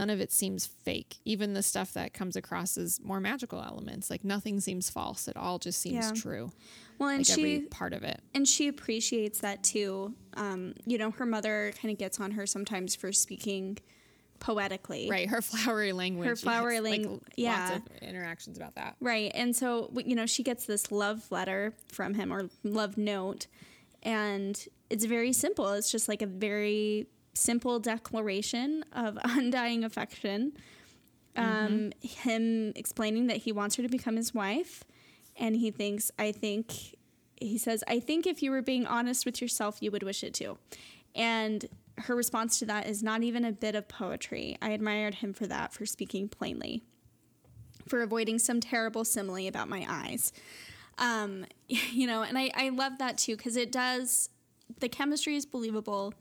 none 0.00 0.10
of 0.10 0.20
it 0.20 0.32
seems 0.32 0.66
fake 0.66 1.18
even 1.24 1.52
the 1.54 1.62
stuff 1.62 1.92
that 1.92 2.12
comes 2.14 2.34
across 2.36 2.76
as 2.78 2.98
more 3.02 3.20
magical 3.20 3.60
elements 3.62 4.08
like 4.10 4.24
nothing 4.24 4.58
seems 4.60 4.88
false 4.90 5.28
it 5.28 5.36
all 5.36 5.58
just 5.58 5.80
seems 5.80 6.06
Yeah. 6.06 6.12
true 6.24 6.52
Well, 6.98 7.10
and 7.10 7.18
like 7.20 7.26
she 7.38 7.56
every 7.56 7.66
part 7.68 7.92
of 7.92 8.02
it 8.02 8.20
and 8.34 8.46
she 8.48 8.68
appreciates 8.68 9.40
that 9.40 9.62
too. 9.62 10.14
Um, 10.34 10.74
you 10.86 10.96
know, 10.98 11.10
her 11.12 11.26
mother 11.26 11.72
kind 11.80 11.90
of 11.92 11.98
gets 11.98 12.18
on 12.20 12.30
her 12.32 12.46
sometimes 12.46 12.94
for 12.94 13.10
speaking 13.12 13.78
poetically. 14.38 15.08
right 15.10 15.28
her 15.28 15.42
flowery 15.50 15.92
language 15.92 16.28
Her 16.28 16.36
flowery 16.36 16.74
yes, 16.76 16.82
like, 16.84 17.00
lang- 17.00 17.10
lots 17.10 17.22
yeah. 17.36 17.76
of 17.76 17.82
interactions 18.02 18.56
about 18.56 18.74
that 18.76 18.96
Right. 19.00 19.30
And 19.34 19.54
so, 19.54 19.90
you 20.04 20.14
know, 20.14 20.26
she 20.26 20.42
gets 20.42 20.64
this 20.66 20.90
love 20.92 21.30
letter 21.30 21.74
from 21.88 22.14
him 22.14 22.32
or 22.32 22.48
love 22.64 22.96
note. 22.96 23.46
And 24.02 24.62
it's 24.88 25.04
very 25.04 25.32
simple. 25.34 25.68
It's 25.72 25.90
just 25.92 26.08
like 26.08 26.22
a 26.22 26.26
very 26.26 27.06
simple 27.34 27.78
declaration 27.78 28.84
of 28.92 29.18
undying 29.24 29.84
affection. 29.84 30.52
Um, 31.36 31.92
him 32.02 32.72
explaining 32.74 33.28
that 33.28 33.38
he 33.38 33.52
wants 33.52 33.76
her 33.76 33.82
to 33.82 33.88
become 33.88 34.16
his 34.16 34.34
wife. 34.34 34.84
And 35.36 35.56
he 35.56 35.70
thinks, 35.70 36.10
I 36.18 36.32
think, 36.32 36.96
he 37.36 37.56
says, 37.56 37.82
I 37.88 38.00
think 38.00 38.26
if 38.26 38.42
you 38.42 38.50
were 38.50 38.62
being 38.62 38.86
honest 38.86 39.24
with 39.24 39.40
yourself, 39.40 39.78
you 39.80 39.90
would 39.90 40.02
wish 40.02 40.22
it 40.24 40.34
too. 40.34 40.58
And 41.14 41.66
her 41.98 42.16
response 42.16 42.58
to 42.58 42.66
that 42.66 42.86
is 42.86 43.02
not 43.02 43.22
even 43.22 43.44
a 43.44 43.52
bit 43.52 43.74
of 43.74 43.88
poetry. 43.88 44.58
I 44.60 44.70
admired 44.70 45.16
him 45.16 45.32
for 45.32 45.46
that, 45.46 45.72
for 45.72 45.86
speaking 45.86 46.28
plainly 46.28 46.82
for 47.90 48.02
avoiding 48.02 48.38
some 48.38 48.60
terrible 48.60 49.04
simile 49.04 49.48
about 49.48 49.68
my 49.68 49.84
eyes. 49.88 50.32
Um, 50.98 51.44
you 51.68 52.06
know, 52.06 52.22
and 52.22 52.38
I, 52.38 52.50
I 52.54 52.68
love 52.70 52.98
that 52.98 53.18
too 53.18 53.36
because 53.36 53.56
it 53.56 53.70
does, 53.70 54.30
the 54.78 54.88
chemistry 54.88 55.34
is 55.36 55.44
believable. 55.44 56.14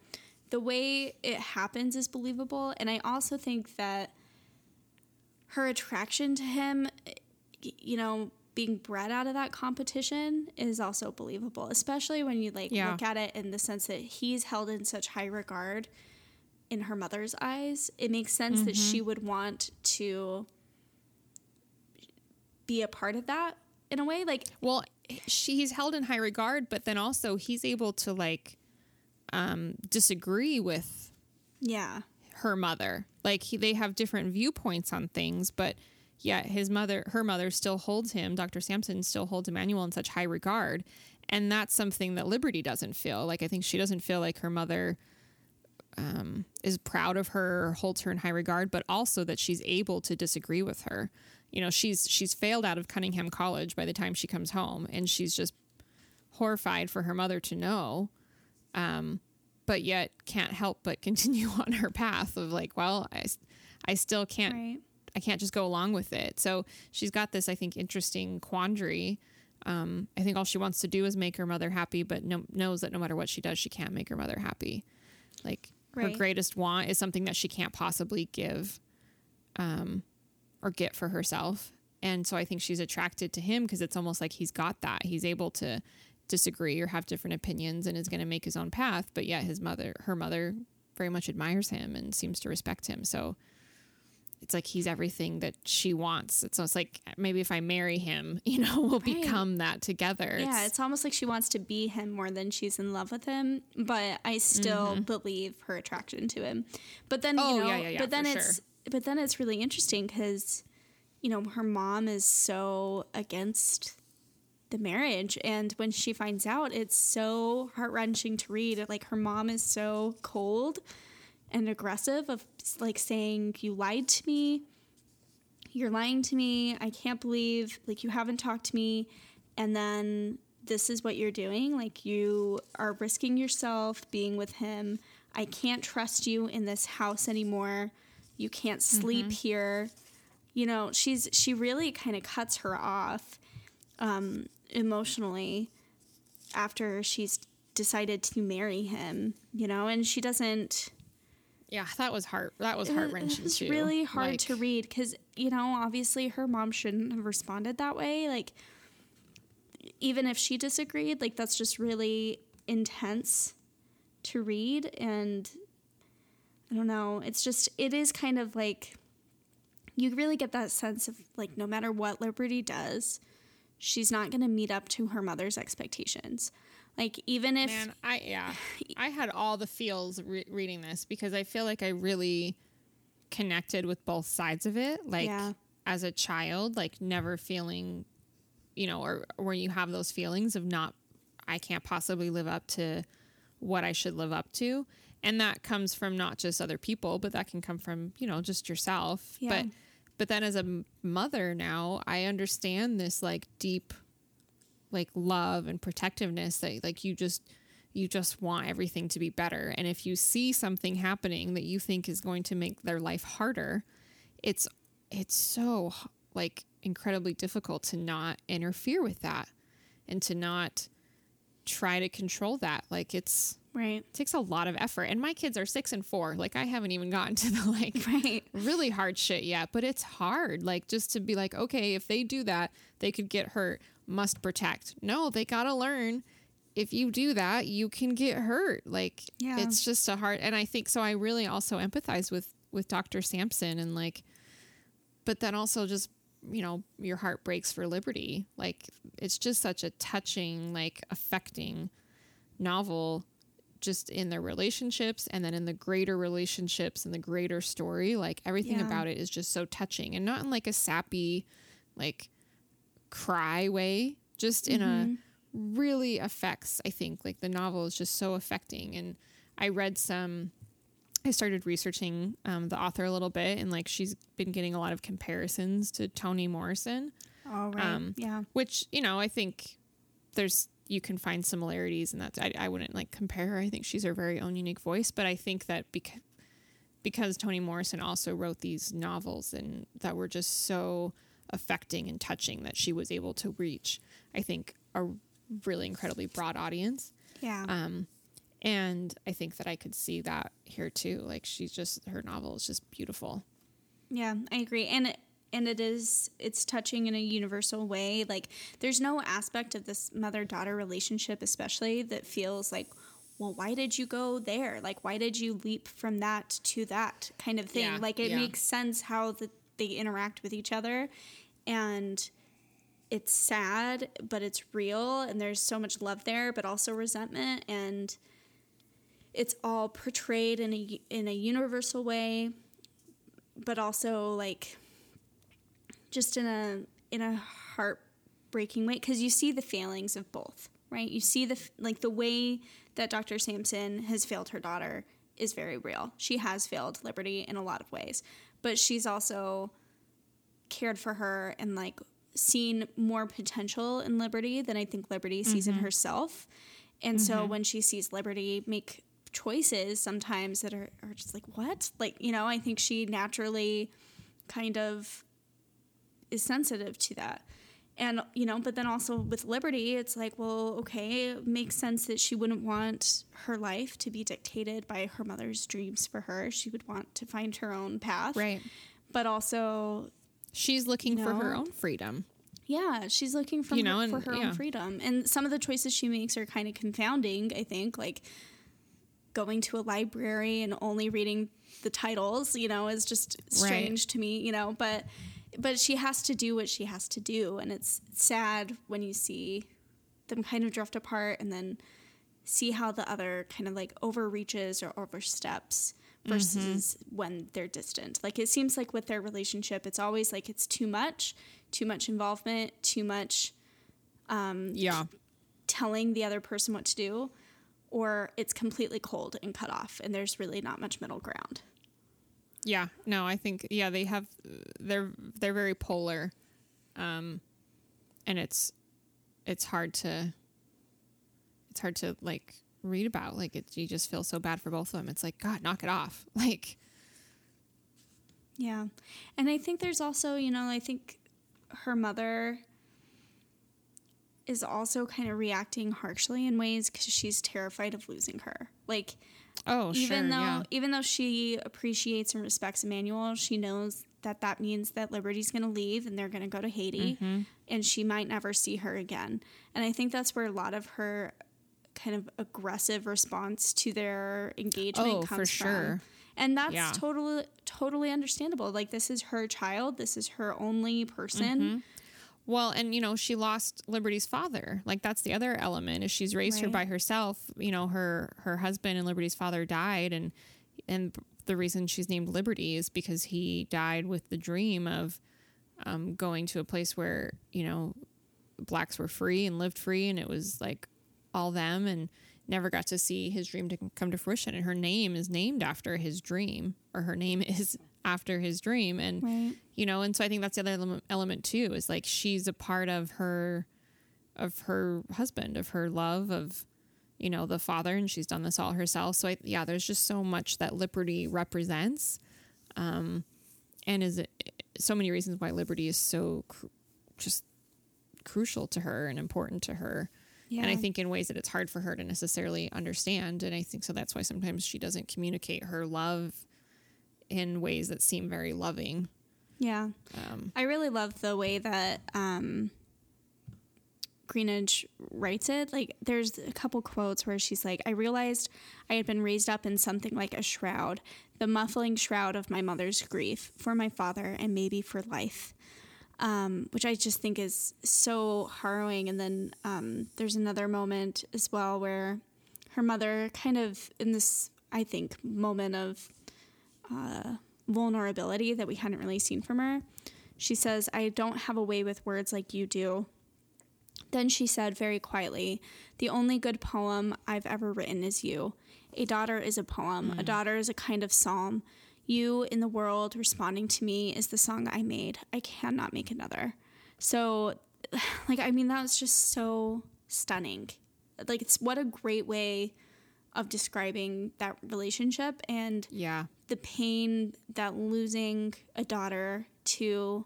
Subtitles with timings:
[0.50, 2.74] The way it happens is believable.
[2.78, 4.12] And I also think that
[5.48, 6.88] her attraction to him,
[7.62, 12.72] you know, being bred out of that competition is also believable, especially when you like
[12.72, 12.92] Yeah.
[12.92, 15.88] look at it in the sense that he's held in such high regard
[16.70, 17.90] in her mother's eyes.
[17.98, 19.08] It makes sense that she mm-hmm.
[19.08, 20.46] would want to
[22.68, 23.58] be a part of that
[23.90, 24.24] in a way.
[24.24, 24.84] Like, Well,
[25.26, 28.59] she's held in high regard, but then also he's able to like
[29.34, 31.12] um, disagree with
[31.60, 32.02] yeah,
[32.36, 33.06] her mother.
[33.24, 35.76] Like he, they have different viewpoints on things, but
[36.20, 38.36] yet his mother, her mother, still holds him.
[38.36, 38.62] Dr.
[38.62, 40.84] Sampson still holds Emmanuel in such high regard,
[41.28, 43.26] and that's something that Libertie doesn't feel.
[43.26, 44.98] Like I think she doesn't feel like her mother
[45.98, 49.62] um, is proud of her, or holds her in high regard, but also that she's
[49.66, 51.10] able to disagree with her.
[51.52, 54.88] You know, she's she's failed out of Cunningham College by the time she comes home,
[54.92, 55.54] and she's just
[56.34, 58.10] horrified for her mother to know
[58.74, 59.20] um,
[59.66, 63.26] but yet can't help but continue on her path of like, well, I,
[63.86, 64.78] I still can't, right.
[65.16, 66.40] I can't just go along with it.
[66.40, 69.20] So she's got this, I think, interesting quandary.
[69.66, 72.44] Um, I think all she wants to do is make her mother happy, but no,
[72.52, 74.86] knows that no matter what she does, she can't make her mother happy.
[75.44, 78.80] Like her greatest want is something that she can't possibly give,
[79.58, 80.04] um,
[80.62, 81.72] or get for herself.
[82.02, 85.04] And so I think she's attracted to him because it's almost like he's got that.
[85.04, 85.82] He's able to
[86.30, 89.12] disagree or have different opinions and is going to make his own path.
[89.14, 90.56] But yet his mother, her mother,
[90.96, 93.04] very much admires him and seems to respect him.
[93.04, 93.36] So
[94.42, 96.44] it's like he's everything that she wants.
[96.44, 99.22] It's almost like maybe if I marry him, you know, we'll Right.
[99.22, 100.38] become that together.
[100.40, 103.26] Yeah, it's almost like she wants to be him more than she's in love with
[103.26, 106.64] him, but I still believe her attraction to him.
[107.10, 107.48] But then, Mm-hmm.
[107.50, 108.64] Oh, you know, yeah, yeah, yeah, but then it's sure.
[108.90, 110.64] but then it's really interesting cuz
[111.22, 113.99] you know, her mom is so against
[114.70, 118.86] the marriage and when she finds out it's so heart-wrenching to read.
[118.88, 120.80] Like her mom is so cold
[121.52, 122.46] and aggressive of
[122.80, 124.64] like saying you lied to me
[125.72, 126.76] you're lying to me.
[126.82, 129.08] I can't believe like you haven't talked to me
[129.58, 131.76] and then this is what you're doing.
[131.76, 135.00] Like you are risking yourself being with him.
[135.36, 137.92] I can't trust you in this house anymore.
[138.38, 139.90] You can't sleep here.
[140.54, 143.38] You know, she's she really kind of cuts her off
[144.00, 145.70] um emotionally
[146.54, 147.40] after she's
[147.76, 150.90] decided to marry him, you know, and she doesn't
[151.70, 152.54] yeah, that was heart.
[152.58, 155.76] That was uh, heart wrenching It was really hard Like, to read because you know
[155.78, 158.28] obviously her mom shouldn't have responded that way.
[158.28, 158.54] Like
[160.00, 163.54] even if she disagreed, like that's just really intense
[164.24, 165.50] to read, and
[166.72, 167.22] I don't know.
[167.24, 168.96] It's just it is kind of like
[169.96, 173.20] you really get that sense of like no matter what Libertie does,
[173.80, 176.52] she's not going to meet up to her mother's expectations.
[176.98, 178.54] Like even if Man, I yeah,
[178.98, 182.56] I had all the feels re- reading this because I feel like I really
[183.32, 185.08] connected with both sides of it.
[185.10, 185.54] Like Yeah.
[185.86, 188.06] as a child, like never feeling,
[188.76, 190.94] you know, or where you have those feelings of not,
[191.48, 193.04] I can't possibly live up to
[193.60, 194.86] what I should live up to,
[195.24, 198.42] and that comes from not just other people, but that can come from you know
[198.42, 199.38] just yourself.
[199.40, 199.50] Yeah.
[199.64, 199.66] But
[200.20, 203.94] but then as a mother now, I understand this like deep
[204.92, 207.42] like love and protectiveness that like you just
[207.94, 209.74] you just want everything to be better.
[209.76, 213.24] And if you see something happening that you think is going to make their life
[213.24, 213.84] harder
[214.44, 214.68] it's
[215.12, 215.94] it's so
[216.34, 219.50] like incredibly difficult to not interfere with that
[220.08, 220.88] and to not
[221.66, 222.86] try to control that.
[222.90, 224.00] Like it's Right.
[224.00, 225.04] It takes a lot of effort.
[225.04, 226.36] And my kids are six and four.
[226.36, 228.44] Like I haven't even gotten to the like Right.
[228.52, 230.64] really hard shit yet, but it's hard.
[230.64, 233.82] Like just to be like, okay, if they do that, they could get hurt.
[234.06, 234.96] Must protect.
[235.02, 236.24] No, they gotta learn.
[236.76, 238.84] If you do that, you can get hurt.
[238.86, 239.60] Like Yeah.
[239.60, 240.40] it's just a hard.
[240.40, 241.00] And I think so.
[241.02, 243.22] I really also empathize with with Dr.
[243.22, 244.24] Sampson and like,
[245.26, 246.10] but then also just
[246.52, 248.46] you know your heart breaks for libertie.
[248.58, 251.90] Like it's just such a touching, like affecting
[252.58, 253.24] novel
[253.82, 258.42] just in their relationships and then in the greater relationships and the greater story like
[258.46, 258.86] everything Yeah.
[258.86, 261.46] about it is just so touching and not in like a sappy
[261.96, 262.30] like
[263.10, 265.16] cry way just in a
[265.54, 269.16] really affects i think like the novel is just so affecting and
[269.58, 270.52] i read some
[271.26, 274.80] i started researching um, the author a little bit and like she's been getting a
[274.80, 277.12] lot of comparisons to toni morrison
[277.52, 277.84] All right.
[277.84, 278.44] Um, yeah.
[278.54, 279.78] which you know i think
[280.36, 283.86] there's you can find similarities and that's I, I wouldn't like compare her i think
[283.86, 286.20] she's her very own unique voice but i think that because
[287.04, 291.14] because toni morrison also wrote these novels and that were just so
[291.52, 294.00] affecting and touching that she was able to reach
[294.36, 295.06] i think a
[295.66, 297.66] really incredibly broad audience Yeah.
[297.70, 298.08] um
[298.62, 302.56] and i think that i could see that here too like she's just her novel
[302.56, 303.44] is just beautiful
[304.12, 304.88] Yeah, I agree.
[304.88, 305.16] And
[305.54, 308.26] and it is it's touching in a universal way.
[308.28, 312.88] Like there's no aspect of this mother-daughter relationship especially that feels like
[313.38, 314.82] well, why did you go there?
[314.82, 317.86] Like why did you leap from that to that kind of thing?
[317.86, 318.38] Yeah, like it yeah.
[318.38, 321.10] makes sense how the, they interact with each other
[321.66, 322.30] and
[323.10, 328.18] it's sad, but it's real and there's so much love there, but also resentment and
[329.34, 332.52] it's all portrayed in a in a universal way
[333.66, 334.78] but also like
[336.12, 336.82] just in a
[337.12, 337.36] in a
[337.76, 341.10] heartbreaking way because you see the failings of both right?
[341.10, 342.60] You see the like the way
[342.96, 345.06] that dr sampson has failed her daughter
[345.38, 346.12] is very real.
[346.18, 348.24] She has failed libertie in a lot of ways
[348.62, 349.72] but she's also
[350.70, 352.00] cared for her and like
[352.36, 355.84] seen more potential in libertie than i think libertie sees in mm-hmm.
[355.84, 356.48] herself.
[357.02, 357.50] And so mm-hmm.
[357.50, 361.92] when she sees libertie make choices sometimes that are, are just like what?
[362.00, 363.92] Like you know i think she naturally
[364.48, 365.24] kind of
[366.32, 367.42] is sensitive to that.
[367.98, 372.06] And you know but then also with libertie it's like well okay it makes sense
[372.06, 376.50] that she wouldn't want her life to be dictated by her mother's dreams for her.
[376.50, 378.38] She would want to find her own path.
[378.38, 378.62] Right.
[379.12, 380.12] But also
[380.54, 382.24] she's looking for her own freedom.
[382.68, 384.48] Yeah she's looking for, You know, her, and- for her yeah.
[384.48, 385.00] own freedom.
[385.04, 388.22] And some of the choices she makes are kind of confounding i think like
[389.34, 391.50] going to a library and only reading
[391.84, 395.04] the titles you know is just strange to me you know but
[395.58, 397.58] but she has to do what she has to do.
[397.60, 399.66] And it's sad when you see
[400.28, 401.78] them kind of drift apart and then
[402.46, 405.94] see how the other kind of like overreaches or oversteps
[406.24, 406.34] mm-hmm.
[406.34, 408.20] versus when they're distant.
[408.24, 411.36] Like it seems like with their relationship it's always like it's too much
[411.72, 413.54] too much involvement too much
[414.30, 415.06] um, yeah.
[415.68, 417.32] telling the other person what to do
[417.92, 421.62] or it's completely cold and cut off and there's really not much middle ground
[422.64, 424.28] Yeah, no, I think yeah they have
[424.80, 426.32] they're they're very polar,
[426.96, 427.40] um,
[428.28, 428.74] and it's
[429.46, 430.34] it's hard to
[431.72, 432.54] it's hard to like
[432.84, 435.10] read about like it, you just feel so bad for both of them.
[435.10, 436.26] It's like God, knock it off.
[436.36, 436.78] Like
[438.58, 438.88] Yeah.
[439.38, 441.20] And I think there's also, you know, I think
[441.70, 442.60] her mother
[444.46, 448.70] is also kind of reacting harshly in ways because she's terrified of losing her.
[448.88, 449.16] Like,
[449.68, 454.42] oh even sure, though yeah, even though she appreciates and respects Emmanuel, she knows that
[454.42, 457.42] that means that Libertie's going to leave and they're going to go to Haiti, Mm-hmm.
[457.70, 459.42] and she might never see her again.
[459.74, 461.32] And I think that's where a lot of her
[461.96, 465.68] kind of aggressive response to their engagement Oh, for comes sure.
[465.68, 466.02] from.
[466.38, 466.92] And that's Yeah.
[466.94, 468.72] totally totally understandable.
[468.72, 471.60] Like this is her child, this is her only person.
[471.60, 471.78] Mm-hmm.
[472.50, 474.82] Well, and you know, she lost Libertie's father.
[474.84, 477.38] Like that's the other element is she's raised her by herself.
[477.56, 480.32] You know, her her husband and Libertie's father died and
[480.88, 485.22] and the reason she's named Libertie is because he died with the dream of
[485.86, 487.94] um, going to a place where, you know,
[488.58, 490.88] blacks were free and lived free and it was like
[491.36, 492.10] all them and
[492.48, 495.62] never got to see his dream to come to fruition and her name is named
[495.62, 499.54] after his dream or her name is after his dream and Right.
[499.76, 502.54] you know and so i think that's the other element, too is like she's a
[502.54, 503.66] part of her
[504.36, 506.66] of her husband of her love of
[507.18, 510.08] you know the father and she's done this all herself so I, yeah there's just
[510.08, 512.20] so much that libertie represents
[512.78, 513.24] um
[513.86, 514.22] and is
[514.80, 516.70] so many reasons why libertie is so cru-
[517.18, 517.44] just
[518.24, 520.10] crucial to her and important to her
[520.52, 523.44] And I think in ways that it's hard for her to necessarily understand.
[523.44, 526.34] And I think so that's why sometimes she doesn't communicate her love
[527.30, 529.08] in ways that seem very loving.
[529.60, 529.90] Yeah.
[530.16, 532.72] Um, I really love the way that um,
[534.28, 535.74] Greenidge writes it.
[535.74, 538.50] Like, there's a couple quotes where she's like, I realized
[538.90, 541.02] I had been raised up in something like a shroud,
[541.40, 545.54] the muffling shroud of my mother's grief for my father and maybe for life.
[546.22, 549.08] Um, which I just think is so harrowing.
[549.08, 552.20] And then um, there's another moment as well where
[552.72, 556.10] her mother, kind of in this, I think, moment of
[556.94, 557.36] uh,
[557.68, 559.82] vulnerability that we hadn't really seen from her.
[560.38, 563.06] She says, I don't have a way with words like you do.
[564.12, 565.62] Then she said very quietly,
[565.98, 568.54] The only good poem I've ever written is you.
[568.96, 571.62] A daughter is a poem, a daughter is a kind of psalm.
[572.06, 575.20] You in the world responding to me is the song I made.
[575.32, 576.56] I cannot make another.
[576.98, 577.56] So,
[578.30, 580.70] like, I mean, that was just so stunning.
[581.28, 582.74] Like, it's what a great way
[583.34, 585.42] of describing that relationship.
[585.48, 586.26] And yeah.
[586.48, 590.26] the pain that losing a daughter to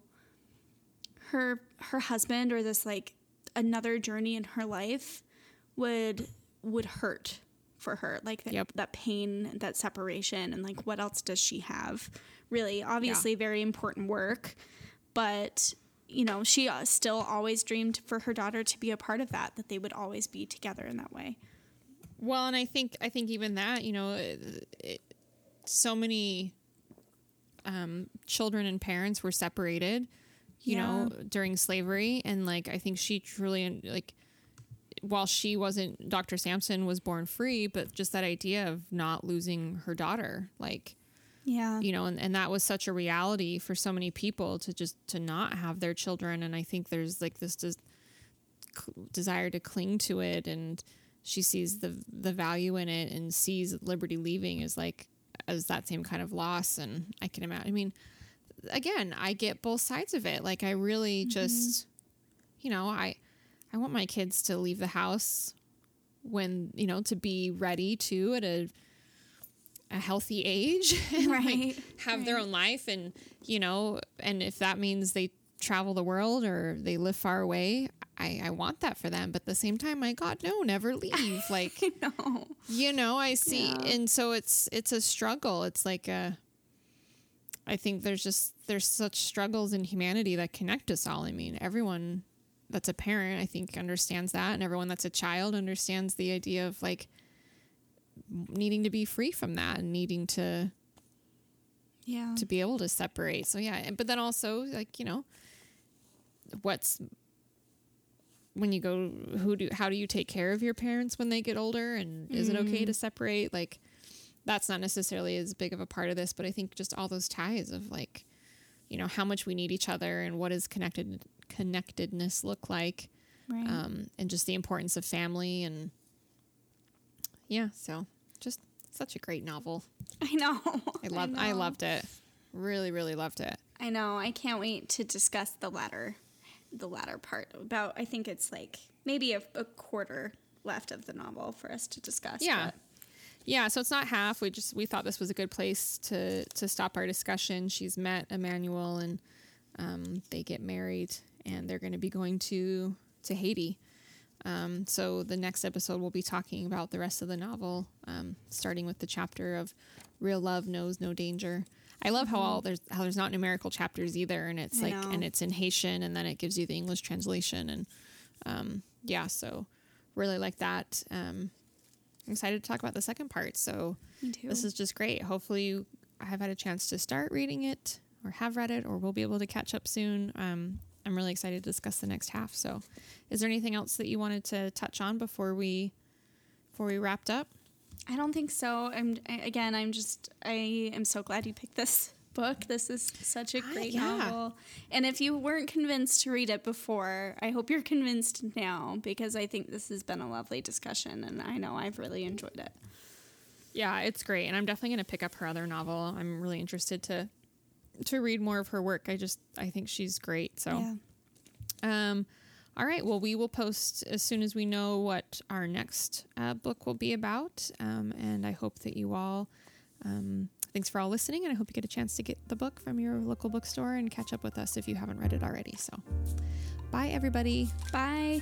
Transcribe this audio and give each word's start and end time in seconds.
her 1.32 1.60
her 1.80 1.99
husband 1.99 2.54
or 2.54 2.62
this 2.64 2.86
like 2.86 3.14
another 3.56 3.97
journey 3.97 4.36
in 4.36 4.43
her 4.43 4.66
life 4.66 5.24
would 5.76 6.28
would 6.62 6.86
hurt 6.86 7.39
for 7.78 7.97
her 7.97 8.20
like 8.24 8.43
that, 8.43 8.54
Yep. 8.54 8.72
that 8.76 8.93
pain 8.93 9.49
that 9.56 9.76
separation 9.76 10.54
and 10.54 10.64
like 10.64 10.86
what 10.86 10.99
else 10.99 11.22
does 11.22 11.39
she 11.39 11.60
have 11.60 12.10
really 12.49 12.82
obviously 12.84 13.36
very 13.36 13.62
important 13.62 14.08
work 14.08 14.56
but 15.14 15.74
you 16.08 16.24
know 16.24 16.43
she 16.43 16.70
uh, 16.70 16.86
still 16.86 17.18
always 17.28 17.64
dreamed 17.64 17.99
for 18.06 18.20
her 18.20 18.34
daughter 18.34 18.64
to 18.64 18.80
be 18.80 18.91
a 18.91 18.97
part 18.97 19.20
of 19.20 19.30
that 19.32 19.56
that 19.56 19.68
they 19.70 19.80
would 19.80 19.91
always 19.93 20.28
be 20.28 20.45
together 20.45 20.86
in 20.86 20.97
that 20.97 21.12
way 21.12 21.38
Well, 22.24 22.47
and 22.47 22.55
I 22.55 22.63
think 22.63 22.95
I 23.01 23.09
think 23.09 23.30
even 23.30 23.55
that, 23.55 23.84
you 23.84 23.91
know, 23.91 24.13
it, 24.13 24.67
it, 24.80 25.01
so 25.65 25.93
many 25.93 26.53
um, 27.65 28.07
children 28.26 28.65
and 28.65 28.80
parents 28.80 29.21
were 29.21 29.32
separated, 29.32 30.07
you 30.61 30.78
know, 30.78 31.09
during 31.28 31.57
slavery, 31.57 32.21
and 32.24 32.45
like 32.45 32.69
I 32.69 32.78
think 32.78 32.97
she 32.97 33.19
truly 33.19 33.82
like 33.84 34.13
while 35.01 35.26
she 35.26 35.57
wasn't 35.57 36.07
Dr. 36.07 36.38
Sampson 36.38 36.86
was 36.86 37.01
born 37.01 37.26
free, 37.26 37.67
but 37.67 37.91
just 37.93 38.13
that 38.13 38.24
idea 38.24 38.69
of 38.69 38.89
not 38.89 39.26
losing 39.26 39.82
her 39.86 39.93
daughter, 39.93 40.49
like 40.59 40.95
yeah. 41.43 41.82
you 41.82 41.91
know, 41.91 42.05
and, 42.05 42.17
and 42.17 42.34
that 42.36 42.49
was 42.49 42.63
such 42.63 42.88
a 42.88 42.93
reality 42.93 43.59
for 43.59 43.76
so 43.76 43.91
many 43.91 44.11
people 44.11 44.59
to 44.59 44.74
just 44.74 44.95
to 45.07 45.19
not 45.19 45.55
have 45.55 45.82
their 45.82 45.93
children, 45.93 46.41
and 46.41 46.55
I 46.55 46.63
think 46.63 46.88
there's 46.88 47.21
like 47.21 47.39
this 47.39 47.57
des- 47.57 47.74
desire 49.11 49.49
to 49.49 49.59
cling 49.59 49.97
to 49.99 50.21
it, 50.21 50.47
and 50.47 50.82
she 51.24 51.41
sees 51.41 51.80
the 51.80 51.97
the 52.11 52.34
value 52.34 52.76
in 52.76 52.89
it, 52.89 53.11
and 53.11 53.34
sees 53.34 53.76
Libertie 53.78 54.21
leaving 54.21 54.61
as 54.63 54.78
like 54.78 55.07
as 55.47 55.65
that 55.67 55.88
same 55.88 56.03
kind 56.03 56.21
of 56.21 56.34
loss, 56.34 56.78
and 56.78 57.13
I 57.21 57.28
can 57.28 57.43
imagine. 57.43 57.67
I 57.67 57.71
mean, 57.71 57.93
again, 58.69 59.15
I 59.17 59.34
get 59.34 59.61
both 59.61 59.82
sides 59.82 60.13
of 60.13 60.26
it. 60.26 60.43
Like 60.43 60.63
I 60.63 60.71
really 60.71 61.24
mm-hmm. 61.24 61.30
just, 61.30 61.88
you 62.61 62.69
know, 62.69 62.88
I 62.88 63.15
I 63.74 63.78
want 63.78 63.93
my 63.93 64.05
kids 64.05 64.43
to 64.43 64.57
leave 64.57 64.80
the 64.80 64.88
house 64.88 65.53
when 66.24 66.71
you 66.74 66.88
know 66.88 67.01
to 67.01 67.15
be 67.15 67.51
ready 67.51 67.95
to 67.95 68.36
at 68.36 68.43
a 68.43 68.69
a 69.91 69.99
healthy 69.99 70.41
age 70.41 70.99
and 71.15 71.28
like, 71.28 71.45
Right, 71.45 71.84
have 72.05 72.26
their 72.26 72.39
own 72.39 72.51
life 72.51 72.88
and 72.88 73.13
you 73.45 73.59
know 73.59 73.99
and 74.19 74.41
if 74.41 74.59
that 74.59 74.80
means 74.80 75.11
they 75.11 75.32
travel 75.59 75.93
the 75.93 76.03
world 76.03 76.43
or 76.43 76.78
they 76.80 76.97
live 76.97 77.15
far 77.15 77.41
away 77.41 77.89
I, 78.18 78.41
I 78.43 78.49
want 78.51 78.82
that 78.82 78.97
for 78.97 79.09
them 79.09 79.32
but 79.32 79.41
at 79.41 79.45
the 79.45 79.55
same 79.55 79.78
time 79.78 79.99
my 79.99 80.14
god 80.14 80.39
no 80.43 80.61
never 80.61 80.95
leave. 80.95 81.43
Like 81.49 81.82
no 82.01 82.47
you 82.68 82.93
know 82.93 83.18
i 83.18 83.34
see. 83.34 83.70
Yeah. 83.70 83.93
and 83.93 84.09
so 84.09 84.32
it's 84.32 84.70
it's 84.72 84.91
a 84.91 85.01
struggle. 85.01 85.64
It's 85.64 85.86
like 85.86 86.07
a 86.07 86.38
i 87.66 87.76
think 87.76 88.03
there's 88.03 88.24
just 88.24 88.53
there's 88.68 88.88
such 88.88 89.16
struggles 89.16 89.74
in 89.74 89.84
humanity 89.84 90.36
that 90.36 90.53
connect 90.53 90.91
us 90.91 91.07
all. 91.07 91.24
I 91.24 91.32
mean 91.32 91.57
everyone 91.61 92.24
that's 92.70 92.89
a 92.89 92.93
parent 92.93 93.39
i 93.39 93.45
think 93.45 93.78
understands 93.78 94.32
that 94.32 94.53
and 94.53 94.64
everyone 94.64 94.88
that's 94.88 95.05
a 95.05 95.09
child 95.09 95.53
understands 95.53 96.16
the 96.16 96.32
idea 96.32 96.68
of 96.68 96.82
like 96.82 97.07
needing 98.49 98.84
to 98.84 98.89
be 98.89 99.05
free 99.05 99.32
from 99.32 99.55
that 99.55 99.80
and 99.80 99.91
needing 99.91 100.26
to 100.28 100.72
yeah. 102.05 102.36
to 102.38 102.45
be 102.45 102.61
able 102.61 102.78
to 102.80 102.89
separate. 102.89 103.47
So 103.47 103.57
yeah, 103.57 103.91
but 103.91 104.07
then 104.07 104.20
also 104.20 104.61
like 104.61 104.99
you 104.99 105.05
know, 105.05 105.26
what's 106.61 106.99
when 108.56 108.72
you 108.72 108.80
go 108.80 109.10
who 109.39 109.56
do 109.56 109.70
how 109.72 109.89
do 109.89 109.95
you 109.95 110.08
take 110.08 110.28
care 110.28 110.51
of 110.51 110.62
your 110.62 110.74
parents 110.74 111.18
when 111.18 111.30
they 111.30 111.41
get 111.41 111.58
older? 111.58 111.95
And 111.95 112.30
is 112.32 112.49
it 112.49 112.56
okay 112.56 112.86
to 112.86 112.93
separate? 112.93 113.54
Like 113.54 113.80
that's 114.45 114.70
not 114.70 114.80
necessarily 114.80 115.38
as 115.38 115.54
big 115.54 115.74
of 115.74 115.80
a 115.80 115.86
part 115.86 116.10
of 116.10 116.18
this 116.18 116.34
but 116.34 116.45
i 116.45 116.51
think 116.51 116.76
just 116.76 116.93
all 116.97 117.08
those 117.08 117.30
ties 117.30 117.72
of 117.72 117.89
like 117.89 118.26
you 118.89 118.97
know 118.97 119.08
how 119.08 119.24
much 119.24 119.45
we 119.45 119.56
need 119.56 119.72
each 119.72 119.88
other 119.88 120.22
and 120.22 120.38
what 120.38 120.49
does 120.49 120.68
connected 120.68 121.24
connectedness 121.47 122.43
look 122.43 122.70
like 122.70 123.10
right. 123.49 123.68
um, 123.68 124.08
and 124.18 124.30
just 124.30 124.45
the 124.45 124.54
importance 124.54 124.97
of 124.97 125.06
family 125.06 125.64
and 125.64 125.91
yeah 127.47 127.70
so 127.74 128.06
just 128.39 128.60
such 128.91 129.16
a 129.16 129.20
great 129.20 129.43
novel. 129.43 129.84
I 130.22 130.34
know. 130.36 130.60
i 131.04 131.08
loved 131.10 131.38
i, 131.38 131.49
know. 131.49 131.58
loved 131.58 131.84
it. 131.84 132.06
Really 132.54 132.91
really 132.91 133.16
loved 133.16 133.39
it. 133.39 133.58
I 133.80 133.89
know. 133.89 134.18
I 134.18 134.32
can't 134.32 134.60
wait 134.60 134.89
to 134.89 135.04
discuss 135.04 135.51
the 135.51 135.70
latter, 135.70 136.16
the 136.74 136.88
latter 136.88 137.17
part. 137.17 137.49
About 137.53 137.93
I 137.97 138.05
think 138.05 138.28
it's 138.28 138.51
like 138.51 138.80
maybe 139.05 139.34
a, 139.34 139.41
a 139.55 139.63
quarter 139.63 140.34
left 140.63 140.91
of 140.91 141.05
the 141.05 141.13
novel 141.13 141.51
for 141.51 141.71
us 141.71 141.88
to 141.88 142.01
discuss. 142.01 142.41
Yeah. 142.41 142.65
but- 142.65 142.76
Yeah, 143.45 143.67
so 143.67 143.82
it's 143.82 143.91
not 143.91 144.07
half. 144.07 144.41
We 144.41 144.49
just 144.49 144.74
we 144.76 144.86
thought 144.86 145.03
this 145.05 145.19
was 145.19 145.30
a 145.30 145.34
good 145.34 145.51
place 145.51 145.97
to 146.09 146.45
to 146.45 146.67
stop 146.67 146.95
our 146.97 147.05
discussion. 147.05 147.67
She's 147.69 147.97
met 147.97 148.26
Emmanuel 148.30 148.97
and 148.97 149.19
um, 149.80 150.21
they 150.30 150.43
get 150.43 150.61
married 150.61 151.15
and 151.45 151.69
they're 151.69 151.80
going 151.80 151.91
to 151.93 151.97
be 151.99 152.09
going 152.09 152.39
to 152.39 152.95
to 153.24 153.36
Haiti. 153.36 153.78
Um, 154.45 154.86
so 154.88 155.24
the 155.24 155.38
next 155.38 155.63
episode 155.63 156.01
we'll 156.01 156.09
be 156.09 156.21
talking 156.21 156.65
about 156.65 156.91
the 156.91 156.99
rest 156.99 157.21
of 157.21 157.28
the 157.30 157.38
novel, 157.38 157.88
um, 158.07 158.36
starting 158.49 158.86
with 158.86 158.99
the 158.99 159.07
chapter 159.07 159.55
of 159.57 159.74
"Real 160.19 160.39
Love 160.41 160.67
Knows 160.67 160.99
No 161.01 161.13
Danger." 161.13 161.65
I 162.06 162.10
love 162.10 162.28
how 162.28 162.39
all 162.39 162.62
there's 162.62 162.82
how 162.91 163.04
there's 163.04 163.18
not 163.18 163.32
numerical 163.32 163.70
chapters 163.70 164.18
either, 164.18 164.47
and 164.47 164.60
it's 164.60 164.80
I 164.80 164.89
like 164.89 164.93
know. 164.95 165.10
and 165.12 165.24
it's 165.24 165.41
in 165.41 165.51
Haitian, 165.51 166.04
and 166.04 166.16
then 166.16 166.26
it 166.26 166.38
gives 166.38 166.58
you 166.58 166.66
the 166.66 166.76
English 166.76 167.01
translation, 167.01 167.70
and 167.70 167.86
um, 168.45 168.84
yeah, 169.04 169.28
so 169.28 169.66
really 170.16 170.38
like 170.38 170.58
that. 170.58 171.04
Um, 171.10 171.49
I'm 172.28 172.34
excited 172.34 172.62
to 172.64 172.68
talk 172.68 172.80
about 172.80 172.93
the 172.93 173.01
second 173.01 173.30
part. 173.30 173.58
So 173.58 173.95
this 174.49 174.64
is 174.64 174.74
just 174.74 174.95
great. 174.95 175.22
Hopefully, 175.24 175.64
you 175.64 175.86
have 176.20 176.39
had 176.41 176.49
a 176.49 176.56
chance 176.56 176.88
to 176.89 176.97
start 176.99 177.32
reading 177.32 177.64
it 177.64 177.99
or 178.26 178.32
have 178.32 178.56
read 178.58 178.72
it, 178.72 178.86
or 178.86 178.97
we'll 178.97 179.14
be 179.14 179.22
able 179.22 179.39
to 179.39 179.47
catch 179.47 179.74
up 179.74 179.88
soon. 179.88 180.32
Um, 180.36 180.80
I'm 181.06 181.16
really 181.16 181.32
excited 181.32 181.64
to 181.64 181.70
discuss 181.70 181.97
the 181.97 182.08
next 182.08 182.30
half. 182.30 182.54
So, 182.54 182.82
is 183.30 183.39
there 183.39 183.49
anything 183.49 183.76
else 183.76 183.97
that 183.97 184.08
you 184.08 184.20
wanted 184.20 184.43
to 184.45 184.72
touch 184.72 185.01
on 185.01 185.18
before 185.18 185.54
we 185.56 185.93
before 186.72 186.88
we 186.88 186.97
wrapped 186.97 187.30
up? 187.30 187.47
I 188.09 188.15
don't 188.15 188.33
think 188.33 188.51
so. 188.51 188.91
I'm 188.93 189.17
I, 189.27 189.37
again. 189.37 189.75
I'm 189.75 189.91
just. 189.91 190.29
I 190.43 190.91
am 190.93 191.05
so 191.05 191.23
glad 191.23 191.45
you 191.45 191.53
picked 191.53 191.75
this 191.75 192.13
book. 192.33 192.65
This 192.67 192.89
is 192.89 193.11
such 193.21 193.55
a 193.55 193.61
great 193.61 193.93
yeah. 193.93 194.01
novel. 194.01 194.53
And 194.91 195.05
if 195.05 195.21
you 195.21 195.37
weren't 195.37 195.67
convinced 195.67 196.23
to 196.23 196.31
read 196.31 196.49
it 196.49 196.63
before, 196.63 197.35
I 197.41 197.51
hope 197.51 197.69
you're 197.69 197.81
convinced 197.81 198.43
now 198.55 198.97
because 199.01 199.35
I 199.35 199.45
think 199.45 199.71
this 199.71 199.89
has 199.89 200.03
been 200.03 200.21
a 200.21 200.29
lovely 200.29 200.61
discussion, 200.61 201.23
and 201.23 201.41
I 201.41 201.57
know 201.57 201.75
I've 201.75 201.99
really 201.99 202.25
enjoyed 202.25 202.57
it. 202.57 202.71
Yeah, 203.73 204.01
it's 204.01 204.23
great, 204.23 204.47
and 204.47 204.55
I'm 204.55 204.65
definitely 204.65 204.89
going 204.89 204.99
to 204.99 205.05
pick 205.05 205.23
up 205.23 205.35
her 205.35 205.47
other 205.47 205.65
novel. 205.65 206.13
I'm 206.17 206.41
really 206.41 206.59
interested 206.59 207.03
to 207.03 207.29
to 208.05 208.21
read 208.21 208.41
more 208.41 208.57
of 208.57 208.69
her 208.69 208.81
work. 208.81 209.05
I 209.07 209.17
just 209.17 209.39
I 209.57 209.69
think 209.69 209.89
she's 209.89 210.19
great. 210.19 210.59
So. 210.59 210.71
Yeah. 210.79 210.93
Um, 211.83 212.25
all 212.76 212.86
right. 212.86 213.05
Well, 213.05 213.19
we 213.19 213.36
will 213.36 213.49
post 213.49 214.03
as 214.07 214.21
soon 214.21 214.41
as 214.41 214.55
we 214.55 214.65
know 214.65 214.99
what 214.99 215.41
our 215.49 215.67
next 215.67 216.26
uh, 216.38 216.53
book 216.55 216.86
will 216.86 216.95
be 216.95 217.13
about. 217.13 217.69
Um, 217.80 218.13
and 218.19 218.45
I 218.45 218.51
hope 218.51 218.80
that 218.80 218.97
you 218.97 219.13
all, 219.13 219.47
um, 220.05 220.49
thanks 220.74 220.89
for 220.89 220.99
all 220.99 221.09
listening. 221.09 221.43
And 221.43 221.51
I 221.51 221.55
hope 221.55 221.69
you 221.69 221.74
get 221.74 221.86
a 221.86 221.88
chance 221.88 222.15
to 222.15 222.24
get 222.24 222.38
the 222.47 222.55
book 222.55 222.80
from 222.80 222.99
your 222.99 223.19
local 223.19 223.49
bookstore 223.49 223.95
and 223.95 224.09
catch 224.09 224.34
up 224.34 224.43
with 224.43 224.57
us 224.57 224.76
if 224.76 224.88
you 224.88 224.95
haven't 224.95 225.19
read 225.19 225.34
it 225.34 225.43
already. 225.43 225.76
So, 225.78 225.93
bye, 226.91 227.09
everybody. 227.09 227.69
Bye. 227.91 228.41